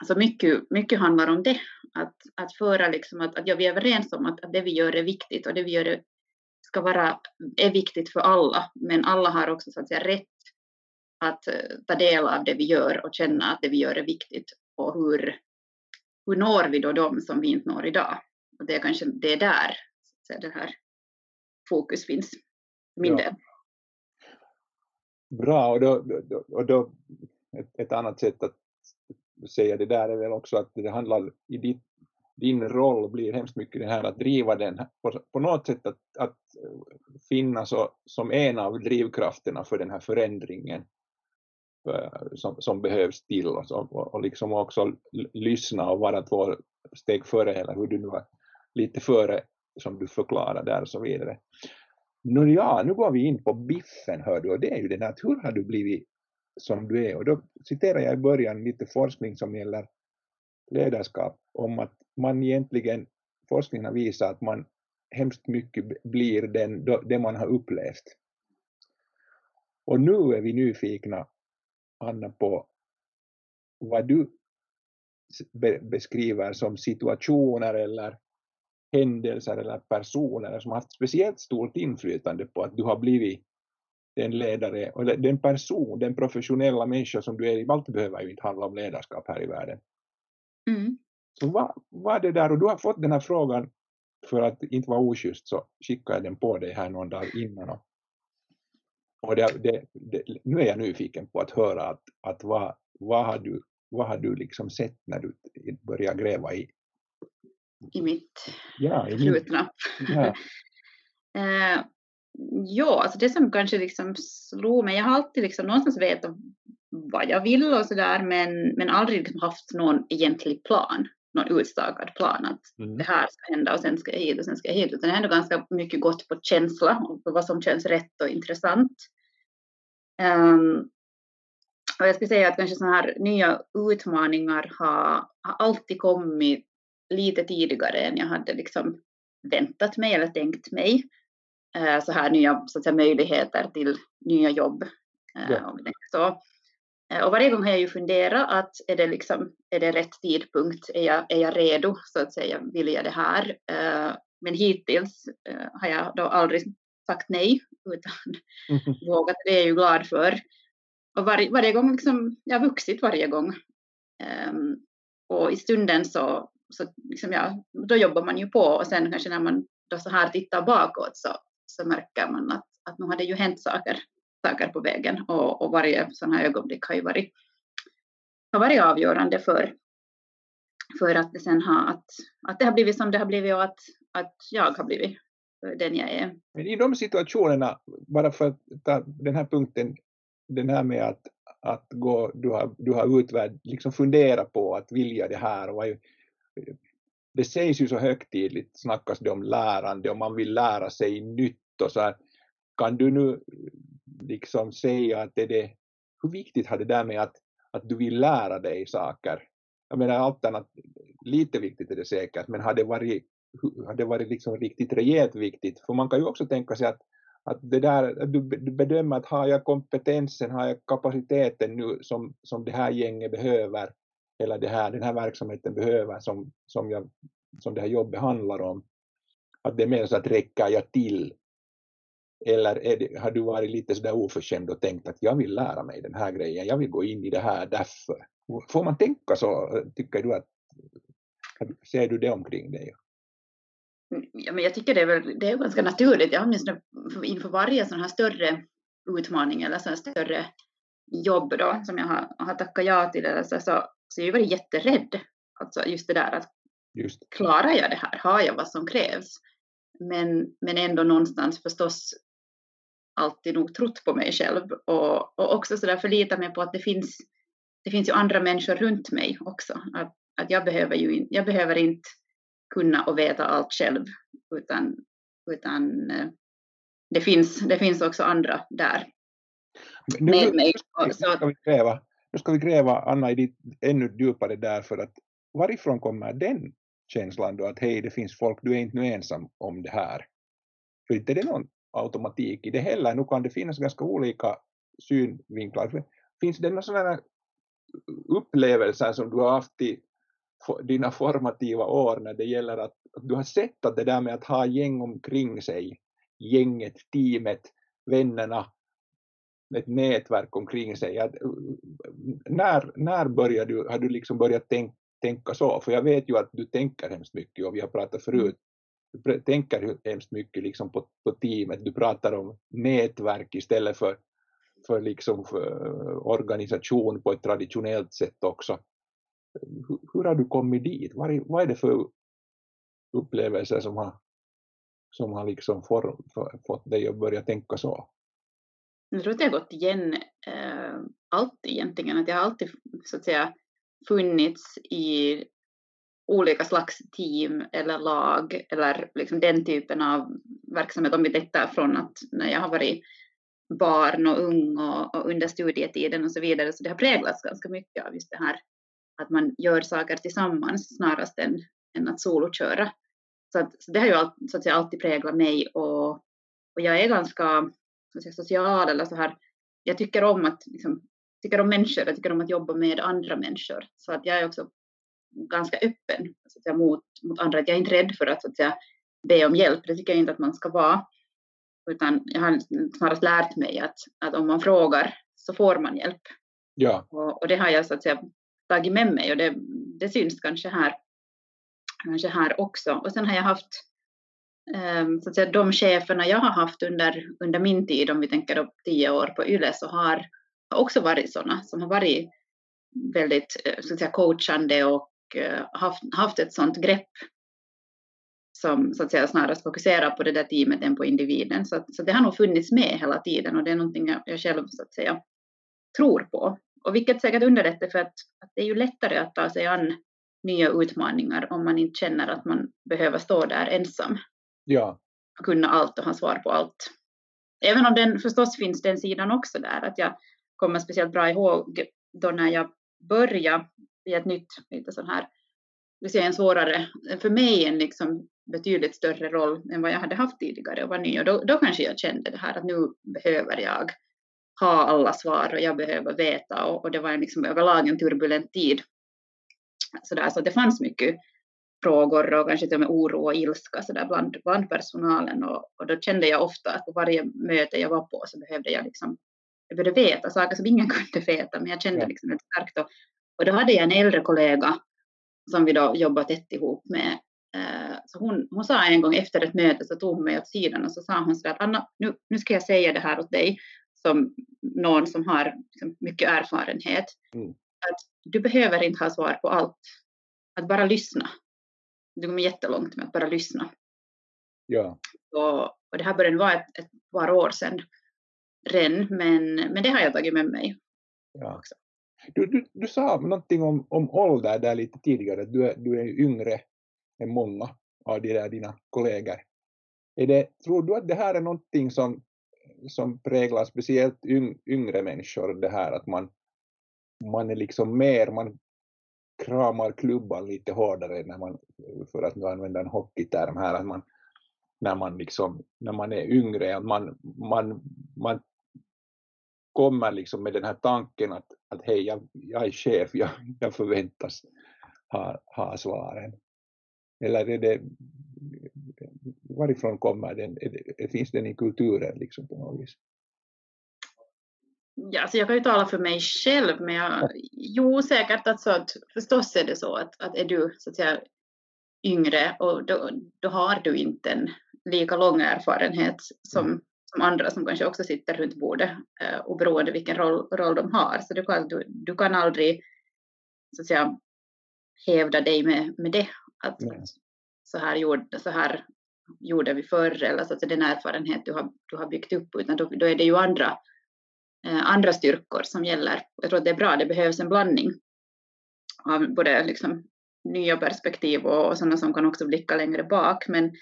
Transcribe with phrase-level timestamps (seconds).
[0.00, 1.60] alltså mycket, mycket handlar om det,
[1.94, 4.70] att, att föra liksom att, att ja, vi är överens om att, att det vi
[4.70, 6.02] gör är viktigt och det vi gör
[6.66, 7.20] ska vara,
[7.56, 10.26] är viktigt för alla, men alla har också så att säga rätt
[11.18, 14.06] att uh, ta del av det vi gör och känna att det vi gör är
[14.06, 15.40] viktigt och hur,
[16.26, 18.18] hur når vi då dem som vi inte når idag?
[18.58, 19.76] Och det är kanske det är där
[20.22, 20.70] så det här
[21.68, 22.30] fokus finns,
[22.96, 23.24] min ja.
[23.24, 23.34] del.
[25.30, 26.04] Bra, och då,
[26.48, 26.92] och då
[27.58, 28.56] ett, ett, annat sätt att
[29.50, 31.82] säga det där är väl också att det handlar i ditt,
[32.36, 35.98] din roll blir hemskt mycket det här att driva den på, på något sätt att,
[36.18, 40.84] att eh, finnas och, som en av drivkrafterna för den här förändringen
[41.88, 44.92] eh, som, som behövs till och, och, och liksom också
[45.32, 46.56] lyssna och vara två
[46.96, 48.26] steg före eller hur du nu var
[48.74, 49.40] lite före
[49.80, 51.38] som du förklarar där och så vidare.
[52.22, 55.08] Nu, ja, nu går vi in på biffen hör du och det är ju det
[55.08, 56.08] att hur har du blivit
[56.56, 59.88] som du är och då citerar jag i början lite forskning som gäller
[60.70, 63.06] ledarskap om att man egentligen,
[63.48, 64.66] forskningen har visat att man
[65.10, 68.16] hemskt mycket blir den, det man har upplevt.
[69.84, 71.26] Och nu är vi nyfikna,
[71.98, 72.66] Anna, på
[73.78, 74.30] vad du
[75.80, 78.18] beskriver som situationer eller
[78.92, 83.44] händelser eller personer som har haft speciellt stort inflytande på att du har blivit
[84.16, 88.42] den ledare, eller den person, den professionella människa som du är, allt behöver ju inte
[88.42, 89.80] handla om ledarskap här i världen.
[90.70, 90.98] Mm.
[91.40, 93.70] Så vad, vad det där, och du har fått den här frågan
[94.30, 97.68] för att inte vara oschysst så skickade jag den på dig här någon dag innan.
[97.68, 97.86] Och,
[99.22, 103.26] och det, det, det, nu är jag nyfiken på att höra att, att vad, vad,
[103.26, 105.36] har du, vad har du liksom sett när du
[105.82, 106.70] börjar gräva i
[107.92, 109.70] i mitt ja, i förflutna.
[110.08, 110.26] Ja.
[111.40, 111.84] eh,
[112.66, 116.36] ja, alltså det som kanske liksom slog mig, jag har alltid liksom någonstans vetat
[116.90, 122.14] vad jag vill och sådär men, men aldrig liksom haft någon egentlig plan, någon utstakad
[122.14, 122.98] plan att mm.
[122.98, 125.00] det här ska hända och sen ska jag hit och sen ska jag hit, utan
[125.00, 128.28] det har ändå ganska mycket gått på känsla och på vad som känns rätt och
[128.28, 128.96] intressant.
[130.22, 130.90] Um,
[132.00, 136.66] och jag skulle säga att kanske sådana här nya utmaningar har, har alltid kommit
[137.10, 139.00] lite tidigare än jag hade liksom
[139.50, 141.04] väntat mig eller tänkt mig.
[141.74, 144.82] Eh, så här nya så att säga, möjligheter till nya jobb.
[145.38, 145.78] Eh, ja.
[146.12, 146.40] Så.
[147.14, 150.20] Eh, och varje gång har jag ju funderat att är det, liksom, är det rätt
[150.22, 150.90] tidpunkt?
[150.94, 152.60] Är jag, är jag redo så att säga?
[152.72, 153.58] Vill jag det här?
[154.40, 155.24] Men hittills
[155.80, 156.62] har jag då aldrig
[157.06, 157.60] sagt nej
[157.90, 158.12] utan
[158.68, 158.98] mm.
[159.06, 159.36] vågat.
[159.44, 160.40] Det är jag ju glad för.
[161.18, 163.54] Och varje, varje gång liksom, jag har vuxit varje gång.
[164.48, 164.76] Um,
[165.28, 169.28] och i stunden så så liksom, ja, då jobbar man ju på och sen kanske
[169.28, 171.28] när man då så här tittar bakåt så,
[171.74, 173.98] så märker man att, att nu har det ju hänt saker,
[174.46, 177.32] saker på vägen och, och varje sån här ögonblick har ju varit,
[178.52, 179.74] har varit avgörande för,
[180.98, 182.04] för att det sen har, att,
[182.48, 183.78] att det har blivit som det har blivit och att,
[184.12, 185.18] att jag har blivit
[185.78, 186.34] den jag är.
[186.54, 189.96] Men i de situationerna, bara för att ta den här punkten,
[190.48, 191.26] den här med att,
[191.60, 195.84] att gå, du har, du har utvärd, liksom fundera på att vilja det här och
[197.34, 201.63] det sägs ju så högtidligt, snackas det om lärande och man vill lära sig nytt
[201.82, 202.16] och så här.
[202.76, 203.40] Kan du nu
[204.20, 205.70] liksom säga att det är det,
[206.22, 207.36] hur viktigt har det där med att,
[207.70, 209.42] att du vill lära dig saker?
[209.88, 210.68] Jag menar allt annat,
[211.24, 213.26] lite viktigt är det säkert, men har det varit,
[213.86, 215.80] har det varit liksom riktigt rejält viktigt?
[215.86, 217.00] För man kan ju också tänka sig att,
[217.42, 222.34] att det där, att du bedömer att har jag kompetensen, har jag kapaciteten nu som,
[222.42, 223.90] som det här gänget behöver
[224.38, 227.10] eller det här, den här verksamheten behöver som, som, jag,
[227.60, 228.84] som det här jobbet handlar om.
[229.62, 231.34] Att det är mer så att räcker jag till?
[232.46, 236.02] Eller det, har du varit lite sådär oförskämd och tänkt att jag vill lära mig
[236.02, 238.26] den här grejen, jag vill gå in i det här därför.
[238.68, 240.46] Får man tänka så, tycker du att,
[241.90, 242.92] ser du det omkring dig?
[244.32, 246.32] Ja, men jag tycker det är, väl, det är ganska naturligt.
[246.32, 248.62] Jag har inför varje sån här större
[249.18, 250.46] utmaning eller sån här större
[251.06, 254.32] jobb då, som jag har, har tackat ja till, eller så, så, så jag har
[254.32, 255.20] varit jätterädd.
[255.60, 256.52] Alltså just det där att
[256.94, 257.30] just.
[257.30, 258.18] klarar jag det här?
[258.18, 259.36] Har jag vad som krävs?
[260.00, 262.14] Men, men ändå någonstans förstås
[263.14, 266.72] alltid nog trott på mig själv och, och också så där förlita mig på att
[266.72, 267.18] det finns,
[267.84, 269.80] det finns ju andra människor runt mig också.
[269.94, 272.08] Att, att jag, behöver ju jag behöver inte
[272.74, 274.04] kunna och veta allt själv
[274.56, 274.96] utan,
[275.50, 276.26] utan eh,
[277.10, 279.06] det, finns, det finns också andra där
[280.20, 280.72] nu, med mig.
[281.06, 282.00] Nu ska, vi gräva,
[282.32, 285.12] nu ska vi gräva, Anna, i ditt, ännu djupare där för att
[285.52, 286.72] varifrån kommer den
[287.06, 290.26] känslan då att hej, det finns folk, du är inte nu ensam om det här?
[291.06, 293.14] För inte det någon automatik i det heller.
[293.14, 294.56] Nu kan det finnas ganska olika
[294.98, 296.04] synvinklar.
[296.40, 297.20] Finns det några sådana
[298.28, 300.00] upplevelser som du har haft i
[300.82, 304.34] dina formativa år när det gäller att, att du har sett att det där med
[304.34, 306.00] att ha gäng omkring sig,
[306.38, 307.60] gänget, teamet,
[308.06, 308.66] vännerna,
[309.74, 311.18] ett nätverk omkring sig.
[311.18, 311.34] Att,
[312.44, 315.80] när, när började du, har du liksom börjat tänk, tänka så?
[315.80, 318.58] För jag vet ju att du tänker hemskt mycket och vi har pratat förut,
[319.24, 324.18] du tänker hemskt mycket liksom på, på teamet, du pratar om nätverk istället för,
[324.86, 328.78] för, liksom för organisation på ett traditionellt sätt också.
[329.62, 331.12] Hur, hur har du kommit dit?
[331.14, 332.06] Vad är, vad är det för
[333.12, 334.12] upplevelser som har,
[335.10, 338.08] som har liksom for, för, fått dig att börja tänka så?
[339.08, 340.14] Jag tror att det har gått igen
[340.46, 342.70] eh, alltid egentligen, att jag har alltid
[343.04, 343.54] så att säga
[344.08, 345.44] funnits i
[346.26, 350.36] olika slags team eller lag eller liksom den typen av
[350.74, 353.04] verksamhet om vi tittar från att när jag har varit
[353.78, 357.68] barn och ung och, och, under studietiden och så vidare så det har präglats ganska
[357.68, 358.56] mycket av just det här
[359.22, 361.60] att man gör saker tillsammans snarast än,
[361.98, 362.92] än att soloköra.
[363.52, 366.10] Så, att, så det har ju all, så att säga, alltid präglat mig och,
[366.74, 367.70] och jag är ganska
[368.22, 369.36] säga, social eller så här.
[369.82, 371.02] Jag tycker om att liksom,
[371.42, 373.84] tycker om människor, jag tycker om att jobba med andra människor.
[373.96, 374.70] Så att jag är också
[375.34, 377.58] ganska öppen så att säga, mot, mot andra.
[377.58, 378.74] Jag är inte rädd för att, så att säga,
[379.28, 381.06] be om hjälp, det tycker jag inte att man ska vara.
[381.90, 382.58] Utan jag har
[382.98, 386.22] snarast lärt mig att, att om man frågar så får man hjälp.
[386.74, 387.06] Ja.
[387.10, 388.22] Och, och det har jag så att säga
[388.68, 389.54] tagit med mig och det,
[390.00, 390.94] det syns kanske här,
[392.04, 392.92] kanske här också.
[392.92, 393.84] Och sen har jag haft
[394.72, 398.28] Ehm, så att säga, de cheferna jag har haft under, under min tid, om vi
[398.28, 400.26] tänker upp tio år på YLE, så har
[400.74, 402.28] också varit sådana som har varit
[403.14, 407.08] väldigt eh, så att säga, coachande och eh, haft, haft ett sådant grepp
[408.52, 411.66] som så att säga snarast fokuserar på det där teamet än på individen.
[411.66, 414.40] Så, så det har nog funnits med hela tiden och det är någonting jag, jag
[414.40, 415.20] själv så att säga
[415.96, 416.58] tror på.
[416.84, 418.12] Och vilket säkert underlättar för att,
[418.44, 419.96] att det är ju lättare att ta sig an
[420.42, 424.18] nya utmaningar om man inte känner att man behöver stå där ensam
[424.64, 424.98] ja.
[425.44, 426.90] kunna allt och ha svar på allt.
[427.64, 430.16] Även om den förstås finns den sidan också där, att jag
[430.56, 432.70] kommer speciellt bra ihåg då när jag
[433.08, 433.68] började
[434.04, 435.28] i ett nytt, lite sån här,
[436.00, 436.88] det säga en svårare,
[437.20, 440.98] för mig en liksom betydligt större roll än vad jag hade haft tidigare och var
[440.98, 441.18] ny.
[441.18, 443.90] Och då, då kanske jag kände det här att nu behöver jag
[444.60, 446.64] ha alla svar och jag behöver veta.
[446.64, 448.82] Och, och det var en liksom överlag en turbulent tid.
[450.02, 451.16] Så, där, så det fanns mycket
[451.82, 455.44] frågor och kanske till och med oro och ilska så där bland, bland personalen.
[455.44, 458.70] Och, och då kände jag ofta att på varje möte jag var på så behövde
[458.70, 459.16] jag liksom
[459.68, 461.60] jag behövde veta saker som ingen kunde veta.
[461.60, 462.88] Men jag kände liksom ett starkt och,
[463.38, 464.78] och då hade jag en äldre kollega
[465.50, 467.18] som vi då jobbat tätt ihop med
[467.56, 470.48] eh, så hon, hon sa en gång efter ett möte så tog hon mig åt
[470.48, 473.20] sidan och så sa hon så att Anna nu, nu ska jag säga det här
[473.20, 473.58] åt dig
[474.02, 477.04] som någon som har liksom mycket erfarenhet
[477.34, 477.50] mm.
[477.50, 479.78] att du behöver inte ha svar på allt
[480.60, 481.30] att bara lyssna
[482.14, 483.70] det kommer jättelångt med att bara lyssna.
[484.66, 484.98] Ja.
[485.32, 487.80] Och, och det här började vara ett, ett par år sedan
[488.70, 490.78] redan, men, men det har jag tagit med mig.
[491.32, 491.56] Ja.
[491.56, 491.74] Också.
[492.34, 496.20] Du, du, du sa någonting om, om ålder där lite tidigare, du är, du är
[496.20, 496.60] yngre
[497.18, 497.68] än många
[498.04, 499.36] av de där dina kollegor.
[500.16, 502.22] Är det, tror du att det här är någonting som,
[502.88, 506.30] som präglar speciellt yng, yngre människor, det här att man,
[507.24, 508.58] man är liksom mer, man
[509.44, 511.58] kramar klubban lite hårdare när man,
[512.12, 514.02] för att nu använda en hockeyterm här, att man,
[514.80, 517.82] när man liksom, när man är yngre, att man, man,
[518.16, 518.40] man
[519.74, 523.74] kommer liksom med den här tanken att, att hej, jag, jag är chef, jag, jag
[523.74, 524.44] förväntas
[525.08, 526.32] ha, ha svaren.
[527.24, 527.80] Eller är det,
[529.42, 530.54] varifrån kommer den,
[530.98, 532.96] det, finns den i kulturen liksom på något vis?
[534.94, 538.70] Ja, alltså jag kan ju tala för mig själv, men jag, jo säkert att, så
[538.70, 541.20] att förstås är det så att, att är du så att säga
[542.02, 543.10] yngre och då,
[543.40, 544.50] då har du inte en
[544.84, 546.80] lika lång erfarenhet som, mm.
[547.14, 548.90] Som andra som kanske också sitter runt bordet
[549.20, 551.18] eh, oberoende vilken roll, roll de har.
[551.18, 552.82] Så du kan, du, du kan aldrig
[553.76, 554.18] så att säga
[555.06, 556.28] hävda dig med, med det.
[556.64, 557.02] Att mm.
[557.64, 558.86] så, här gjorde, så här
[559.40, 562.76] gjorde vi förr eller så att den erfarenhet du har, du har byggt upp utan
[562.76, 563.78] då, då är det ju andra
[564.66, 566.22] Eh, andra styrkor som gäller.
[566.42, 567.92] Jag tror att det är bra, det behövs en blandning
[569.04, 570.04] av både liksom
[570.44, 573.48] nya perspektiv och, och sådana som kan också blicka längre bak.
[573.48, 573.72] Men,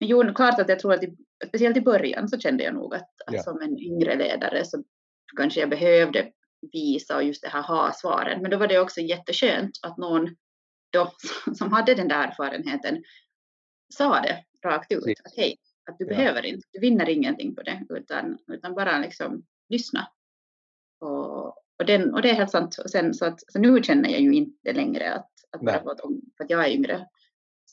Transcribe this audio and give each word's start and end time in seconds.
men 0.00 0.08
jo, 0.08 0.34
klart 0.34 0.60
att 0.60 0.68
jag 0.68 0.78
tror 0.78 0.92
att 0.92 1.04
i, 1.04 1.16
speciellt 1.48 1.76
i 1.76 1.80
början 1.80 2.28
så 2.28 2.38
kände 2.38 2.64
jag 2.64 2.74
nog 2.74 2.94
att, 2.94 3.10
att 3.26 3.34
ja. 3.34 3.42
som 3.42 3.60
en 3.60 3.78
yngre 3.78 4.16
ledare 4.16 4.64
så 4.64 4.84
kanske 5.36 5.60
jag 5.60 5.70
behövde 5.70 6.32
visa 6.72 7.16
och 7.16 7.24
just 7.24 7.42
det 7.42 7.48
här 7.48 7.62
ha 7.62 7.92
svaren. 7.92 8.42
Men 8.42 8.50
då 8.50 8.56
var 8.56 8.66
det 8.66 8.78
också 8.78 9.00
jätteskönt 9.00 9.70
att 9.82 9.98
någon 9.98 10.36
då, 10.92 11.12
som 11.54 11.72
hade 11.72 11.94
den 11.94 12.08
där 12.08 12.28
erfarenheten 12.28 13.04
sa 13.94 14.20
det 14.20 14.44
rakt 14.64 14.92
ut. 14.92 15.20
Att 15.24 15.36
hej, 15.36 15.56
Att 15.90 15.98
du 15.98 16.04
ja. 16.04 16.08
behöver 16.08 16.46
inte, 16.46 16.68
du 16.72 16.80
vinner 16.80 17.08
ingenting 17.08 17.54
på 17.54 17.62
det 17.62 17.86
utan, 17.88 18.38
utan 18.52 18.74
bara 18.74 18.98
liksom 18.98 19.46
lyssna. 19.68 20.08
Och, 21.00 21.46
och, 21.46 21.86
den, 21.86 22.14
och 22.14 22.22
det 22.22 22.30
är 22.30 22.34
helt 22.34 22.50
sant. 22.50 22.78
Och 22.84 22.90
sen, 22.90 23.14
så, 23.14 23.24
att, 23.24 23.52
så 23.52 23.58
nu 23.58 23.82
känner 23.82 24.10
jag 24.10 24.20
ju 24.20 24.32
inte 24.32 24.72
längre 24.72 25.14
att, 25.14 25.30
att 25.50 25.60
bara 25.60 25.82
för 25.82 25.90
att, 25.90 26.00
för 26.36 26.44
att 26.44 26.50
jag 26.50 26.66
är 26.66 26.70
yngre 26.70 27.06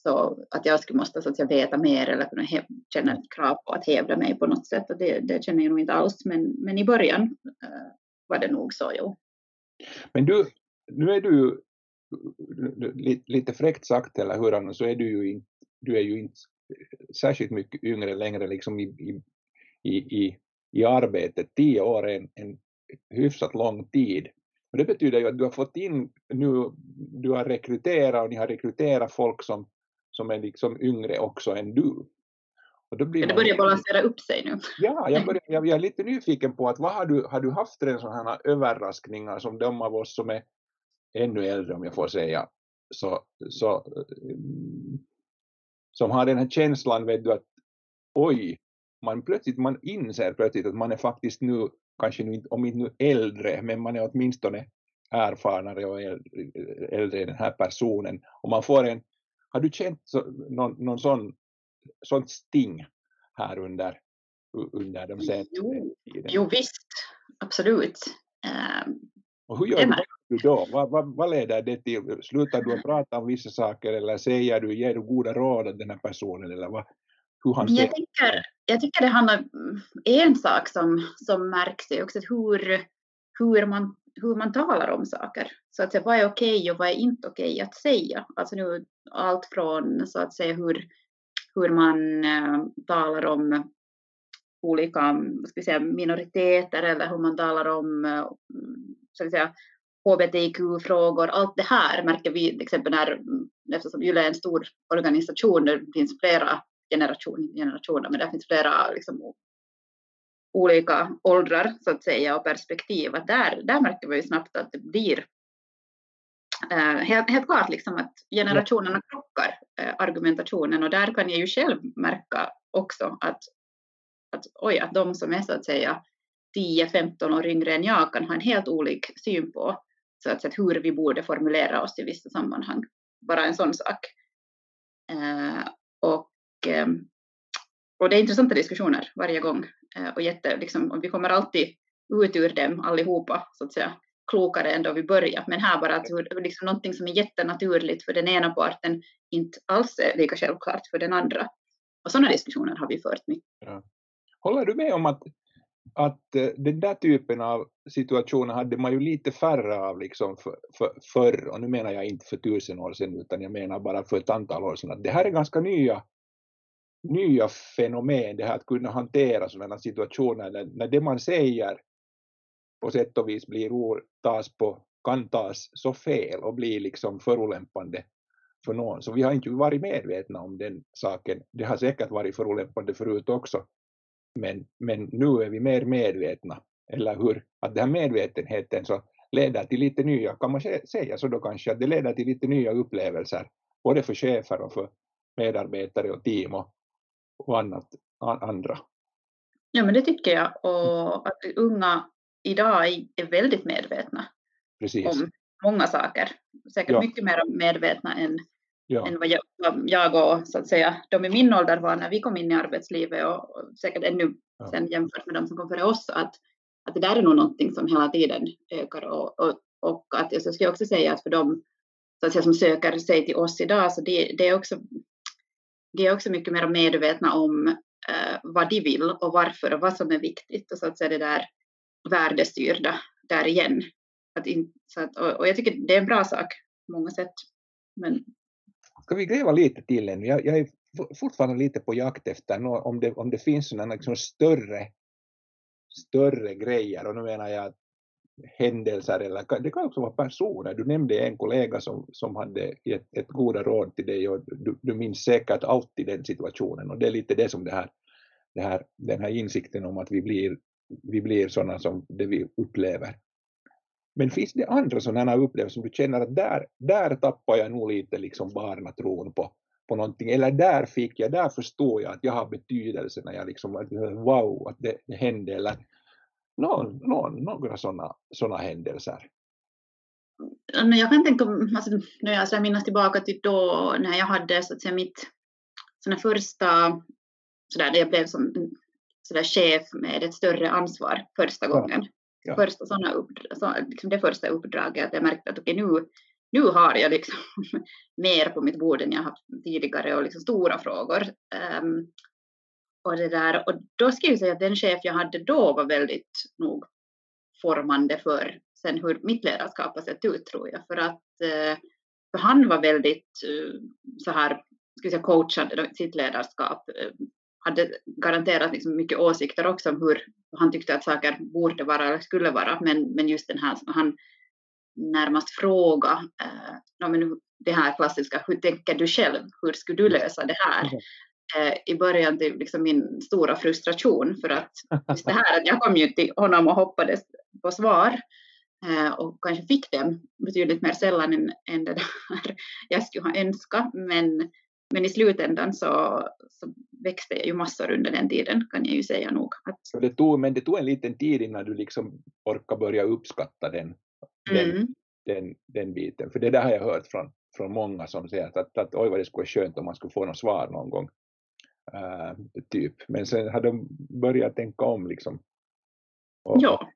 så 0.07 0.45
att 0.51 0.65
jag 0.65 0.79
skulle 0.79 0.97
måste 0.97 1.21
så 1.21 1.29
att 1.29 1.39
jag 1.39 1.47
veta 1.47 1.77
mer 1.77 2.09
eller 2.09 2.29
kunna 2.29 2.45
känna 2.93 3.13
ett 3.13 3.31
krav 3.35 3.55
på 3.55 3.71
att 3.71 3.87
hävda 3.87 4.17
mig 4.17 4.39
på 4.39 4.47
något 4.47 4.67
sätt 4.67 4.89
och 4.89 4.97
det, 4.97 5.19
det 5.19 5.43
känner 5.43 5.63
jag 5.63 5.69
nog 5.69 5.79
inte 5.79 5.93
alls 5.93 6.25
men, 6.25 6.55
men 6.57 6.77
i 6.77 6.85
början 6.85 7.21
uh, 7.63 7.91
var 8.27 8.39
det 8.39 8.51
nog 8.51 8.73
så 8.73 8.91
jo. 8.97 9.17
Men 10.13 10.25
du, 10.25 10.45
nu 10.91 11.11
är 11.11 11.21
du 11.21 11.61
lite 13.25 13.53
fräckt 13.53 13.85
sagt 13.85 14.19
eller 14.19 14.35
hur 14.35 14.73
så 14.73 14.85
är 14.85 14.95
du 14.95 15.09
ju 15.09 15.31
inte, 15.31 15.47
du 15.81 15.97
är 15.97 16.01
ju 16.01 16.19
inte 16.19 16.35
särskilt 17.21 17.51
mycket 17.51 17.83
yngre 17.83 18.15
längre 18.15 18.47
liksom 18.47 18.79
i, 18.79 19.21
i, 19.83 19.97
i, 19.97 20.37
i 20.71 20.85
arbetet. 20.85 21.55
Tio 21.55 21.81
år 21.81 22.09
är 22.09 22.15
en, 22.15 22.29
en 22.35 22.59
hyfsat 23.09 23.53
lång 23.53 23.87
tid. 23.87 24.27
Och 24.71 24.77
det 24.77 24.85
betyder 24.85 25.19
ju 25.19 25.27
att 25.27 25.37
du 25.37 25.43
har 25.43 25.51
fått 25.51 25.77
in 25.77 26.09
nu, 26.33 26.71
du 26.95 27.29
har 27.29 27.45
rekryterat 27.45 28.23
och 28.23 28.29
ni 28.29 28.35
har 28.35 28.47
rekryterat 28.47 29.11
folk 29.11 29.43
som, 29.43 29.67
som 30.17 30.31
är 30.31 30.39
liksom 30.39 30.81
yngre 30.81 31.19
också 31.19 31.55
än 31.55 31.75
du. 31.75 32.05
Och 32.89 32.97
då 32.97 33.05
blir 33.05 33.27
det 33.27 33.33
börjar 33.33 33.57
balansera 33.57 34.01
upp 34.01 34.19
sig 34.19 34.43
nu. 34.45 34.59
Ja, 34.79 35.09
jag, 35.09 35.25
börjar, 35.25 35.41
jag, 35.47 35.67
jag 35.67 35.75
är 35.75 35.79
lite 35.79 36.03
nyfiken 36.03 36.55
på 36.55 36.69
att 36.69 36.79
vad 36.79 36.93
har 36.93 37.05
du, 37.05 37.23
har 37.23 37.41
du 37.41 37.51
haft 37.51 37.83
en 37.83 37.99
sådana 37.99 38.29
här 38.29 38.41
överraskningar 38.43 39.39
som 39.39 39.59
de 39.59 39.81
av 39.81 39.95
oss 39.95 40.15
som 40.15 40.29
är 40.29 40.43
ännu 41.13 41.47
äldre 41.47 41.73
om 41.73 41.83
jag 41.83 41.93
får 41.93 42.07
säga, 42.07 42.49
så, 42.95 43.19
så, 43.49 43.83
som 45.91 46.11
har 46.11 46.25
den 46.25 46.37
här 46.37 46.49
känslan 46.49 47.05
vet 47.05 47.23
du 47.23 47.31
att 47.31 47.43
oj, 48.13 48.59
man 49.01 49.21
plötsligt 49.21 49.57
man 49.57 49.79
inser 49.81 50.33
plötsligt 50.33 50.65
att 50.65 50.75
man 50.75 50.91
är 50.91 50.97
faktiskt 50.97 51.41
nu, 51.41 51.69
kanske 51.99 52.23
nu, 52.23 52.43
om 52.49 52.65
inte 52.65 52.77
nu 52.77 52.95
äldre, 52.97 53.61
men 53.61 53.81
man 53.81 53.95
är 53.95 54.09
åtminstone 54.11 54.65
erfarnare 55.11 55.85
och 55.85 56.01
äldre 56.91 57.21
än 57.21 57.27
den 57.27 57.35
här 57.35 57.51
personen. 57.51 58.21
Och 58.41 58.49
man 58.49 58.63
får 58.63 58.83
en, 58.87 59.01
har 59.49 59.59
du 59.59 59.69
känt 59.69 60.01
så, 60.03 60.21
någon, 60.49 60.85
någon 60.85 60.99
sån, 60.99 61.35
sånt 62.05 62.29
sting 62.29 62.85
här 63.33 63.59
under, 63.59 63.99
under 64.71 65.07
de 65.07 65.21
senaste 65.21 65.55
jo, 65.55 65.95
tiden? 66.13 66.31
Jo 66.33 66.49
visst, 66.51 66.87
absolut. 67.39 67.99
Um, 68.85 68.99
och 69.47 69.59
hur 69.59 69.65
gör 69.65 69.95
du 70.29 70.37
då? 70.37 70.67
Vad, 70.71 70.89
vad, 70.89 71.15
vad 71.15 71.29
leder 71.29 71.61
det 71.61 71.77
till? 71.77 72.19
Slutar 72.23 72.61
du 72.61 72.73
att 72.73 72.83
prata 72.83 73.17
om 73.17 73.27
vissa 73.27 73.49
saker 73.49 73.93
eller 73.93 74.17
säger 74.17 74.61
du, 74.61 74.73
ger 74.73 74.93
du 74.93 75.01
goda 75.01 75.33
råd 75.33 75.67
åt 75.67 75.79
den 75.79 75.89
här 75.89 75.97
personen 75.97 76.51
eller 76.51 76.67
vad, 76.67 76.85
hur 77.43 77.53
han 77.53 77.75
jag, 77.75 77.95
tycker, 77.95 78.43
jag 78.65 78.81
tycker 78.81 79.01
det 79.01 79.07
handlar 79.07 79.37
om 79.37 79.81
en 80.05 80.35
sak 80.35 80.67
som, 80.69 81.07
som 81.15 81.49
märks 81.49 81.91
är 81.91 82.03
också 82.03 82.19
hur, 82.29 82.87
hur, 83.39 83.65
man, 83.65 83.95
hur 84.15 84.35
man 84.35 84.51
talar 84.51 84.89
om 84.89 85.05
saker. 85.05 85.51
Så 85.71 85.83
att 85.83 85.91
säga, 85.91 86.03
vad 86.03 86.17
är 86.17 86.25
okej 86.25 86.71
och 86.71 86.77
vad 86.77 86.87
är 86.87 86.93
inte 86.93 87.27
okej 87.27 87.61
att 87.61 87.75
säga? 87.75 88.25
Alltså 88.35 88.55
nu 88.55 88.85
allt 89.11 89.45
från 89.51 90.07
så 90.07 90.19
att 90.19 90.33
säga 90.33 90.53
hur, 90.53 90.87
hur 91.55 91.69
man 91.69 92.25
äh, 92.25 92.65
talar 92.87 93.25
om 93.25 93.71
olika 94.61 95.21
ska 95.45 95.53
vi 95.55 95.63
säga, 95.63 95.79
minoriteter 95.79 96.83
eller 96.83 97.09
hur 97.09 97.17
man 97.17 97.37
talar 97.37 97.65
om 97.65 98.05
äh, 98.05 98.31
så 99.11 99.25
att 99.25 99.31
säga, 99.31 99.53
hbtq-frågor, 100.05 101.27
allt 101.27 101.55
det 101.55 101.63
här 101.63 102.03
märker 102.03 102.31
vi 102.31 102.49
till 102.49 102.61
exempel 102.61 102.91
när, 102.91 103.19
eftersom 103.75 104.03
YLE 104.03 104.21
är 104.21 104.27
en 104.27 104.35
stor 104.35 104.67
organisation, 104.93 105.65
det 105.65 105.81
finns 105.93 106.19
flera 106.19 106.63
generation, 106.89 107.51
generationer, 107.55 108.09
men 108.09 108.19
det 108.19 108.31
finns 108.31 108.47
flera 108.47 108.91
liksom, 108.91 109.33
olika 110.57 111.11
åldrar 111.23 111.73
så 111.81 111.91
att 111.91 112.03
säga 112.03 112.35
och 112.35 112.43
perspektiv, 112.43 113.15
att 113.15 113.27
där, 113.27 113.61
där 113.63 113.81
märker 113.81 114.07
vi 114.07 114.23
snabbt 114.23 114.57
att 114.57 114.71
det 114.71 114.79
blir 114.79 115.25
eh, 116.71 116.97
helt, 116.97 117.29
helt 117.29 117.45
klart 117.45 117.69
liksom 117.69 117.95
att 117.95 118.13
generationerna 118.35 119.01
krockar, 119.09 119.59
eh, 119.79 119.95
argumentationen, 119.97 120.83
och 120.83 120.89
där 120.89 121.13
kan 121.13 121.29
jag 121.29 121.39
ju 121.39 121.47
själv 121.47 121.79
märka 121.95 122.51
också 122.71 123.17
att, 123.21 123.39
att, 124.31 124.45
oj, 124.61 124.79
att 124.79 124.93
de 124.93 125.15
som 125.15 125.33
är 125.33 125.41
så 125.41 125.53
att 125.53 125.65
säga 125.65 126.03
10-15 126.57 127.37
år 127.37 127.45
yngre 127.45 127.75
än 127.75 127.83
jag 127.83 128.13
kan 128.13 128.23
ha 128.23 128.33
en 128.33 128.41
helt 128.41 128.67
olik 128.67 129.19
syn 129.19 129.51
på 129.51 129.83
så 130.23 130.29
att 130.29 130.41
säga, 130.41 130.53
hur 130.57 130.75
vi 130.75 130.91
borde 130.91 131.23
formulera 131.23 131.81
oss 131.81 131.99
i 131.99 132.03
vissa 132.03 132.29
sammanhang. 132.29 132.83
Bara 133.21 133.45
en 133.45 133.55
sån 133.55 133.73
sak. 133.73 133.99
Eh, 135.11 135.67
och, 135.99 136.31
eh, 136.67 136.87
och 137.99 138.09
det 138.09 138.15
är 138.15 138.19
intressanta 138.19 138.55
diskussioner 138.55 139.11
varje 139.15 139.39
gång. 139.39 139.65
Eh, 139.95 140.09
och, 140.15 140.21
jätte, 140.21 140.57
liksom, 140.57 140.91
och 140.91 141.03
vi 141.03 141.09
kommer 141.09 141.29
alltid 141.29 141.67
ut 142.23 142.35
ur 142.35 142.49
dem 142.49 142.79
allihopa, 142.79 143.47
så 143.53 143.63
att 143.65 143.73
säga, 143.73 143.93
klokare 144.31 144.71
än 144.71 144.83
då 144.83 144.93
vi 144.93 145.03
började. 145.03 145.45
Men 145.47 145.59
här 145.59 145.81
bara 145.81 145.95
att 145.95 146.09
hur, 146.09 146.41
liksom 146.41 146.65
någonting 146.65 146.93
som 146.93 147.07
är 147.07 147.11
jättenaturligt 147.11 148.05
för 148.05 148.13
den 148.13 148.27
ena 148.27 148.49
parten 148.49 149.01
inte 149.31 149.59
alls 149.65 149.99
är 149.99 150.17
lika 150.17 150.35
självklart 150.35 150.81
för 150.91 150.99
den 150.99 151.13
andra. 151.13 151.47
Och 152.03 152.11
sådana 152.11 152.31
diskussioner 152.31 152.75
har 152.75 152.87
vi 152.87 153.01
fört 153.01 153.27
mycket. 153.27 153.45
Ja. 153.59 153.83
Håller 154.39 154.65
du 154.65 154.75
med 154.75 154.93
om 154.93 155.05
att 155.05 155.23
att 155.93 156.35
eh, 156.35 156.47
den 156.57 156.79
där 156.79 156.93
typen 156.93 157.41
av 157.41 157.67
situationer 157.89 158.53
hade 158.53 158.77
man 158.77 158.91
ju 158.91 158.99
lite 158.99 159.31
färre 159.31 159.79
av 159.79 159.99
liksom 159.99 160.37
för, 160.37 160.55
för, 160.77 160.91
förr, 161.13 161.47
och 161.47 161.61
nu 161.61 161.67
menar 161.67 161.91
jag 161.91 162.05
inte 162.05 162.25
för 162.25 162.37
tusen 162.37 162.79
år 162.79 162.93
sedan 162.93 163.19
utan 163.19 163.41
jag 163.41 163.51
menar 163.51 163.79
bara 163.79 164.03
för 164.03 164.17
ett 164.17 164.29
antal 164.29 164.63
år 164.63 164.75
sedan, 164.75 164.91
att 164.91 165.03
det 165.03 165.09
här 165.09 165.25
är 165.25 165.29
ganska 165.29 165.59
nya, 165.59 166.03
nya 167.09 167.47
fenomen, 167.47 168.37
det 168.37 168.45
här 168.45 168.55
att 168.55 168.65
kunna 168.65 168.91
hantera 168.91 169.49
sådana 169.49 169.79
situationer 169.79 170.51
när, 170.51 170.65
när 170.65 170.87
det 170.87 171.01
man 171.01 171.19
säger 171.19 171.81
på 172.81 172.91
sätt 172.91 173.17
och 173.17 173.29
vis 173.29 173.47
blir 173.47 173.71
ord, 173.71 174.01
tas 174.23 174.57
på, 174.57 174.85
kan 175.03 175.29
tas 175.29 175.69
så 175.73 175.93
fel 175.93 176.39
och 176.39 176.53
blir 176.53 176.79
liksom 176.79 177.19
förolämpande 177.19 178.03
för 178.65 178.73
någon. 178.73 179.01
Så 179.01 179.11
vi 179.11 179.21
har 179.21 179.31
inte 179.31 179.49
varit 179.49 179.81
medvetna 179.81 180.41
om 180.41 180.57
den 180.57 180.83
saken. 180.93 181.43
Det 181.51 181.63
har 181.63 181.77
säkert 181.77 182.11
varit 182.11 182.35
förolämpande 182.35 182.93
förut 182.93 183.29
också. 183.29 183.65
Men, 184.39 184.67
men 184.79 185.03
nu 185.03 185.25
är 185.25 185.49
vi 185.49 185.59
mer 185.59 185.85
medvetna, 185.85 186.63
eller 186.91 187.15
hur? 187.15 187.45
Att 187.59 187.75
den 187.75 187.83
här 187.83 187.91
medvetenheten 187.91 188.85
så 188.85 189.01
leder 189.31 189.63
till 189.63 189.79
lite 189.79 190.03
nya, 190.03 190.35
kan 190.35 190.51
man 190.51 190.61
säga 190.61 191.17
så 191.17 191.27
då 191.27 191.39
kanske, 191.39 191.71
att 191.71 191.79
det 191.79 191.87
leder 191.87 192.13
till 192.13 192.27
lite 192.27 192.47
nya 192.47 192.71
upplevelser, 192.71 193.49
både 193.83 194.03
för 194.03 194.13
chefer 194.13 194.61
och 194.61 194.73
för 194.73 194.89
medarbetare 195.37 196.11
och 196.11 196.23
team 196.23 196.53
och, 196.53 196.73
och 197.37 197.59
annat, 197.59 197.87
andra. 198.19 198.79
Ja, 199.71 199.85
men 199.85 199.93
det 199.93 200.01
tycker 200.01 200.31
jag. 200.31 200.65
Och 200.65 201.27
att 201.27 201.39
unga 201.55 202.09
idag 202.43 202.87
är 203.15 203.25
väldigt 203.25 203.65
medvetna 203.65 204.25
Precis. 204.79 205.05
om 205.05 205.31
många 205.63 205.87
saker. 205.87 206.31
Säkert 206.73 206.93
ja. 206.93 207.01
mycket 207.01 207.23
mer 207.23 207.41
medvetna 207.57 208.15
än 208.15 208.39
ja. 208.87 209.07
än 209.07 209.19
vad 209.19 209.27
jag, 209.27 209.41
jag, 209.85 210.39
och 210.39 210.47
så 210.47 210.59
att 210.59 210.67
säga, 210.67 211.01
de 211.09 211.25
i 211.25 211.29
min 211.29 211.53
ålder 211.53 211.77
var 211.77 211.95
när 211.95 212.09
vi 212.09 212.19
kom 212.19 212.37
in 212.37 212.51
i 212.51 212.55
arbetslivet 212.55 213.25
och, 213.25 213.55
och 213.55 213.77
säkert 213.77 214.03
ännu 214.03 214.33
ja. 214.57 214.67
sen 214.67 214.87
jämfört 214.87 215.25
med 215.25 215.35
de 215.35 215.47
som 215.47 215.57
kom 215.57 215.69
före 215.69 215.83
oss, 215.83 216.09
att, 216.09 216.35
att 216.83 216.93
det 216.93 216.99
där 216.99 217.15
är 217.15 217.21
nog 217.21 217.35
någonting 217.35 217.73
som 217.73 217.87
hela 217.87 218.09
tiden 218.09 218.47
ökar 218.71 219.05
och, 219.05 219.39
och, 219.39 219.59
och 219.79 220.05
att 220.15 220.31
jag 220.31 220.53
skulle 220.53 220.69
också 220.69 220.85
säga 220.85 221.13
att 221.13 221.23
för 221.23 221.29
dem 221.29 221.63
så 222.19 222.25
att 222.25 222.33
säga, 222.33 222.43
som 222.43 222.53
söker 222.53 222.97
sig 222.97 223.25
till 223.25 223.35
oss 223.35 223.61
idag, 223.61 223.93
så 223.93 224.01
det, 224.01 224.35
det 224.37 224.47
är 224.47 224.55
också 224.55 224.75
de 225.93 226.07
är 226.07 226.13
också 226.13 226.31
mycket 226.31 226.53
mer 226.53 226.67
medvetna 226.67 227.33
om 227.33 227.67
eh, 228.09 228.39
vad 228.43 228.69
de 228.69 228.79
vill 228.81 229.01
och 229.01 229.33
varför 229.33 229.73
och 229.73 229.79
vad 229.79 229.97
som 229.97 230.11
är 230.11 230.19
viktigt 230.19 230.71
och 230.71 230.77
så 230.77 230.87
att 230.87 230.97
säga 230.97 231.09
det 231.09 231.17
där 231.17 231.45
värdestyrda 232.09 232.99
där 233.29 233.47
igen. 233.47 233.83
Att 234.39 234.47
in, 234.47 234.73
så 234.87 235.01
att, 235.01 235.17
och, 235.17 235.33
och, 235.33 235.47
jag 235.47 235.55
tycker 235.55 235.75
det 235.87 235.95
är 235.95 235.99
en 235.99 236.05
bra 236.05 236.23
sak 236.23 236.47
på 236.85 236.91
många 236.91 237.09
sätt. 237.09 237.33
Men 237.95 238.25
Ska 239.03 239.15
vi 239.15 239.25
gräva 239.25 239.51
lite 239.51 239.81
till 239.81 240.09
ännu? 240.09 240.25
Jag, 240.25 240.45
jag 240.45 240.57
är 240.57 240.67
fortfarande 241.15 241.57
lite 241.57 241.79
på 241.79 241.93
jakt 241.93 242.27
efter 242.27 242.65
om, 242.65 242.99
det, 242.99 243.11
om 243.11 243.29
det 243.29 243.37
finns 243.37 243.69
sådana 243.69 243.93
liksom 243.93 244.15
större, 244.15 244.87
större 245.93 246.55
grejer, 246.55 247.07
och 247.07 247.15
nu 247.15 247.21
menar 247.21 247.47
jag 247.47 247.73
händelser, 248.43 249.19
eller 249.19 249.61
det 249.63 249.71
kan 249.71 249.85
också 249.85 250.01
vara 250.01 250.11
personer. 250.11 250.73
Du 250.73 250.85
nämnde 250.85 251.19
en 251.19 251.37
kollega 251.37 251.81
som, 251.81 252.05
som 252.11 252.35
hade 252.35 252.73
gett 252.83 253.17
ett 253.17 253.27
goda 253.27 253.63
råd 253.63 253.95
till 253.95 254.05
dig 254.05 254.29
och 254.29 254.41
du, 254.45 254.77
du 254.81 254.93
minns 254.93 255.23
säkert 255.23 255.63
alltid 255.63 256.07
den 256.07 256.25
situationen 256.25 256.91
och 256.91 256.97
det 256.97 257.07
är 257.07 257.11
lite 257.11 257.35
det 257.35 257.49
som 257.49 257.63
det 257.63 257.71
här, 257.71 257.89
det 258.55 258.61
här, 258.61 258.85
den 258.97 259.21
här 259.21 259.29
insikten 259.29 259.85
om 259.85 259.97
att 259.97 260.11
vi 260.11 260.21
blir, 260.21 260.57
vi 261.03 261.21
blir 261.21 261.47
sådana 261.47 261.79
som 261.79 262.05
det 262.09 262.25
vi 262.25 262.47
upplever. 262.57 263.15
Men 264.15 264.31
finns 264.31 264.53
det 264.53 264.65
andra 264.65 264.99
sådana 264.99 265.35
upplevelser 265.35 265.73
som 265.73 265.83
du 265.83 265.89
känner 265.93 266.21
att 266.21 266.35
där, 266.35 266.65
där 266.77 267.15
tappar 267.15 267.57
jag 267.57 267.71
nog 267.71 267.91
lite 267.91 268.17
liksom 268.17 268.53
barnatron 268.53 269.33
på, 269.33 269.51
på 269.87 269.95
någonting, 269.95 270.29
eller 270.29 270.51
där 270.51 270.85
fick 270.85 271.19
jag, 271.19 271.31
där 271.31 271.49
förstår 271.49 272.01
jag 272.01 272.13
att 272.13 272.23
jag 272.23 272.33
har 272.33 272.45
betydelse 272.45 273.21
när 273.25 273.33
jag 273.33 273.47
liksom, 273.47 273.73
wow, 274.23 274.67
att 274.67 274.75
det, 274.79 274.97
det 275.05 275.15
hände, 275.15 275.53
eller 275.55 275.73
någon, 276.57 276.97
någon, 276.97 277.43
några 277.43 277.77
sådana 277.77 278.15
såna 278.31 278.57
händelser. 278.57 279.27
Jag 280.73 281.11
kan 281.11 281.23
tänka, 281.23 281.45
alltså, 281.75 281.91
när 282.21 282.47
jag 282.51 282.61
minns 282.61 282.83
tillbaka 282.83 283.19
till 283.19 283.39
då 283.43 283.95
när 283.99 284.17
jag 284.17 284.25
hade 284.25 284.63
så 284.63 284.73
att 284.73 284.81
säga, 284.81 284.95
mitt 284.95 285.27
såna 285.99 286.17
första 286.17 287.01
sådär, 287.73 287.91
jag 287.95 288.09
blev 288.09 288.25
som 288.25 288.53
sådär 289.21 289.43
chef 289.43 289.93
med 289.93 290.23
ett 290.23 290.33
större 290.33 290.71
ansvar 290.71 291.25
första 291.35 291.67
gången. 291.67 292.07
Ja. 292.43 292.55
Första 292.55 292.85
såna 292.85 293.13
så, 293.55 293.73
liksom 293.87 294.09
det 294.09 294.19
första 294.19 294.47
uppdraget, 294.47 295.05
att 295.05 295.13
jag 295.13 295.23
märkte 295.23 295.51
att 295.51 295.59
okay, 295.59 295.75
nu, 295.75 296.05
nu 296.51 296.61
har 296.61 296.95
jag 296.95 297.11
liksom 297.11 297.35
mer 298.17 298.49
på 298.49 298.61
mitt 298.61 298.79
bord 298.79 299.01
än 299.01 299.11
jag 299.11 299.23
haft 299.23 299.45
tidigare 299.63 300.15
och 300.15 300.23
liksom 300.23 300.41
stora 300.41 300.79
frågor. 300.79 301.23
Um, 301.81 302.07
och, 303.07 303.17
det 303.17 303.29
där, 303.29 303.63
och 303.69 303.81
då 303.95 304.11
ska 304.11 304.27
jag 304.27 304.39
säga 304.39 304.53
att 304.53 304.59
den 304.59 304.75
chef 304.75 304.99
jag 305.03 305.13
hade 305.13 305.39
då 305.43 305.73
var 305.73 305.85
väldigt 305.85 306.43
nog 306.57 306.85
formande 307.61 308.17
för 308.17 308.59
sen 308.81 309.01
hur 309.01 309.19
mitt 309.23 309.43
ledarskap 309.43 309.95
har 309.95 310.01
sett 310.01 310.25
ut 310.25 310.45
tror 310.45 310.69
jag. 310.69 310.87
För 310.87 310.97
att 310.97 311.21
uh, 311.43 311.77
för 312.31 312.37
han 312.37 312.67
var 312.67 312.81
väldigt 312.81 313.31
uh, 313.47 313.81
så 314.17 314.31
här, 314.31 314.61
ska 314.99 315.09
säga, 315.09 315.21
coachade 315.21 315.89
sitt 315.93 316.15
ledarskap. 316.15 316.89
Uh, 316.89 317.11
hade 317.59 317.91
garanterat 318.05 318.71
liksom 318.71 318.95
mycket 318.95 319.19
åsikter 319.19 319.67
också 319.67 319.89
om 319.89 320.01
hur 320.01 320.21
han 320.57 320.71
tyckte 320.71 320.95
att 320.95 321.03
saker 321.03 321.37
borde 321.39 321.83
vara 321.83 322.07
eller 322.07 322.19
skulle 322.19 322.51
vara. 322.51 322.79
Men, 322.81 323.01
men 323.15 323.29
just 323.29 323.47
den 323.47 323.57
här, 323.57 323.77
han 323.87 324.17
närmast 324.97 325.49
fråga, 325.49 326.23
eh, 326.43 327.09
men 327.09 327.39
det 327.59 327.71
här 327.71 327.95
klassiska, 327.95 328.43
hur 328.47 328.55
tänker 328.55 328.95
du 328.95 329.07
själv? 329.07 329.43
Hur 329.61 329.73
skulle 329.73 330.03
du 330.03 330.09
lösa 330.09 330.45
det 330.45 330.55
här? 330.57 330.89
Eh, 331.55 331.77
I 331.85 331.95
början 331.95 332.37
till 332.37 332.57
liksom 332.57 332.83
min 332.83 333.21
stora 333.21 333.55
frustration 333.55 334.35
för 334.41 334.49
att 334.49 334.71
just 335.09 335.25
det 335.25 335.31
här 335.31 335.59
att 335.59 335.67
jag 335.67 335.79
kom 335.79 335.95
ju 335.95 336.07
till 336.07 336.31
honom 336.35 336.67
och 336.67 336.75
hoppades 336.75 337.21
på 337.61 337.71
svar 337.71 338.19
eh, 338.85 339.13
och 339.13 339.37
kanske 339.41 339.65
fick 339.65 339.91
den 339.91 340.21
betydligt 340.37 340.81
mer 340.81 340.93
sällan 340.93 341.33
än, 341.33 341.51
än 341.69 341.83
det 341.83 341.93
där 341.93 342.05
jag 342.89 343.03
skulle 343.03 343.29
ha 343.29 343.35
önskat. 343.35 343.93
Men, 343.93 344.51
men 344.93 345.05
i 345.05 345.09
slutändan 345.09 345.73
så, 345.73 346.23
så 346.49 346.73
växte 347.03 347.35
jag 347.35 347.45
ju 347.45 347.53
massor 347.53 347.91
under 347.91 348.11
den 348.11 348.29
tiden 348.29 348.67
kan 348.71 348.85
jag 348.85 348.95
ju 348.95 349.03
säga 349.03 349.31
nog. 349.31 349.49
Att... 349.65 350.01
Det 350.01 350.09
tog, 350.09 350.39
men 350.39 350.53
det 350.53 350.61
tog 350.61 350.79
en 350.79 350.85
liten 350.85 351.17
tid 351.17 351.41
innan 351.41 351.65
du 351.65 351.73
liksom 351.73 352.23
orkade 352.43 352.79
börja 352.79 353.03
uppskatta 353.03 353.69
den, 353.71 353.95
den, 354.49 354.71
mm. 354.71 354.87
den, 355.25 355.55
den 355.65 355.93
biten. 355.93 356.29
För 356.31 356.39
det 356.39 356.49
där 356.49 356.63
har 356.63 356.71
jag 356.71 356.83
hört 356.83 357.07
från, 357.07 357.31
från 357.57 357.73
många 357.73 358.07
som 358.07 358.29
säger 358.29 358.47
att, 358.47 358.57
att, 358.57 358.77
att 358.77 358.95
oj 358.95 359.09
vad 359.09 359.19
det 359.19 359.25
skulle 359.25 359.41
vara 359.41 359.45
skönt 359.45 359.77
om 359.77 359.85
man 359.85 359.95
skulle 359.95 360.11
få 360.11 360.25
något 360.25 360.37
svar 360.37 360.67
någon 360.71 360.89
gång. 360.89 361.09
Uh, 361.93 362.61
typ. 362.69 362.95
Men 363.07 363.25
sen 363.25 363.49
har 363.49 363.61
de 363.61 363.87
börjat 364.09 364.55
tänka 364.55 364.85
om 364.85 365.07
liksom. 365.07 365.39
Och, 366.43 366.57
ja. 366.61 366.89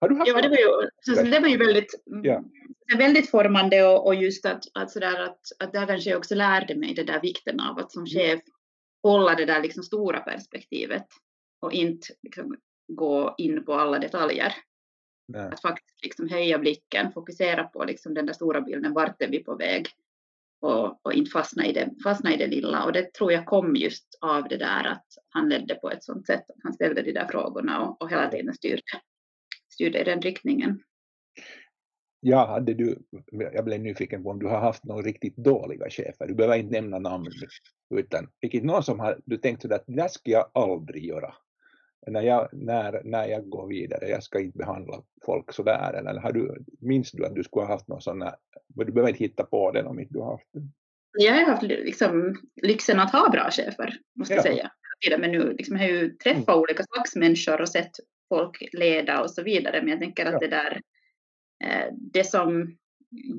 Har 0.00 0.08
du 0.08 0.16
haft 0.16 0.28
ja, 0.28 0.42
det 0.42 0.48
var 0.48 0.56
ju, 0.56 0.90
så, 1.00 1.22
det 1.22 1.40
var 1.40 1.48
ju 1.48 1.56
väldigt, 1.56 2.02
ja. 2.22 2.44
väldigt 2.98 3.30
formande 3.30 3.86
och, 3.86 4.06
och 4.06 4.14
just 4.14 4.46
att, 4.46 4.62
att, 4.74 4.90
sådär 4.90 5.20
att, 5.20 5.40
att 5.58 5.72
där 5.72 5.86
kanske 5.86 6.10
jag 6.10 6.18
också 6.18 6.34
lärde 6.34 6.76
mig 6.76 6.94
det 6.94 7.04
där 7.04 7.20
vikten 7.20 7.60
av 7.60 7.78
att 7.78 7.92
som 7.92 8.02
mm. 8.02 8.06
chef 8.06 8.40
hålla 9.02 9.34
det 9.34 9.44
där 9.44 9.62
liksom 9.62 9.82
stora 9.82 10.20
perspektivet 10.20 11.06
och 11.60 11.72
inte 11.72 12.06
liksom 12.22 12.56
gå 12.88 13.34
in 13.38 13.64
på 13.64 13.74
alla 13.74 13.98
detaljer. 13.98 14.52
Nej. 15.28 15.48
Att 15.52 15.60
faktiskt 15.60 16.02
liksom 16.02 16.28
höja 16.28 16.58
blicken, 16.58 17.12
fokusera 17.12 17.64
på 17.64 17.84
liksom 17.84 18.14
den 18.14 18.26
där 18.26 18.32
stora 18.32 18.60
bilden, 18.60 18.92
vart 18.92 19.22
är 19.22 19.28
vi 19.28 19.38
på 19.44 19.54
väg? 19.54 19.86
Och, 20.60 21.06
och 21.06 21.12
inte 21.12 21.30
fastna 21.30 21.66
i, 21.66 21.72
det, 21.72 21.90
fastna 22.04 22.34
i 22.34 22.36
det 22.36 22.46
lilla. 22.46 22.84
Och 22.84 22.92
det 22.92 23.12
tror 23.12 23.32
jag 23.32 23.46
kom 23.46 23.76
just 23.76 24.18
av 24.20 24.48
det 24.48 24.56
där 24.56 24.84
att 24.84 25.06
han 25.28 25.48
ledde 25.48 25.74
på 25.74 25.90
ett 25.90 26.04
sådant 26.04 26.26
sätt 26.26 26.50
att 26.50 26.56
han 26.62 26.72
ställde 26.72 27.02
de 27.02 27.12
där 27.12 27.26
frågorna 27.30 27.82
och, 27.82 28.02
och 28.02 28.10
hela 28.10 28.30
tiden 28.30 28.54
styrde, 28.54 28.82
styrde 29.72 30.00
i 30.00 30.04
den 30.04 30.20
riktningen. 30.20 30.82
Ja, 32.20 32.46
hade 32.46 32.74
du, 32.74 32.98
jag 33.32 33.64
blev 33.64 33.80
nyfiken 33.80 34.22
på 34.22 34.30
om 34.30 34.38
du 34.38 34.46
har 34.46 34.60
haft 34.60 34.84
några 34.84 35.02
riktigt 35.02 35.36
dåliga 35.36 35.90
chefer. 35.90 36.26
Du 36.26 36.34
behöver 36.34 36.56
inte 36.56 36.80
nämna 36.80 36.98
namn, 36.98 37.26
utan 37.94 38.28
vilket 38.40 38.64
någon 38.64 38.82
som 38.82 39.00
har, 39.00 39.20
du 39.24 39.36
tänkt 39.36 39.62
sådär 39.62 39.76
att 39.76 39.86
det 39.86 39.96
där 39.96 40.08
ska 40.08 40.30
jag 40.30 40.50
aldrig 40.54 41.04
göra. 41.04 41.34
När 42.06 42.22
jag, 42.22 42.48
när, 42.52 43.02
när 43.04 43.26
jag 43.26 43.48
går 43.48 43.68
vidare, 43.68 44.08
jag 44.08 44.22
ska 44.22 44.40
inte 44.40 44.58
behandla 44.58 45.02
folk 45.26 45.52
sådär. 45.52 45.92
Eller 45.92 46.20
har 46.20 46.32
du, 46.32 46.64
minns 46.80 47.12
du 47.12 47.26
att 47.26 47.34
du 47.34 47.44
skulle 47.44 47.64
ha 47.64 47.72
haft 47.72 47.88
någon 47.88 48.00
sån 48.00 48.22
här, 48.22 48.34
du 48.68 48.92
behöver 48.92 49.08
inte 49.08 49.24
hitta 49.24 49.44
på 49.44 49.70
den 49.70 49.86
om 49.86 50.00
inte 50.00 50.14
du 50.14 50.20
har 50.20 50.30
haft 50.30 50.52
den. 50.52 50.72
Jag 51.18 51.34
har 51.34 51.44
haft 51.44 51.62
liksom, 51.62 52.36
lyxen 52.62 53.00
att 53.00 53.12
ha 53.12 53.30
bra 53.30 53.50
chefer, 53.50 53.98
måste 54.14 54.34
ja. 54.34 54.36
jag 54.36 54.44
säga. 54.44 54.70
Men 55.18 55.32
nu 55.32 55.52
liksom, 55.52 55.76
jag 55.76 55.82
har 55.82 55.88
ju 55.88 56.10
träffat 56.10 56.48
mm. 56.48 56.60
olika 56.60 56.82
slags 56.82 57.16
människor 57.16 57.60
och 57.60 57.68
sett 57.68 57.90
folk 58.28 58.68
leda 58.72 59.22
och 59.22 59.30
så 59.30 59.42
vidare. 59.42 59.80
Men 59.80 59.90
jag 59.90 60.00
tänker 60.00 60.26
att 60.26 60.32
ja. 60.32 60.38
det 60.38 60.48
där 60.48 60.80
Eh, 61.64 61.92
det 61.92 62.24
som 62.24 62.76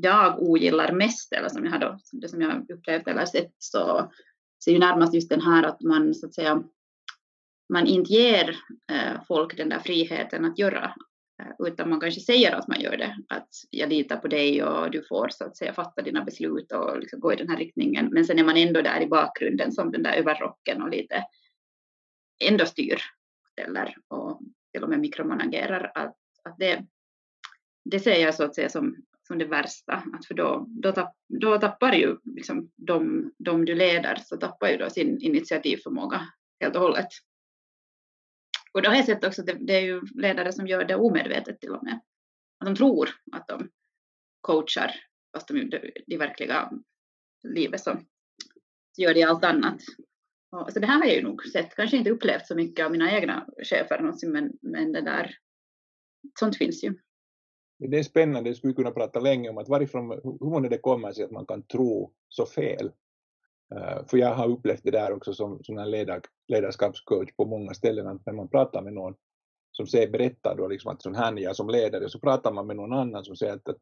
jag 0.04 0.42
ogillar 0.42 0.92
mest, 0.92 1.34
eller 1.34 1.50
som 1.50 1.66
jag 1.66 1.72
har 1.72 1.80
då, 1.80 2.00
det 2.12 2.30
som 2.30 2.42
jag 2.42 2.72
upplevt 2.72 3.08
eller 3.08 3.26
sett, 3.26 3.52
så, 3.58 4.12
så 4.60 4.70
är 4.70 4.74
ju 4.74 4.80
närmast 4.80 5.14
just 5.14 5.30
den 5.30 5.42
här 5.42 5.64
att 5.64 5.82
man 5.82 6.14
så 6.14 6.26
att 6.26 6.34
säga 6.34 6.64
man 7.70 7.88
inte 7.88 8.14
ger 8.14 8.56
eh, 8.92 9.24
folk 9.28 9.58
den 9.58 9.70
där 9.70 9.80
friheten 9.80 10.46
att 10.46 10.60
göra, 10.60 10.94
eh, 11.44 11.68
utan 11.68 11.90
man 11.90 12.00
kanske 12.00 12.22
säger 12.22 12.56
att 12.56 12.68
man 12.68 12.82
gör 12.82 12.98
det, 12.98 13.18
att 13.30 13.50
jag 13.70 13.90
litar 13.90 14.18
på 14.18 14.28
dig 14.28 14.64
och 14.64 14.92
du 14.92 15.04
får 15.04 15.30
så 15.30 15.46
att 15.46 15.58
säga 15.58 15.74
fatta 15.74 16.02
dina 16.02 16.24
beslut 16.24 16.72
och 16.72 17.00
liksom 17.00 17.20
gå 17.20 17.34
i 17.34 17.36
den 17.36 17.50
här 17.50 17.58
riktningen, 17.58 18.10
men 18.12 18.26
sen 18.26 18.40
är 18.40 18.44
man 18.44 18.58
ändå 18.58 18.82
där 18.82 19.02
i 19.02 19.08
bakgrunden 19.08 19.72
som 19.72 19.92
den 19.92 20.04
där 20.04 20.14
överrocken 20.14 20.82
och 20.82 20.90
lite 20.90 21.24
ändå 22.40 22.66
styr 22.66 23.02
eller 23.62 23.96
och 24.08 24.42
till 24.74 24.84
och 24.84 24.90
med 24.90 25.00
mikromanagerar, 25.00 25.92
att, 25.96 26.16
att 26.44 26.58
det, 26.58 26.86
det 27.86 28.00
ser 28.00 28.22
jag 28.22 28.36
så 28.36 28.44
att 28.44 28.56
säga 28.56 28.70
som, 28.70 28.96
som 29.28 29.38
det 29.38 29.46
värsta, 29.46 29.94
att 29.94 30.26
för 30.26 30.34
då, 30.34 30.66
då, 30.70 30.92
tapp, 30.92 31.16
då 31.28 31.58
tappar 31.58 31.94
ju 31.94 32.18
liksom 32.24 32.72
de, 32.76 33.32
de 33.38 33.66
du 33.66 33.76
leder, 33.76 34.16
så 34.16 34.38
tappar 34.38 34.70
ju 34.70 34.78
då 34.78 34.90
sin 34.90 35.22
initiativförmåga 35.22 36.22
helt 36.60 36.76
och 36.76 36.82
hållet. 36.82 37.08
Och 38.72 38.82
då 38.82 38.90
har 38.90 38.96
jag 38.96 39.06
sett 39.06 39.26
också 39.26 39.42
att 39.42 39.48
det, 39.48 39.58
det 39.60 39.74
är 39.74 39.82
ju 39.82 40.02
ledare 40.16 40.52
som 40.52 40.68
gör 40.68 40.86
det 40.86 40.96
omedvetet 40.96 41.60
till 41.60 41.76
och 41.76 41.84
med. 41.84 42.00
Att 42.60 42.66
de 42.66 42.76
tror 42.76 43.10
att 43.32 43.48
de 43.48 43.70
coachar, 44.42 44.92
fast 45.36 45.48
de 45.48 45.70
det, 45.70 45.92
det 46.08 46.18
verkliga 46.18 46.72
livet 47.44 47.82
så, 47.82 47.98
så 48.96 49.02
gör 49.02 49.14
de 49.14 49.24
allt 49.24 49.44
annat. 49.44 49.82
Och, 50.52 50.74
så 50.74 50.80
det 50.80 50.88
här 50.88 50.98
har 51.00 51.06
jag 51.06 51.16
ju 51.16 51.24
nog 51.24 51.46
sett, 51.46 51.76
kanske 51.76 51.98
inte 51.98 52.12
upplevt 52.12 52.48
så 52.48 52.56
mycket 52.56 52.86
av 52.86 52.92
mina 52.92 53.12
egna 53.12 53.48
chefer 53.64 54.00
någonsin, 54.00 54.32
men, 54.32 54.54
men 54.62 54.92
det 54.92 55.02
där, 55.02 55.38
sånt 56.40 56.58
finns 56.58 56.84
ju 56.84 56.94
det 57.80 58.00
är 58.00 58.04
spännande, 58.04 58.50
jag 58.50 58.58
skulle 58.58 58.74
kunna 58.74 58.92
prata 58.92 59.20
länge 59.20 59.50
om 59.50 59.58
att 59.58 59.70
varifrån, 59.70 60.10
hur 60.10 60.50
många 60.50 60.70
det 60.70 60.78
kommer 60.78 61.12
sig 61.12 61.26
att 61.26 61.32
man 61.32 61.46
kan 61.46 61.64
tro 61.64 62.14
så 62.30 62.46
fel. 62.46 62.92
Eh, 63.76 64.06
för 64.08 64.18
jag 64.18 64.34
har 64.34 64.48
upplevt 64.48 64.84
det 64.84 64.92
där 64.92 65.12
också 65.12 65.34
som, 65.34 65.64
som 65.64 65.78
en 65.78 65.92
ledar, 65.92 66.22
ledarskapscoach 66.48 67.32
på 67.36 67.46
många 67.46 67.74
ställen, 67.74 68.08
att 68.08 68.26
när 68.26 68.34
man 68.34 68.48
pratar 68.48 68.82
med 68.82 68.94
någon 68.94 69.16
som 69.72 69.88
säger, 69.88 70.10
berättar 70.10 70.56
då 70.58 70.68
liksom 70.68 70.92
att 70.92 71.02
sån 71.02 71.16
här 71.16 71.34
är 71.34 71.38
jag 71.38 71.56
som 71.56 71.70
ledare, 71.70 72.10
så 72.10 72.20
pratar 72.20 72.52
man 72.52 72.68
med 72.68 72.76
någon 72.76 72.94
annan 72.94 73.24
som 73.26 73.36
säger 73.36 73.54
att, 73.54 73.70
att 73.70 73.78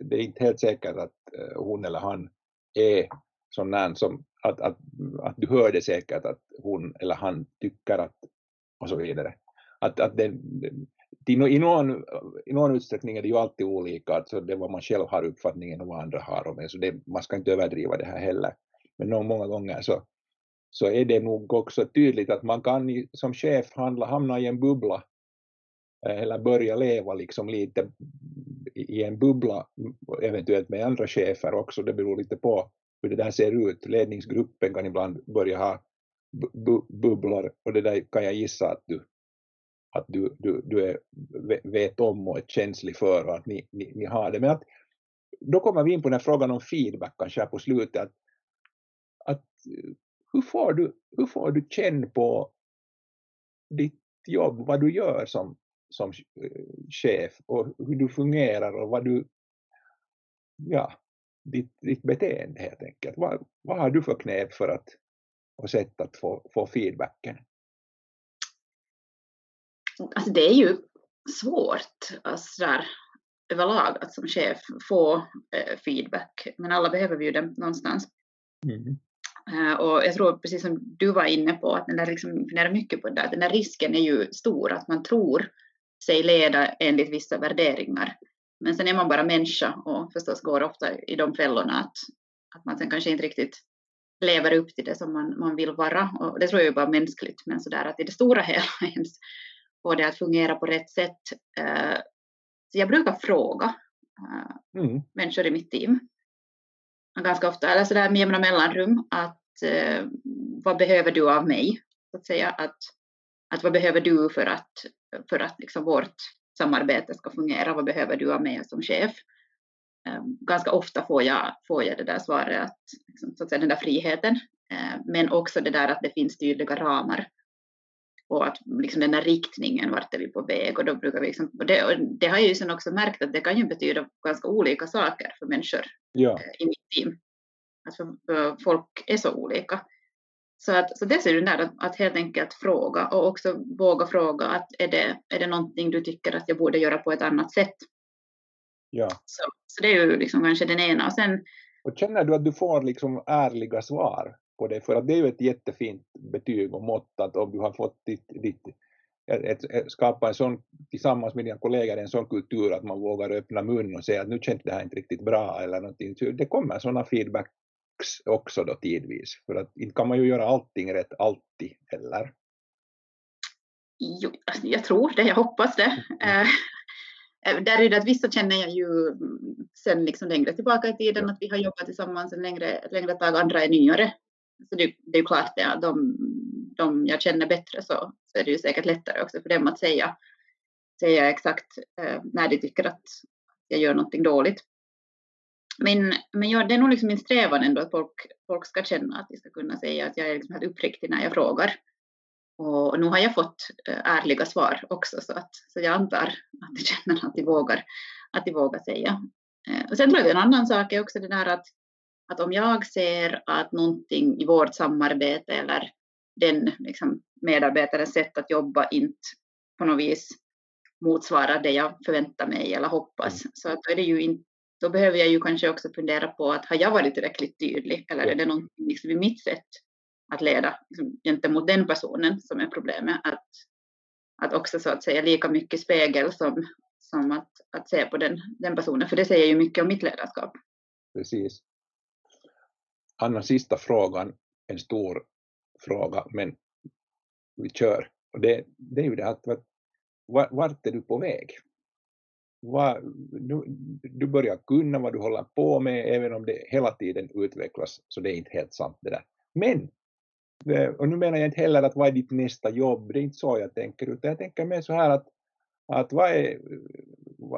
det 0.00 0.16
är 0.16 0.20
inte 0.20 0.44
helt 0.44 0.60
säkert 0.60 0.96
att 0.96 1.12
eh, 1.38 1.56
hon 1.62 1.84
eller 1.84 1.98
han 1.98 2.30
är 2.74 3.08
sån 3.48 3.74
här 3.74 3.94
som, 3.94 4.24
att, 4.42 4.60
att, 4.60 4.78
att 5.22 5.34
du 5.36 5.46
hör 5.46 5.72
det 5.72 5.82
säkert 5.82 6.24
att 6.24 6.40
hon 6.62 6.94
eller 7.00 7.14
han 7.14 7.46
tycker 7.60 7.98
att, 7.98 8.16
och 8.80 8.88
så 8.88 8.96
vidare. 8.96 9.34
Att, 9.78 10.00
att 10.00 10.16
det, 10.16 10.32
i, 11.26 11.58
någon, 11.58 12.04
i 12.46 12.52
någon 12.52 12.76
utsträckning 12.76 13.16
är 13.16 13.22
det 13.22 13.28
ju 13.28 13.36
alltid 13.36 13.66
olika, 13.66 14.14
alltså 14.14 14.40
det 14.40 14.56
vad 14.56 14.70
man 14.70 14.80
själv 14.80 15.06
har 15.08 15.24
uppfattningen 15.24 15.80
och 15.80 15.86
vad 15.86 16.00
andra 16.00 16.20
har 16.20 16.48
om 16.48 16.68
så 16.68 16.78
det, 16.78 17.06
man 17.06 17.22
ska 17.22 17.36
inte 17.36 17.52
överdriva 17.52 17.96
det 17.96 18.04
här 18.04 18.18
heller. 18.18 18.54
Men 18.98 19.08
nog 19.08 19.24
många 19.24 19.46
gånger 19.46 19.80
så, 19.80 20.02
så 20.70 20.86
är 20.86 21.04
det 21.04 21.20
nog 21.20 21.52
också 21.52 21.86
tydligt 21.86 22.30
att 22.30 22.42
man 22.42 22.62
kan 22.62 23.08
som 23.12 23.34
chef 23.34 23.72
handla, 23.72 24.06
hamna 24.06 24.38
i 24.40 24.46
en 24.46 24.60
bubbla 24.60 25.04
eh, 26.06 26.22
eller 26.22 26.38
börja 26.38 26.76
leva 26.76 27.14
liksom 27.14 27.48
lite 27.48 27.92
i 28.74 29.02
en 29.02 29.18
bubbla, 29.18 29.66
mm, 29.78 29.96
eventuellt 30.22 30.68
med 30.68 30.86
andra 30.86 31.06
chefer 31.06 31.54
också, 31.54 31.82
det 31.82 31.92
beror 31.92 32.16
lite 32.16 32.36
på 32.36 32.70
hur 33.02 33.10
det 33.10 33.16
där 33.16 33.30
ser 33.30 33.68
ut. 33.70 33.86
Ledningsgruppen 33.86 34.74
kan 34.74 34.86
ibland 34.86 35.24
börja 35.26 35.58
ha 35.58 35.82
bu 36.32 36.82
bubblor 36.88 37.52
och 37.64 37.72
det 37.72 37.80
där 37.80 38.00
kan 38.00 38.24
jag 38.24 38.34
gissa 38.34 38.70
att 38.70 38.82
du 38.86 39.04
att 39.90 40.04
du, 40.08 40.36
du, 40.38 40.62
du 40.64 40.84
är, 40.84 40.98
vet 41.64 42.00
om 42.00 42.28
och 42.28 42.38
är 42.38 42.44
känslig 42.48 42.96
för 42.96 43.26
och 43.26 43.34
att 43.34 43.46
ni, 43.46 43.68
ni, 43.70 43.92
ni 43.94 44.04
har 44.04 44.30
det. 44.30 44.40
Men 44.40 44.50
att, 44.50 44.62
då 45.40 45.60
kommer 45.60 45.82
vi 45.82 45.92
in 45.92 46.02
på 46.02 46.08
den 46.08 46.12
här 46.12 46.24
frågan 46.24 46.50
om 46.50 46.60
feedback 46.60 47.14
kanske 47.18 47.40
här 47.40 47.46
på 47.46 47.58
slutet. 47.58 48.02
Att, 48.02 48.12
hur, 50.32 50.42
får 50.42 50.72
du, 50.72 50.96
hur 51.16 51.26
får 51.26 51.52
du 51.52 51.66
känna 51.70 52.06
på 52.06 52.52
ditt 53.70 54.00
jobb, 54.26 54.66
vad 54.66 54.80
du 54.80 54.92
gör 54.92 55.26
som, 55.26 55.56
som 55.90 56.12
chef 56.90 57.40
och 57.46 57.74
hur 57.78 57.96
du 57.96 58.08
fungerar 58.08 58.72
och 58.72 58.88
vad 58.88 59.04
du, 59.04 59.28
ja, 60.56 60.92
ditt, 61.44 61.72
ditt 61.80 62.02
beteende 62.02 62.60
helt 62.60 62.82
enkelt. 62.82 63.16
Vad, 63.16 63.46
vad 63.62 63.78
har 63.78 63.90
du 63.90 64.02
för 64.02 64.14
knep 64.14 64.52
för 64.52 64.68
att 64.68 64.88
och 65.56 65.70
sätt 65.70 66.00
att 66.00 66.16
få, 66.16 66.50
få 66.54 66.66
feedbacken? 66.66 67.38
alltså 70.16 70.32
det 70.32 70.48
är 70.48 70.54
ju 70.54 70.76
svårt 71.40 72.20
alltså 72.22 72.64
där, 72.64 72.84
överlag 73.52 73.98
att 74.00 74.14
som 74.14 74.26
chef 74.26 74.60
få 74.88 75.16
eh, 75.56 75.78
feedback, 75.84 76.46
men 76.58 76.72
alla 76.72 76.90
behöver 76.90 77.16
vi 77.16 77.24
ju 77.24 77.32
det 77.32 77.42
någonstans. 77.42 78.08
Mm. 78.66 78.98
Eh, 79.52 79.74
och 79.74 80.04
jag 80.04 80.14
tror 80.14 80.38
precis 80.38 80.62
som 80.62 80.78
du 80.80 81.12
var 81.12 81.24
inne 81.24 81.52
på, 81.52 81.74
att 81.74 81.86
den 81.86 81.96
där 81.96 82.06
liksom 82.06 82.30
funderar 82.30 82.72
mycket 82.72 83.02
på 83.02 83.08
det 83.08 83.14
där, 83.14 83.30
den 83.30 83.40
där 83.40 83.50
risken 83.50 83.94
är 83.94 84.00
ju 84.00 84.32
stor 84.32 84.72
att 84.72 84.88
man 84.88 85.02
tror 85.02 85.50
sig 86.04 86.22
leda 86.22 86.66
enligt 86.66 87.10
vissa 87.10 87.38
värderingar. 87.38 88.16
Men 88.60 88.74
sen 88.74 88.88
är 88.88 88.94
man 88.94 89.08
bara 89.08 89.24
människa 89.24 89.72
och 89.72 90.12
förstås 90.12 90.40
går 90.40 90.62
ofta 90.62 90.98
i 90.98 91.16
de 91.16 91.34
fällorna 91.34 91.80
att, 91.80 91.96
att 92.56 92.64
man 92.64 92.78
sen 92.78 92.90
kanske 92.90 93.10
inte 93.10 93.22
riktigt 93.22 93.62
lever 94.20 94.52
upp 94.52 94.74
till 94.74 94.84
det 94.84 94.94
som 94.94 95.12
man, 95.12 95.38
man 95.38 95.56
vill 95.56 95.72
vara. 95.72 96.10
Och 96.20 96.40
det 96.40 96.48
tror 96.48 96.60
jag 96.60 96.68
är 96.68 96.72
bara 96.72 96.90
mänskligt, 96.90 97.42
men 97.46 97.60
sådär 97.60 97.84
att 97.84 98.00
i 98.00 98.04
det 98.04 98.12
stora 98.12 98.42
hela 98.42 98.64
ens 98.94 99.18
få 99.82 99.94
det 99.94 100.06
att 100.06 100.18
fungera 100.18 100.54
på 100.54 100.66
rätt 100.66 100.90
sätt. 100.90 101.20
Eh, 101.58 101.98
så 102.72 102.78
jag 102.78 102.88
brukar 102.88 103.12
fråga 103.12 103.74
eh, 104.20 104.82
mm. 104.82 105.02
människor 105.14 105.46
i 105.46 105.50
mitt 105.50 105.70
team 105.70 106.00
ganska 107.22 107.48
ofta, 107.48 107.70
eller 107.70 107.84
sådär 107.84 108.10
med 108.10 108.18
jämna 108.18 108.38
mellanrum, 108.38 109.06
att 109.10 109.62
eh, 109.62 110.06
vad 110.64 110.76
behöver 110.76 111.12
du 111.12 111.30
av 111.30 111.48
mig? 111.48 111.82
Så 112.10 112.16
att 112.16 112.26
säga 112.26 112.48
att, 112.48 112.76
att 113.54 113.62
vad 113.62 113.72
behöver 113.72 114.00
du 114.00 114.28
för 114.28 114.46
att, 114.46 114.72
för 115.30 115.40
att 115.40 115.54
liksom 115.58 115.84
vårt 115.84 116.16
samarbete 116.58 117.14
ska 117.14 117.30
fungera? 117.30 117.74
Vad 117.74 117.84
behöver 117.84 118.16
du 118.16 118.32
av 118.32 118.42
mig 118.42 118.64
som 118.64 118.82
chef? 118.82 119.16
Eh, 120.08 120.22
ganska 120.24 120.72
ofta 120.72 121.06
får 121.06 121.22
jag, 121.22 121.56
får 121.68 121.84
jag 121.84 121.98
det 121.98 122.04
där 122.04 122.18
svaret, 122.18 122.62
att, 122.62 122.78
liksom, 123.08 123.34
så 123.36 123.44
att 123.44 123.50
säga, 123.50 123.60
den 123.60 123.68
där 123.68 123.76
friheten, 123.76 124.40
eh, 124.72 125.00
men 125.04 125.32
också 125.32 125.60
det 125.60 125.70
där 125.70 125.88
att 125.88 126.02
det 126.02 126.14
finns 126.14 126.38
tydliga 126.38 126.76
ramar 126.76 127.28
och 128.28 128.46
att 128.46 128.58
liksom 128.66 129.00
den 129.00 129.10
där 129.10 129.22
riktningen, 129.22 129.90
vart 129.90 130.14
är 130.14 130.18
vi 130.18 130.28
på 130.28 130.42
väg? 130.42 130.78
Och 130.78 130.84
då 130.84 130.94
brukar 130.94 131.20
vi 131.20 131.26
liksom, 131.26 131.50
och 131.58 131.66
det, 131.66 131.84
och 131.84 132.00
det 132.00 132.26
har 132.26 132.38
jag 132.38 132.48
ju 132.48 132.54
sen 132.54 132.70
också 132.70 132.90
märkt 132.90 133.22
att 133.22 133.32
det 133.32 133.40
kan 133.40 133.58
ju 133.58 133.64
betyda 133.64 134.08
ganska 134.26 134.48
olika 134.48 134.86
saker 134.86 135.34
för 135.38 135.46
människor 135.46 135.80
ja. 136.12 136.30
Eh, 136.30 136.62
i 136.62 136.66
mitt 136.66 136.90
team. 136.94 137.18
Alltså, 137.86 138.16
folk 138.64 139.04
är 139.06 139.16
så 139.16 139.34
olika. 139.34 139.80
Så, 140.56 140.76
att, 140.76 140.98
så 140.98 141.04
det 141.04 141.26
är 141.26 141.32
ju 141.32 141.40
där 141.40 141.58
att, 141.58 141.72
att, 141.78 141.96
helt 141.96 142.14
enkelt 142.14 142.54
fråga 142.54 143.08
och 143.08 143.26
också 143.26 143.64
våga 143.78 144.06
fråga 144.06 144.46
att 144.46 144.68
är 144.78 144.88
det, 144.88 145.20
är 145.28 145.38
det 145.38 145.46
någonting 145.46 145.90
du 145.90 146.00
tycker 146.00 146.36
att 146.36 146.44
jag 146.46 146.58
borde 146.58 146.78
göra 146.78 146.98
på 146.98 147.12
ett 147.12 147.22
annat 147.22 147.52
sätt? 147.52 147.76
Ja. 148.90 149.08
Så, 149.24 149.42
så 149.66 149.82
det 149.82 149.88
är 149.88 149.94
ju 149.94 150.16
liksom 150.16 150.42
kanske 150.42 150.64
den 150.64 150.80
ena. 150.80 151.06
Och, 151.06 151.12
sen, 151.12 151.44
och 151.84 151.98
känner 151.98 152.24
du 152.24 152.34
att 152.34 152.44
du 152.44 152.52
får 152.52 152.82
liksom 152.82 153.22
ärliga 153.26 153.82
svar 153.82 154.36
på 154.58 154.68
det? 154.68 154.80
För 154.80 154.94
att 154.94 155.06
det 155.06 155.12
är 155.12 155.16
ju 155.16 155.28
ett 155.28 155.40
jättefint 155.40 156.06
betyg 156.18 156.74
och 156.74 156.82
mått 156.82 157.12
att 157.16 157.36
om 157.36 157.50
du 157.50 157.58
har 157.58 157.72
fått 157.72 157.96
ditt, 158.06 158.24
ditt 158.28 158.62
ett, 159.28 159.64
ett, 159.64 159.92
skapa 159.92 160.28
en 160.28 160.34
sån, 160.34 160.62
tillsammans 160.90 161.34
med 161.34 161.44
dina 161.44 161.58
kollegor 161.58 161.96
en 161.96 162.08
sån 162.08 162.26
kultur 162.26 162.72
att 162.72 162.84
man 162.84 163.00
vågar 163.00 163.30
öppna 163.30 163.62
mun 163.62 163.96
och 163.96 164.04
säga 164.04 164.22
att 164.22 164.28
nu 164.28 164.38
känns 164.42 164.62
det 164.62 164.72
här 164.72 164.82
inte 164.82 164.96
riktigt 164.96 165.24
bra 165.24 165.60
eller 165.62 165.80
någonting. 165.80 166.16
Så 166.16 166.24
det 166.24 166.46
kommer 166.46 166.78
sådana 166.78 167.04
feedbacks 167.04 167.50
också 168.24 168.64
då 168.64 168.74
tidvis, 168.74 169.42
för 169.46 169.54
att 169.54 169.76
inte 169.76 169.94
kan 169.94 170.08
man 170.08 170.18
ju 170.18 170.26
göra 170.26 170.46
allting 170.46 170.94
rätt 170.94 171.12
alltid 171.18 171.72
heller. 171.86 172.32
Jo, 173.98 174.30
jag 174.62 174.84
tror 174.84 175.12
det, 175.16 175.22
jag 175.22 175.34
hoppas 175.34 175.76
det. 175.76 176.04
Mm. 176.20 176.46
Eh, 177.46 177.62
där 177.62 177.82
är 177.82 177.90
det 177.90 177.96
att 177.96 178.06
vissa 178.06 178.30
känner 178.30 178.56
jag 178.56 178.70
ju 178.70 178.86
sen 179.74 180.04
liksom 180.04 180.28
längre 180.28 180.52
tillbaka 180.52 180.88
i 180.88 180.96
tiden, 180.96 181.24
ja. 181.26 181.32
att 181.32 181.38
vi 181.40 181.48
har 181.48 181.56
jobbat 181.56 181.86
tillsammans 181.86 182.32
en 182.32 182.42
längre, 182.42 182.88
längre 182.90 183.14
tag, 183.14 183.36
andra 183.36 183.64
är 183.64 183.68
nyare. 183.68 184.14
Så 184.68 184.76
det, 184.76 184.94
det 184.98 185.18
är 185.18 185.24
klart 185.24 185.52
det, 185.56 185.78
de, 185.82 186.16
de 186.76 187.06
jag 187.06 187.22
känner 187.22 187.46
bättre 187.46 187.82
så, 187.82 188.12
så 188.26 188.38
är 188.38 188.44
det 188.44 188.50
ju 188.50 188.58
säkert 188.58 188.86
lättare 188.86 189.22
också 189.22 189.40
för 189.40 189.48
dem 189.48 189.66
att 189.66 189.78
säga, 189.78 190.16
säga 191.00 191.30
exakt 191.30 191.78
eh, 192.00 192.20
när 192.32 192.48
de 192.48 192.58
tycker 192.58 192.86
att 192.86 193.02
jag 193.68 193.80
gör 193.80 193.94
någonting 193.94 194.22
dåligt. 194.22 194.64
Men, 195.78 196.12
men 196.32 196.50
jag, 196.50 196.68
det 196.68 196.74
är 196.74 196.78
nog 196.78 196.90
liksom 196.90 197.06
min 197.06 197.18
strävan 197.18 197.62
ändå 197.62 197.80
att 197.80 197.90
folk, 197.90 198.26
folk 198.46 198.66
ska 198.66 198.82
känna 198.82 199.18
att 199.18 199.28
de 199.28 199.36
ska 199.36 199.50
kunna 199.50 199.76
säga 199.76 200.06
att 200.06 200.16
jag 200.16 200.28
är 200.28 200.34
liksom 200.34 200.54
helt 200.54 200.66
uppriktig 200.66 201.10
när 201.10 201.22
jag 201.22 201.32
frågar. 201.32 201.72
Och, 202.58 202.88
och 202.88 203.00
nu 203.00 203.06
har 203.06 203.18
jag 203.18 203.34
fått 203.34 203.68
eh, 203.88 203.98
ärliga 204.04 204.46
svar 204.46 204.84
också 204.90 205.20
så, 205.20 205.32
att, 205.32 205.50
så 205.68 205.80
jag 205.80 205.94
antar 205.94 206.34
att 206.62 206.76
de 206.76 206.84
känner 206.84 207.26
att 207.26 207.34
de 207.34 207.42
vågar, 207.42 207.84
att 208.30 208.44
de 208.44 208.52
vågar 208.52 208.78
säga. 208.78 209.22
Eh, 209.68 209.90
och 209.90 209.96
sen 209.96 210.10
tror 210.10 210.20
jag 210.22 210.30
en 210.30 210.36
annan 210.36 210.66
sak 210.66 210.92
är 210.92 211.00
också 211.00 211.18
det 211.18 211.28
där 211.28 211.46
att, 211.46 211.66
att 212.28 212.40
om 212.40 212.52
jag 212.52 212.86
ser 212.86 213.42
att 213.46 213.72
någonting 213.72 214.40
i 214.40 214.44
vårt 214.44 214.74
samarbete 214.74 215.52
eller 215.52 215.90
den 216.36 216.70
liksom, 216.78 217.22
medarbetarens 217.40 218.12
sätt 218.12 218.38
att 218.38 218.50
jobba 218.50 218.88
inte 218.88 219.18
på 219.78 219.84
något 219.84 219.98
vis 219.98 220.28
motsvarar 221.00 221.62
det 221.62 221.70
jag 221.70 221.98
förväntar 222.04 222.46
mig 222.46 222.74
eller 222.74 222.88
hoppas. 222.88 223.44
Mm. 223.44 223.52
Så 223.54 223.68
att 223.68 223.82
då, 223.82 223.92
är 223.92 223.96
det 223.96 224.02
ju 224.02 224.22
in, 224.22 224.44
då 224.80 224.90
behöver 224.90 225.18
jag 225.18 225.28
ju 225.28 225.40
kanske 225.40 225.68
också 225.68 225.88
fundera 225.94 226.28
på 226.28 226.52
att 226.52 226.66
har 226.66 226.76
jag 226.76 226.90
varit 226.90 227.14
tillräckligt 227.14 227.58
tydlig 227.58 228.06
eller 228.08 228.26
är 228.26 228.34
det 228.34 228.46
någonting 228.46 228.86
liksom 228.86 229.10
i 229.10 229.16
mitt 229.16 229.42
sätt 229.42 229.66
att 230.32 230.40
leda 230.40 230.78
liksom, 230.88 231.20
gentemot 231.24 231.66
den 231.66 231.86
personen 231.86 232.40
som 232.40 232.60
är 232.60 232.66
problemet? 232.66 233.20
Att, 233.24 233.46
att 234.42 234.52
också 234.52 234.80
så 234.80 234.90
att 234.90 235.04
säga 235.04 235.22
lika 235.22 235.48
mycket 235.48 235.80
spegel 235.80 236.32
som, 236.32 236.66
som 236.98 237.32
att, 237.32 237.50
att 237.76 237.88
se 237.88 238.04
på 238.04 238.16
den, 238.16 238.38
den 238.58 238.76
personen, 238.76 239.08
för 239.08 239.16
det 239.16 239.24
säger 239.24 239.46
ju 239.46 239.56
mycket 239.56 239.82
om 239.82 239.88
mitt 239.88 240.02
ledarskap. 240.02 240.52
Precis. 241.14 241.62
Anna, 243.20 243.42
sista 243.42 243.76
frågan, 243.76 244.32
en 244.66 244.78
stor 244.78 245.22
fråga, 245.78 246.26
men 246.30 246.56
vi 247.56 247.70
kör. 247.70 248.08
Och 248.32 248.40
det, 248.40 248.64
det 248.76 249.00
är 249.00 249.04
ju 249.04 249.16
det 249.16 249.28
att 249.28 249.44
vart 250.50 250.86
är 250.86 250.92
du 250.92 251.02
på 251.02 251.18
väg? 251.18 251.50
Var, 252.60 253.00
du, 253.30 253.64
du 254.02 254.26
börjar 254.26 254.56
kunna 254.56 254.98
vad 254.98 255.12
du 255.12 255.18
håller 255.18 255.44
på 255.54 255.80
med, 255.80 256.14
även 256.14 256.32
om 256.32 256.46
det 256.46 256.64
hela 256.68 256.90
tiden 256.90 257.30
utvecklas, 257.34 258.02
så 258.08 258.20
det 258.20 258.30
är 258.30 258.34
inte 258.34 258.50
helt 258.50 258.74
sant 258.74 258.96
det 259.00 259.10
där. 259.10 259.24
Men, 259.52 259.90
eh, 260.66 260.88
och 260.88 261.08
nu 261.08 261.16
menar 261.16 261.38
jag 261.38 261.46
inte 261.46 261.60
heller 261.60 261.82
att 261.82 261.96
vad 261.96 262.08
är 262.08 262.12
ditt 262.12 262.30
nästa 262.30 262.70
jobb, 262.70 263.12
det 263.12 263.18
är 263.18 263.22
inte 263.22 263.38
så 263.38 263.58
jag 263.58 263.74
tänker, 263.74 264.06
utan 264.06 264.28
jag 264.28 264.38
tänker 264.38 264.64
mer 264.64 264.80
så 264.80 264.92
här 264.92 265.10
att, 265.10 265.28
att 265.88 266.12
vad 266.12 266.30
är, 266.30 266.60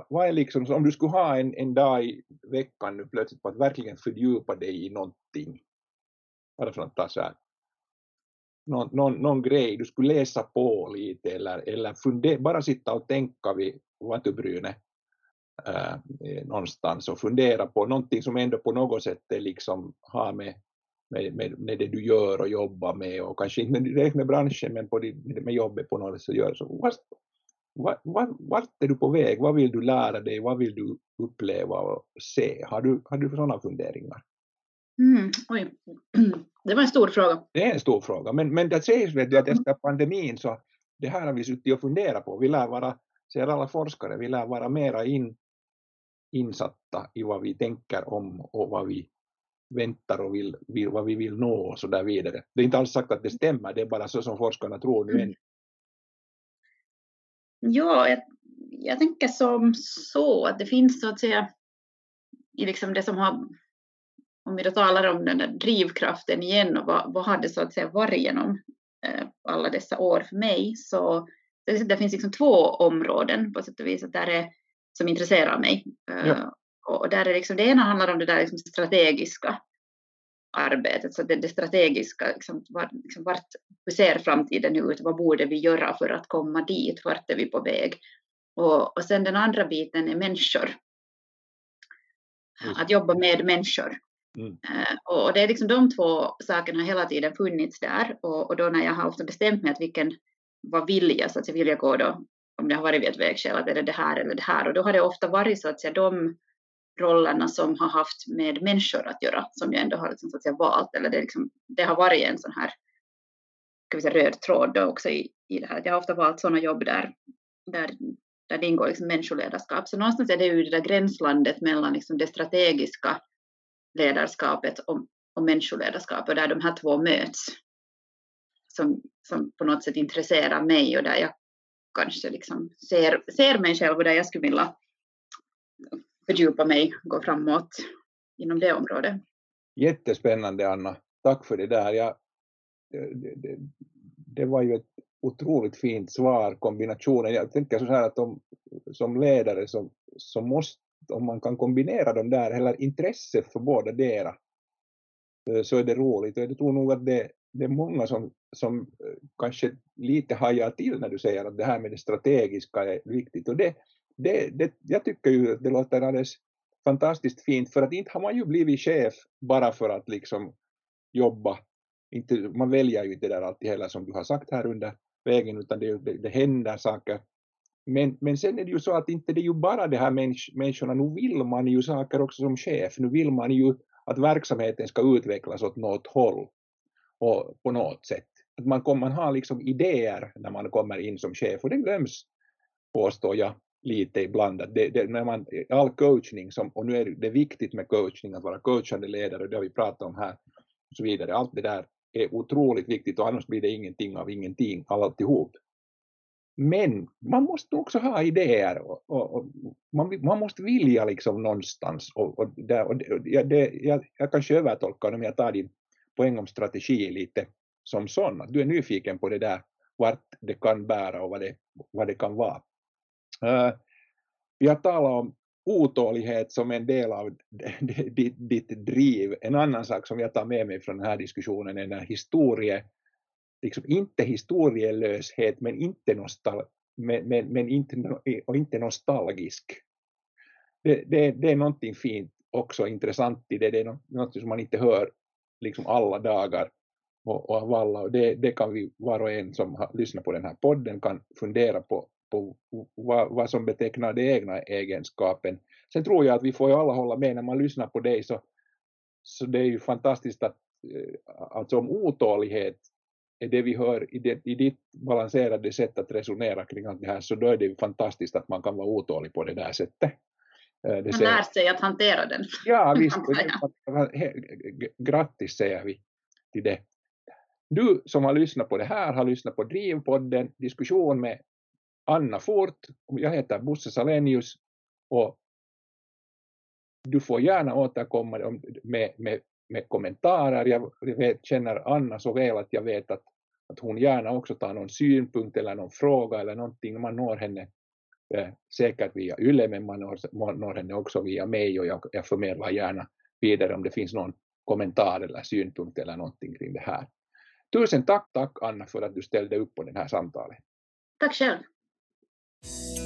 vad 0.09 0.29
är 0.29 0.33
liksom, 0.33 0.67
om 0.75 0.85
du 0.85 0.93
skulle 0.93 1.11
ha 1.11 1.39
en, 1.39 1.55
en 1.55 1.75
dag 1.75 2.05
i 2.05 2.23
veckan 2.43 2.97
nu 2.97 3.07
plötsligt 3.07 3.43
på 3.43 3.49
att 3.49 3.57
verkligen 3.57 3.97
fördjupa 3.97 4.57
dig 4.57 4.87
i 4.87 4.91
någonting, 4.91 5.63
bara 6.59 6.73
för 6.73 6.83
att 6.83 6.97
ta 6.97 7.09
så 7.09 7.21
här, 7.21 7.35
någon, 8.67 8.89
någon, 8.93 9.13
någon 9.15 9.43
grej, 9.43 9.77
du 9.77 9.85
skulle 9.85 10.15
läsa 10.15 10.43
på 10.43 10.93
lite 10.97 11.31
eller, 11.31 11.69
eller 11.69 11.95
fundera, 11.95 12.41
bara 12.41 12.63
sitta 12.63 12.93
och 12.93 13.09
tänka 13.09 13.55
vid 13.55 13.81
vatubrynet 14.01 14.77
äh, 15.67 15.95
någonstans 16.45 17.09
och 17.09 17.21
fundera 17.21 17.67
på 17.67 17.87
någonting 17.87 18.23
som 18.23 18.37
ändå 18.37 18.59
på 18.59 18.73
något 18.73 19.03
sätt 19.03 19.33
är 19.33 19.41
liksom 19.41 19.95
har 20.01 20.33
med, 20.33 20.55
med, 21.11 21.35
med, 21.35 21.59
med 21.59 21.79
det 21.79 21.87
du 21.87 22.05
gör 22.05 22.41
och 22.41 22.49
jobbar 22.49 22.95
med 22.95 23.23
och 23.23 23.39
kanske 23.39 23.63
inte 23.63 23.81
direkt 23.81 24.17
med 24.17 24.27
branschen 24.27 24.73
men 24.73 24.89
på 24.89 24.99
det, 24.99 25.15
med 25.25 25.55
jobbet 25.55 25.89
på 25.89 25.99
något 25.99 26.23
sätt 26.23 26.35
gör. 26.35 26.55
Så 26.55 26.91
vart, 27.83 28.01
vart, 28.39 28.69
är 28.79 28.89
du 28.89 28.95
på 28.95 29.09
väg? 29.09 29.41
Vad 29.41 29.55
vill 29.55 29.71
du 29.71 29.81
lära 29.81 30.21
dig? 30.21 30.41
Vad 30.41 30.59
vill 30.59 30.75
du 30.75 30.99
uppleva 31.23 31.77
och 31.81 32.05
se? 32.21 32.65
Har 32.67 32.83
du, 32.83 33.03
har 33.05 33.19
du 33.19 33.29
sådana 33.29 33.61
funderingar? 33.61 34.23
Mm, 34.99 35.31
oj. 35.49 35.75
Det 36.65 36.75
var 36.75 36.83
en 36.83 36.89
stor 36.89 37.09
fråga. 37.09 37.45
Det 37.53 37.65
är 37.65 37.75
en 37.75 37.81
stor 37.81 38.01
fråga, 38.01 38.33
men, 38.33 38.55
men 38.55 38.69
det 38.69 38.83
sägs 38.83 39.15
vet 39.15 39.31
du, 39.31 39.39
att 39.39 39.49
efter 39.49 39.75
pandemin 39.75 40.39
så 40.39 40.59
det 40.99 41.09
här 41.09 41.27
har 41.27 41.33
vi 41.33 41.45
suttit 41.45 41.75
och 41.75 41.81
funderat 41.81 42.25
på. 42.25 42.39
Vi 42.39 42.49
lär 42.49 42.69
vara, 42.69 42.99
säger 43.33 43.47
alla 43.47 43.69
forskare, 43.69 44.17
vi 44.17 44.29
lär 44.29 44.47
vara 44.47 44.69
mera 44.69 45.05
in, 45.05 45.37
insatta 46.33 47.11
i 47.15 47.23
vad 47.23 47.41
vi 47.41 47.55
tänker 47.55 48.15
om 48.15 48.41
och 48.41 48.69
vad 48.69 48.87
vi 48.87 49.09
väntar 49.75 50.21
och 50.21 50.35
vill, 50.35 50.57
vill, 50.69 50.89
vad 50.89 51.05
vi 51.05 51.15
vill 51.15 51.37
nå 51.37 51.55
och 51.55 51.79
så 51.79 51.87
där 51.87 52.05
vidare. 52.05 52.43
Det 52.55 52.61
är 52.61 52.65
inte 52.65 52.79
alls 52.79 52.93
sagt 52.93 53.13
att 53.13 53.23
det 53.23 53.31
stämmer, 53.31 53.75
det 53.75 53.81
är 53.81 53.87
bara 53.87 54.09
så 54.09 54.23
som 54.23 54.39
forskarna 54.39 54.79
tror 54.79 55.05
nu. 55.05 55.13
Mm. 55.13 55.35
Ja, 57.61 58.09
jag, 58.09 58.21
jag 58.71 58.99
tänker 58.99 59.29
som 59.29 59.75
så 59.75 60.47
att 60.47 60.59
det 60.59 60.67
finns 60.67 61.01
så 61.01 61.09
att 61.09 61.21
säga 61.21 61.49
i 62.59 62.67
liksom 62.67 62.95
det 62.95 63.03
som 63.03 63.17
har 63.17 63.49
om 64.45 64.57
vi 64.57 64.63
då 64.63 64.71
talar 64.71 65.07
om 65.07 65.25
den 65.25 65.39
där 65.39 65.47
drivkraften 65.47 66.43
igen 66.43 66.77
och 66.77 66.87
vad, 66.87 67.13
vad 67.13 67.25
har 67.25 67.39
det 67.39 67.49
så 67.49 67.61
att 67.61 67.73
säga 67.73 67.89
varit 67.89 68.21
genom 68.21 68.63
eh, 69.07 69.27
alla 69.49 69.69
dessa 69.69 69.99
år 69.99 70.21
för 70.21 70.37
mig 70.37 70.77
så 70.77 71.29
det, 71.87 71.97
finns 71.97 72.13
liksom 72.13 72.33
två 72.33 72.55
områden 72.65 73.53
på 73.53 73.63
sätt 73.63 73.81
och 73.81 73.87
vis 73.87 74.05
att 74.05 74.13
där 74.13 74.27
är, 74.27 74.49
som 74.93 75.09
intresserar 75.09 75.59
mig. 75.59 75.85
Ja. 76.07 76.55
och 76.87 77.09
där 77.09 77.29
är 77.29 77.35
liksom, 77.35 77.57
det 77.57 77.63
ena 77.63 77.83
handlar 77.83 78.13
om 78.13 78.19
det 78.19 78.27
där 78.27 78.41
liksom 78.41 78.59
strategiska 78.59 79.63
arbetet, 80.53 81.15
så 81.15 81.23
det, 81.23 81.37
det 81.37 81.49
strategiska, 81.49 82.27
liksom, 82.27 82.65
var, 82.69 82.89
liksom, 82.93 83.25
vart, 83.25 83.47
hur 83.87 83.93
ser 83.93 84.19
framtiden 84.19 84.77
ut, 84.77 85.01
vad 85.01 85.17
borde 85.17 85.45
vi 85.45 85.57
göra 85.57 85.97
för 85.99 86.09
att 86.09 86.29
komma 86.29 86.65
dit, 86.65 87.05
vart 87.05 87.31
är 87.31 87.37
vi 87.37 87.47
på 87.47 87.61
väg? 87.61 88.01
Och, 88.57 88.97
och 88.97 89.05
sen 89.05 89.25
den 89.25 89.37
andra 89.37 89.67
biten 89.67 90.09
är 90.09 90.17
människor. 90.17 90.77
Att 92.77 92.91
jobba 92.91 93.15
med 93.15 93.45
människor. 93.45 93.99
Mm. 94.39 94.59
Eh, 94.63 94.97
och 95.05 95.33
det 95.33 95.41
är 95.41 95.49
liksom 95.49 95.69
de 95.69 95.91
två 95.91 96.37
sakerna 96.45 96.79
har 96.79 96.87
hela 96.87 97.07
tiden 97.07 97.35
funnits 97.35 97.81
där 97.81 98.19
och, 98.21 98.51
och 98.51 98.57
då 98.57 98.69
när 98.69 98.85
jag 98.85 98.95
har 98.95 99.09
ofta 99.09 99.25
bestämt 99.25 99.63
mig 99.63 99.73
att 99.73 99.81
vilken, 99.81 100.13
vad 100.61 100.87
vill 100.87 101.19
jag, 101.19 101.31
så 101.31 101.39
att 101.39 101.49
jag 101.49 101.55
vill 101.55 101.67
jag 101.67 101.79
gå 101.79 101.97
då, 101.97 102.25
om 102.63 102.69
det 102.69 102.75
har 102.75 102.83
varit 102.83 103.03
vid 103.03 103.09
ett 103.09 103.21
vägskäl, 103.21 103.57
att 103.57 103.69
är 103.69 103.75
det 103.75 103.83
det 103.83 103.93
här 103.93 104.17
eller 104.17 104.35
det 104.35 104.43
här 104.43 104.69
och 104.69 104.75
då 104.75 104.83
har 104.83 104.93
det 104.93 105.01
ofta 105.01 105.29
varit 105.29 105.61
så 105.61 105.69
att 105.69 105.81
säga 105.81 105.93
de 105.93 106.37
rollerna 107.01 107.49
som 107.49 107.77
har 107.79 107.89
haft 107.89 108.29
med 108.29 108.63
människor 108.63 109.07
att 109.07 109.23
göra, 109.23 109.47
som 109.53 109.73
jag 109.73 109.83
ändå 109.83 109.97
har 109.97 110.11
liksom, 110.11 110.31
så 110.31 110.37
att 110.37 110.43
säga, 110.43 110.57
valt, 110.57 110.95
eller 110.95 111.11
det, 111.11 111.21
liksom, 111.21 111.51
det 111.69 111.83
har 111.83 111.97
varit 111.97 112.23
en 112.23 112.39
sån 112.39 112.53
här 112.53 112.71
ska 113.91 113.99
vi 113.99 114.03
säga, 114.03 114.15
röd 114.15 114.41
tråd 114.41 114.75
då 114.75 114.83
också 114.83 115.09
i, 115.09 115.29
i 115.49 115.59
det 115.59 115.67
här. 115.67 115.83
Jag 115.85 115.93
har 115.93 116.01
ofta 116.01 116.15
valt 116.15 116.41
sådana 116.41 116.61
jobb 116.61 116.85
där, 116.85 117.15
där, 117.67 117.91
där 118.49 118.59
det 118.59 118.67
ingår 118.67 118.89
liksom 118.89 119.07
människoledarskap. 119.07 119.89
Så 119.89 119.99
någonstans 119.99 120.31
är 120.31 120.37
det 120.37 120.47
ju 120.47 120.63
det 120.63 120.71
där 120.71 120.85
gränslandet 120.85 121.61
mellan 121.61 121.93
liksom 121.93 122.19
det 122.19 122.27
strategiska 122.27 123.21
ledarskapet 123.99 124.79
och, 124.79 125.07
och 125.35 125.43
människoledarskapet, 125.43 126.37
där 126.37 126.49
de 126.49 126.61
här 126.61 126.77
två 126.77 127.03
möts, 127.03 127.47
som, 128.69 129.03
som 129.29 129.53
på 129.53 129.65
något 129.65 129.85
sätt 129.85 129.97
intresserar 129.97 130.63
mig 130.63 130.99
och 130.99 131.05
där 131.05 131.17
jag 131.17 131.35
kanske 131.95 132.31
liksom 132.31 132.71
ser, 132.89 133.25
ser 133.37 133.59
mig 133.59 133.75
själv 133.75 133.97
och 133.97 134.05
där 134.05 134.13
jag 134.13 134.27
skulle 134.27 134.49
vilja 134.49 134.77
fördjupa 136.31 136.65
mig, 136.65 136.93
gå 137.03 137.23
framåt 137.23 137.69
inom 138.39 138.61
det 138.61 138.73
området. 138.73 139.15
Jättespännande 139.77 140.69
Anna, 140.69 140.97
tack 141.23 141.45
för 141.45 141.57
det 141.57 141.67
där. 141.67 141.93
Jag, 141.93 142.15
det, 142.93 143.35
det, 143.37 143.57
det 144.17 144.45
var 144.45 144.63
ju 144.63 144.75
ett 144.75 144.87
otroligt 145.23 145.77
fint 145.77 146.13
svar, 146.13 146.55
kombinationen. 146.55 147.33
Jag 147.33 147.53
tänker 147.53 147.79
så 147.79 147.85
här 147.85 148.07
att 148.07 148.19
om, 148.19 148.41
som 148.93 149.21
ledare 149.21 149.69
så, 149.69 149.91
så 150.17 150.41
måste, 150.41 150.81
om 151.13 151.25
man 151.25 151.41
kan 151.41 151.57
kombinera 151.57 152.13
de 152.13 152.31
där, 152.31 152.51
eller 152.51 152.83
intresse 152.83 153.43
för 153.43 153.61
båda 153.61 153.93
dera, 153.93 154.37
eh, 155.51 155.63
så 155.63 155.77
är 155.77 155.85
det 155.85 155.95
roligt. 155.95 156.37
Och 156.37 156.43
jag 156.43 156.59
tror 156.59 156.73
nog 156.73 156.93
att 156.93 157.07
det, 157.07 157.31
det 157.53 157.65
är 157.65 157.69
många 157.69 158.07
som, 158.07 158.31
som 158.57 158.81
eh, 158.81 159.15
kanske 159.39 159.77
lite 159.97 160.35
hajar 160.35 160.71
till 160.71 161.01
när 161.01 161.09
du 161.09 161.19
säger 161.19 161.45
att 161.45 161.57
det 161.57 161.65
här 161.65 161.79
med 161.79 161.91
det 161.91 161.99
strategiska 161.99 162.85
är 162.85 163.01
viktigt. 163.05 163.49
Och 163.49 163.57
det, 163.57 163.75
det, 164.23 164.51
det, 164.59 164.73
jag 164.83 165.05
tycker 165.05 165.31
ju 165.31 165.53
att 165.53 165.63
det 165.63 165.71
låter 165.71 166.01
alldeles 166.01 166.35
fantastiskt 166.85 167.41
fint, 167.41 167.73
för 167.73 167.83
att 167.83 167.93
inte 167.93 168.11
har 168.15 168.21
man 168.21 168.37
ju 168.37 168.45
blivit 168.45 168.81
chef 168.81 169.15
bara 169.41 169.73
för 169.73 169.89
att 169.91 170.09
liksom 170.09 170.55
jobba. 171.13 171.59
Inte, 172.11 172.35
man 172.35 172.71
väljer 172.71 173.05
ju 173.05 173.13
inte 173.13 173.29
det 173.29 173.35
där 173.35 173.43
alltid 173.43 173.71
heller 173.71 173.89
som 173.89 174.05
du 174.05 174.13
har 174.13 174.25
sagt 174.25 174.51
här 174.51 174.67
under 174.67 174.93
vägen, 175.25 175.59
utan 175.59 175.79
det, 175.79 175.99
det, 175.99 176.13
det 176.13 176.29
händer 176.29 176.77
saker. 176.77 177.21
Men, 177.87 178.17
men 178.21 178.37
sen 178.37 178.59
är 178.59 178.65
det 178.65 178.71
ju 178.71 178.81
så 178.81 178.97
att 178.97 179.09
inte 179.09 179.33
det 179.33 179.41
är 179.41 179.43
ju 179.43 179.55
bara 179.55 179.87
de 179.87 179.97
här 179.97 180.11
människ, 180.11 180.55
människorna, 180.55 180.95
nu 180.95 181.15
vill 181.15 181.45
man 181.45 181.67
ju 181.67 181.83
saker 181.83 182.21
också 182.21 182.43
som 182.43 182.57
chef, 182.57 182.99
nu 182.99 183.09
vill 183.09 183.31
man 183.31 183.51
ju 183.51 183.75
att 184.05 184.19
verksamheten 184.19 184.89
ska 184.89 185.17
utvecklas 185.17 185.63
åt 185.63 185.77
något 185.77 186.07
håll 186.07 186.49
och 187.19 187.63
på 187.63 187.71
något 187.71 188.07
sätt. 188.07 188.29
Att 188.59 188.67
man, 188.67 188.83
kom, 188.83 189.01
man 189.01 189.13
har 189.13 189.33
liksom 189.33 189.61
idéer 189.61 190.33
när 190.35 190.51
man 190.51 190.71
kommer 190.71 190.99
in 190.99 191.19
som 191.19 191.35
chef 191.35 191.65
och 191.65 191.71
det 191.71 191.77
glöms, 191.77 192.23
påstår 192.93 193.37
jag, 193.37 193.53
lite 193.83 194.21
ibland. 194.21 194.63
Att 194.63 194.75
det, 194.75 194.89
det, 194.89 195.11
när 195.11 195.25
man, 195.25 195.47
all 195.69 195.91
coachning, 195.91 196.53
som, 196.53 196.69
och 196.69 196.87
nu 196.87 196.97
är 196.97 197.05
det 197.05 197.31
viktigt 197.31 197.73
med 197.73 197.89
coachning, 197.89 198.35
att 198.35 198.43
vara 198.43 198.59
coachande 198.59 199.09
ledare, 199.09 199.47
det 199.47 199.57
har 199.57 199.63
vi 199.63 199.71
pratat 199.71 200.03
om 200.03 200.15
här, 200.15 200.33
och 200.91 200.97
så 200.97 201.03
vidare. 201.03 201.35
Allt 201.35 201.51
det 201.53 201.63
där 201.63 201.87
är 202.13 202.35
otroligt 202.35 202.89
viktigt 202.89 203.19
och 203.19 203.29
annars 203.29 203.47
blir 203.47 203.61
det 203.61 203.69
ingenting 203.69 204.17
av 204.17 204.31
ingenting, 204.31 204.85
alltihop. 204.89 205.57
Men 206.57 207.09
man 207.19 207.43
måste 207.43 207.77
också 207.77 207.99
ha 207.99 208.23
idéer 208.23 208.79
och, 208.79 209.03
och, 209.07 209.35
och 209.35 209.47
man, 209.93 210.25
man, 210.25 210.39
måste 210.39 210.63
vilja 210.63 211.05
liksom 211.05 211.43
någonstans. 211.43 212.13
Och, 212.15 212.39
och, 212.39 212.53
där, 212.57 212.85
och 212.85 212.97
det, 212.97 213.43
det, 213.43 213.71
jag, 213.75 214.07
jag 214.17 214.33
kanske 214.33 214.59
övertolkar 214.59 215.13
om 215.13 215.23
jag 215.23 215.37
tar 215.37 215.53
din 215.53 215.69
poäng 216.17 216.39
om 216.39 216.47
strategi 216.47 217.11
lite 217.11 217.47
som 217.85 218.09
sån, 218.09 218.41
att 218.41 218.53
du 218.53 218.61
är 218.61 218.65
nyfiken 218.65 219.19
på 219.19 219.29
det 219.29 219.39
där, 219.39 219.63
vart 219.97 220.25
det 220.41 220.55
kan 220.55 220.87
bära 220.87 221.23
och 221.23 221.31
vad 221.31 221.41
det, 221.41 221.57
vad 221.91 222.07
det 222.07 222.15
kan 222.15 222.35
vara. 222.35 222.63
Eh, 223.45 223.75
vi 224.59 224.69
har 224.69 224.77
talat 224.77 225.11
om 225.11 225.35
otålighet 225.65 226.53
som 226.53 226.71
en 226.71 226.87
del 226.87 227.13
av 227.13 227.37
ditt, 228.11 228.35
ditt 228.39 228.69
driv. 228.69 229.35
En 229.41 229.55
annan 229.55 229.85
sak 229.85 230.07
som 230.07 230.21
jag 230.21 230.35
tar 230.35 230.45
med 230.45 230.67
mig 230.67 230.81
från 230.81 230.97
den 230.97 231.07
här 231.07 231.17
diskussionen 231.17 231.79
är 231.79 231.87
den 231.87 232.07
historie, 232.07 232.85
liksom 233.63 233.85
inte 233.87 234.23
historielöshet 234.23 235.61
men 235.61 235.75
inte, 235.75 236.15
nostal, 236.15 236.65
men, 236.97 237.29
men, 237.29 237.47
men 237.47 237.69
inte, 237.69 238.21
och 238.47 238.57
inte 238.57 238.79
nostalgisk. 238.79 239.65
Det, 240.85 241.05
det, 241.07 241.31
det, 241.31 241.51
är 241.51 241.57
någonting 241.57 241.95
fint 241.95 242.33
också 242.51 242.87
intressant 242.87 243.45
i 243.49 243.59
det, 243.59 243.71
det 243.71 243.81
är 243.81 243.99
något 244.07 244.33
som 244.33 244.49
man 244.49 244.61
inte 244.61 244.79
hör 244.79 245.11
liksom 245.61 245.87
alla 245.87 246.19
dagar 246.19 246.71
och, 247.25 247.51
och 247.51 247.57
av 247.57 247.75
alla 247.75 248.01
och 248.01 248.13
det, 248.13 248.35
det 248.35 248.53
kan 248.53 248.73
vi 248.73 248.93
var 248.97 249.21
och 249.21 249.31
en 249.31 249.55
som 249.55 249.75
har 249.75 249.91
lyssnat 249.95 250.25
på 250.25 250.33
den 250.33 250.45
här 250.45 250.55
podden 250.55 251.01
kan 251.01 251.23
fundera 251.41 251.81
på, 251.81 252.09
på 252.31 252.57
vad, 252.95 253.31
vad 253.31 253.51
som 253.51 253.65
betecknar 253.65 254.13
den 254.13 254.25
egna 254.25 254.59
egenskapen. 254.59 255.59
Sen 255.93 256.05
tror 256.05 256.25
jag 256.25 256.37
att 256.37 256.43
vi 256.43 256.53
får 256.53 256.71
ju 256.71 256.77
alla 256.77 256.93
hålla 256.93 257.17
med 257.17 257.35
när 257.35 257.43
man 257.43 257.59
lyssnar 257.59 257.87
på 257.87 258.01
dig 258.01 258.23
så, 258.23 258.41
så 259.23 259.47
det 259.47 259.59
är 259.59 259.65
ju 259.65 259.79
fantastiskt 259.79 260.43
att 260.43 260.57
eh, 260.95 261.35
alltså 261.51 261.79
om 261.79 261.91
otålighet 261.91 262.77
är 263.39 263.49
det 263.49 263.63
vi 263.63 263.77
hör 263.77 264.15
i, 264.15 264.19
det, 264.19 264.47
i 264.47 264.55
ditt 264.55 264.81
balanserade 264.93 265.73
sätt 265.73 265.99
att 265.99 266.13
resonera 266.13 266.65
kring 266.65 266.87
allt 266.87 267.01
det 267.01 267.07
här 267.07 267.21
så 267.21 267.35
då 267.35 267.47
är 267.47 267.57
det 267.57 267.65
ju 267.65 267.77
fantastiskt 267.77 268.37
att 268.37 268.49
man 268.49 268.63
kan 268.63 268.77
vara 268.77 268.89
otålig 268.89 269.33
på 269.33 269.45
det 269.45 269.55
där 269.55 269.73
sättet. 269.73 270.13
Eh, 270.89 270.97
det 270.97 271.13
man 271.13 271.21
lär 271.21 271.43
sig 271.43 271.69
att 271.69 271.81
hantera 271.81 272.27
den. 272.27 272.45
Ja, 272.65 272.95
visst. 272.99 273.19
Grattis 274.99 275.57
säger 275.57 275.85
vi 275.85 276.01
till 276.53 276.63
det. 276.63 276.79
Du 277.71 278.03
som 278.05 278.25
har 278.25 278.35
lyssnat 278.35 278.69
på 278.69 278.79
det 278.79 278.85
här 278.85 279.13
har 279.13 279.25
lyssnat 279.25 279.57
på 279.57 279.65
Drivpodden, 279.65 280.53
diskussion 280.57 281.21
med 281.21 281.41
Anna 282.11 282.41
Fort. 282.41 282.87
Jag 283.07 283.31
heter 283.31 283.59
Bosse 283.59 283.91
Salenius 283.91 284.55
och 285.11 285.39
du 287.09 287.21
får 287.21 287.41
gärna 287.41 287.75
återkomma 287.75 288.61
med, 288.83 289.13
med, 289.17 289.41
med 289.69 289.89
kommentarer. 289.89 290.67
Jag 290.67 290.93
vet, 291.01 291.47
känner 291.47 291.95
Anna 291.95 292.19
så 292.19 292.33
väl 292.33 292.57
att 292.57 292.69
jag 292.71 292.83
vet 292.83 293.11
att, 293.11 293.23
att 293.67 293.79
hon 293.79 293.99
gärna 293.99 294.31
också 294.31 294.55
tar 294.55 294.75
någon 294.75 294.89
synpunkt 294.89 295.57
eller 295.57 295.75
någon 295.75 295.91
fråga 295.91 296.41
eller 296.41 296.55
någonting. 296.55 297.01
Man 297.01 297.17
når 297.17 297.37
henne 297.37 297.69
eh, 298.35 298.49
säkert 298.77 299.17
via 299.17 299.37
YLE 299.39 299.69
men 299.69 299.87
man 299.87 300.01
når, 300.01 300.19
man 300.33 300.61
når 300.61 300.75
henne 300.75 300.95
också 300.95 301.23
via 301.23 301.47
mig 301.47 301.81
och 301.81 301.87
jag, 301.87 302.05
jag 302.13 302.27
förmedlar 302.27 302.71
gärna 302.71 303.09
vidare 303.41 303.75
om 303.75 303.83
det 303.83 303.91
finns 303.91 304.15
någon 304.15 304.33
kommentar 304.65 305.21
eller 305.21 305.43
synpunkt 305.43 305.99
eller 305.99 306.17
någonting 306.17 306.55
kring 306.55 306.73
det 306.73 306.81
här. 306.81 307.07
Tusen 307.73 308.05
tack, 308.05 308.29
tack 308.33 308.53
Anna 308.63 308.87
för 308.87 309.03
att 309.03 309.15
du 309.15 309.23
ställde 309.23 309.57
upp 309.57 309.75
på 309.75 309.83
det 309.83 309.99
här 309.99 310.09
samtalet. 310.09 310.59
Tack 311.19 311.35
själv. 311.35 311.59
you 312.63 313.00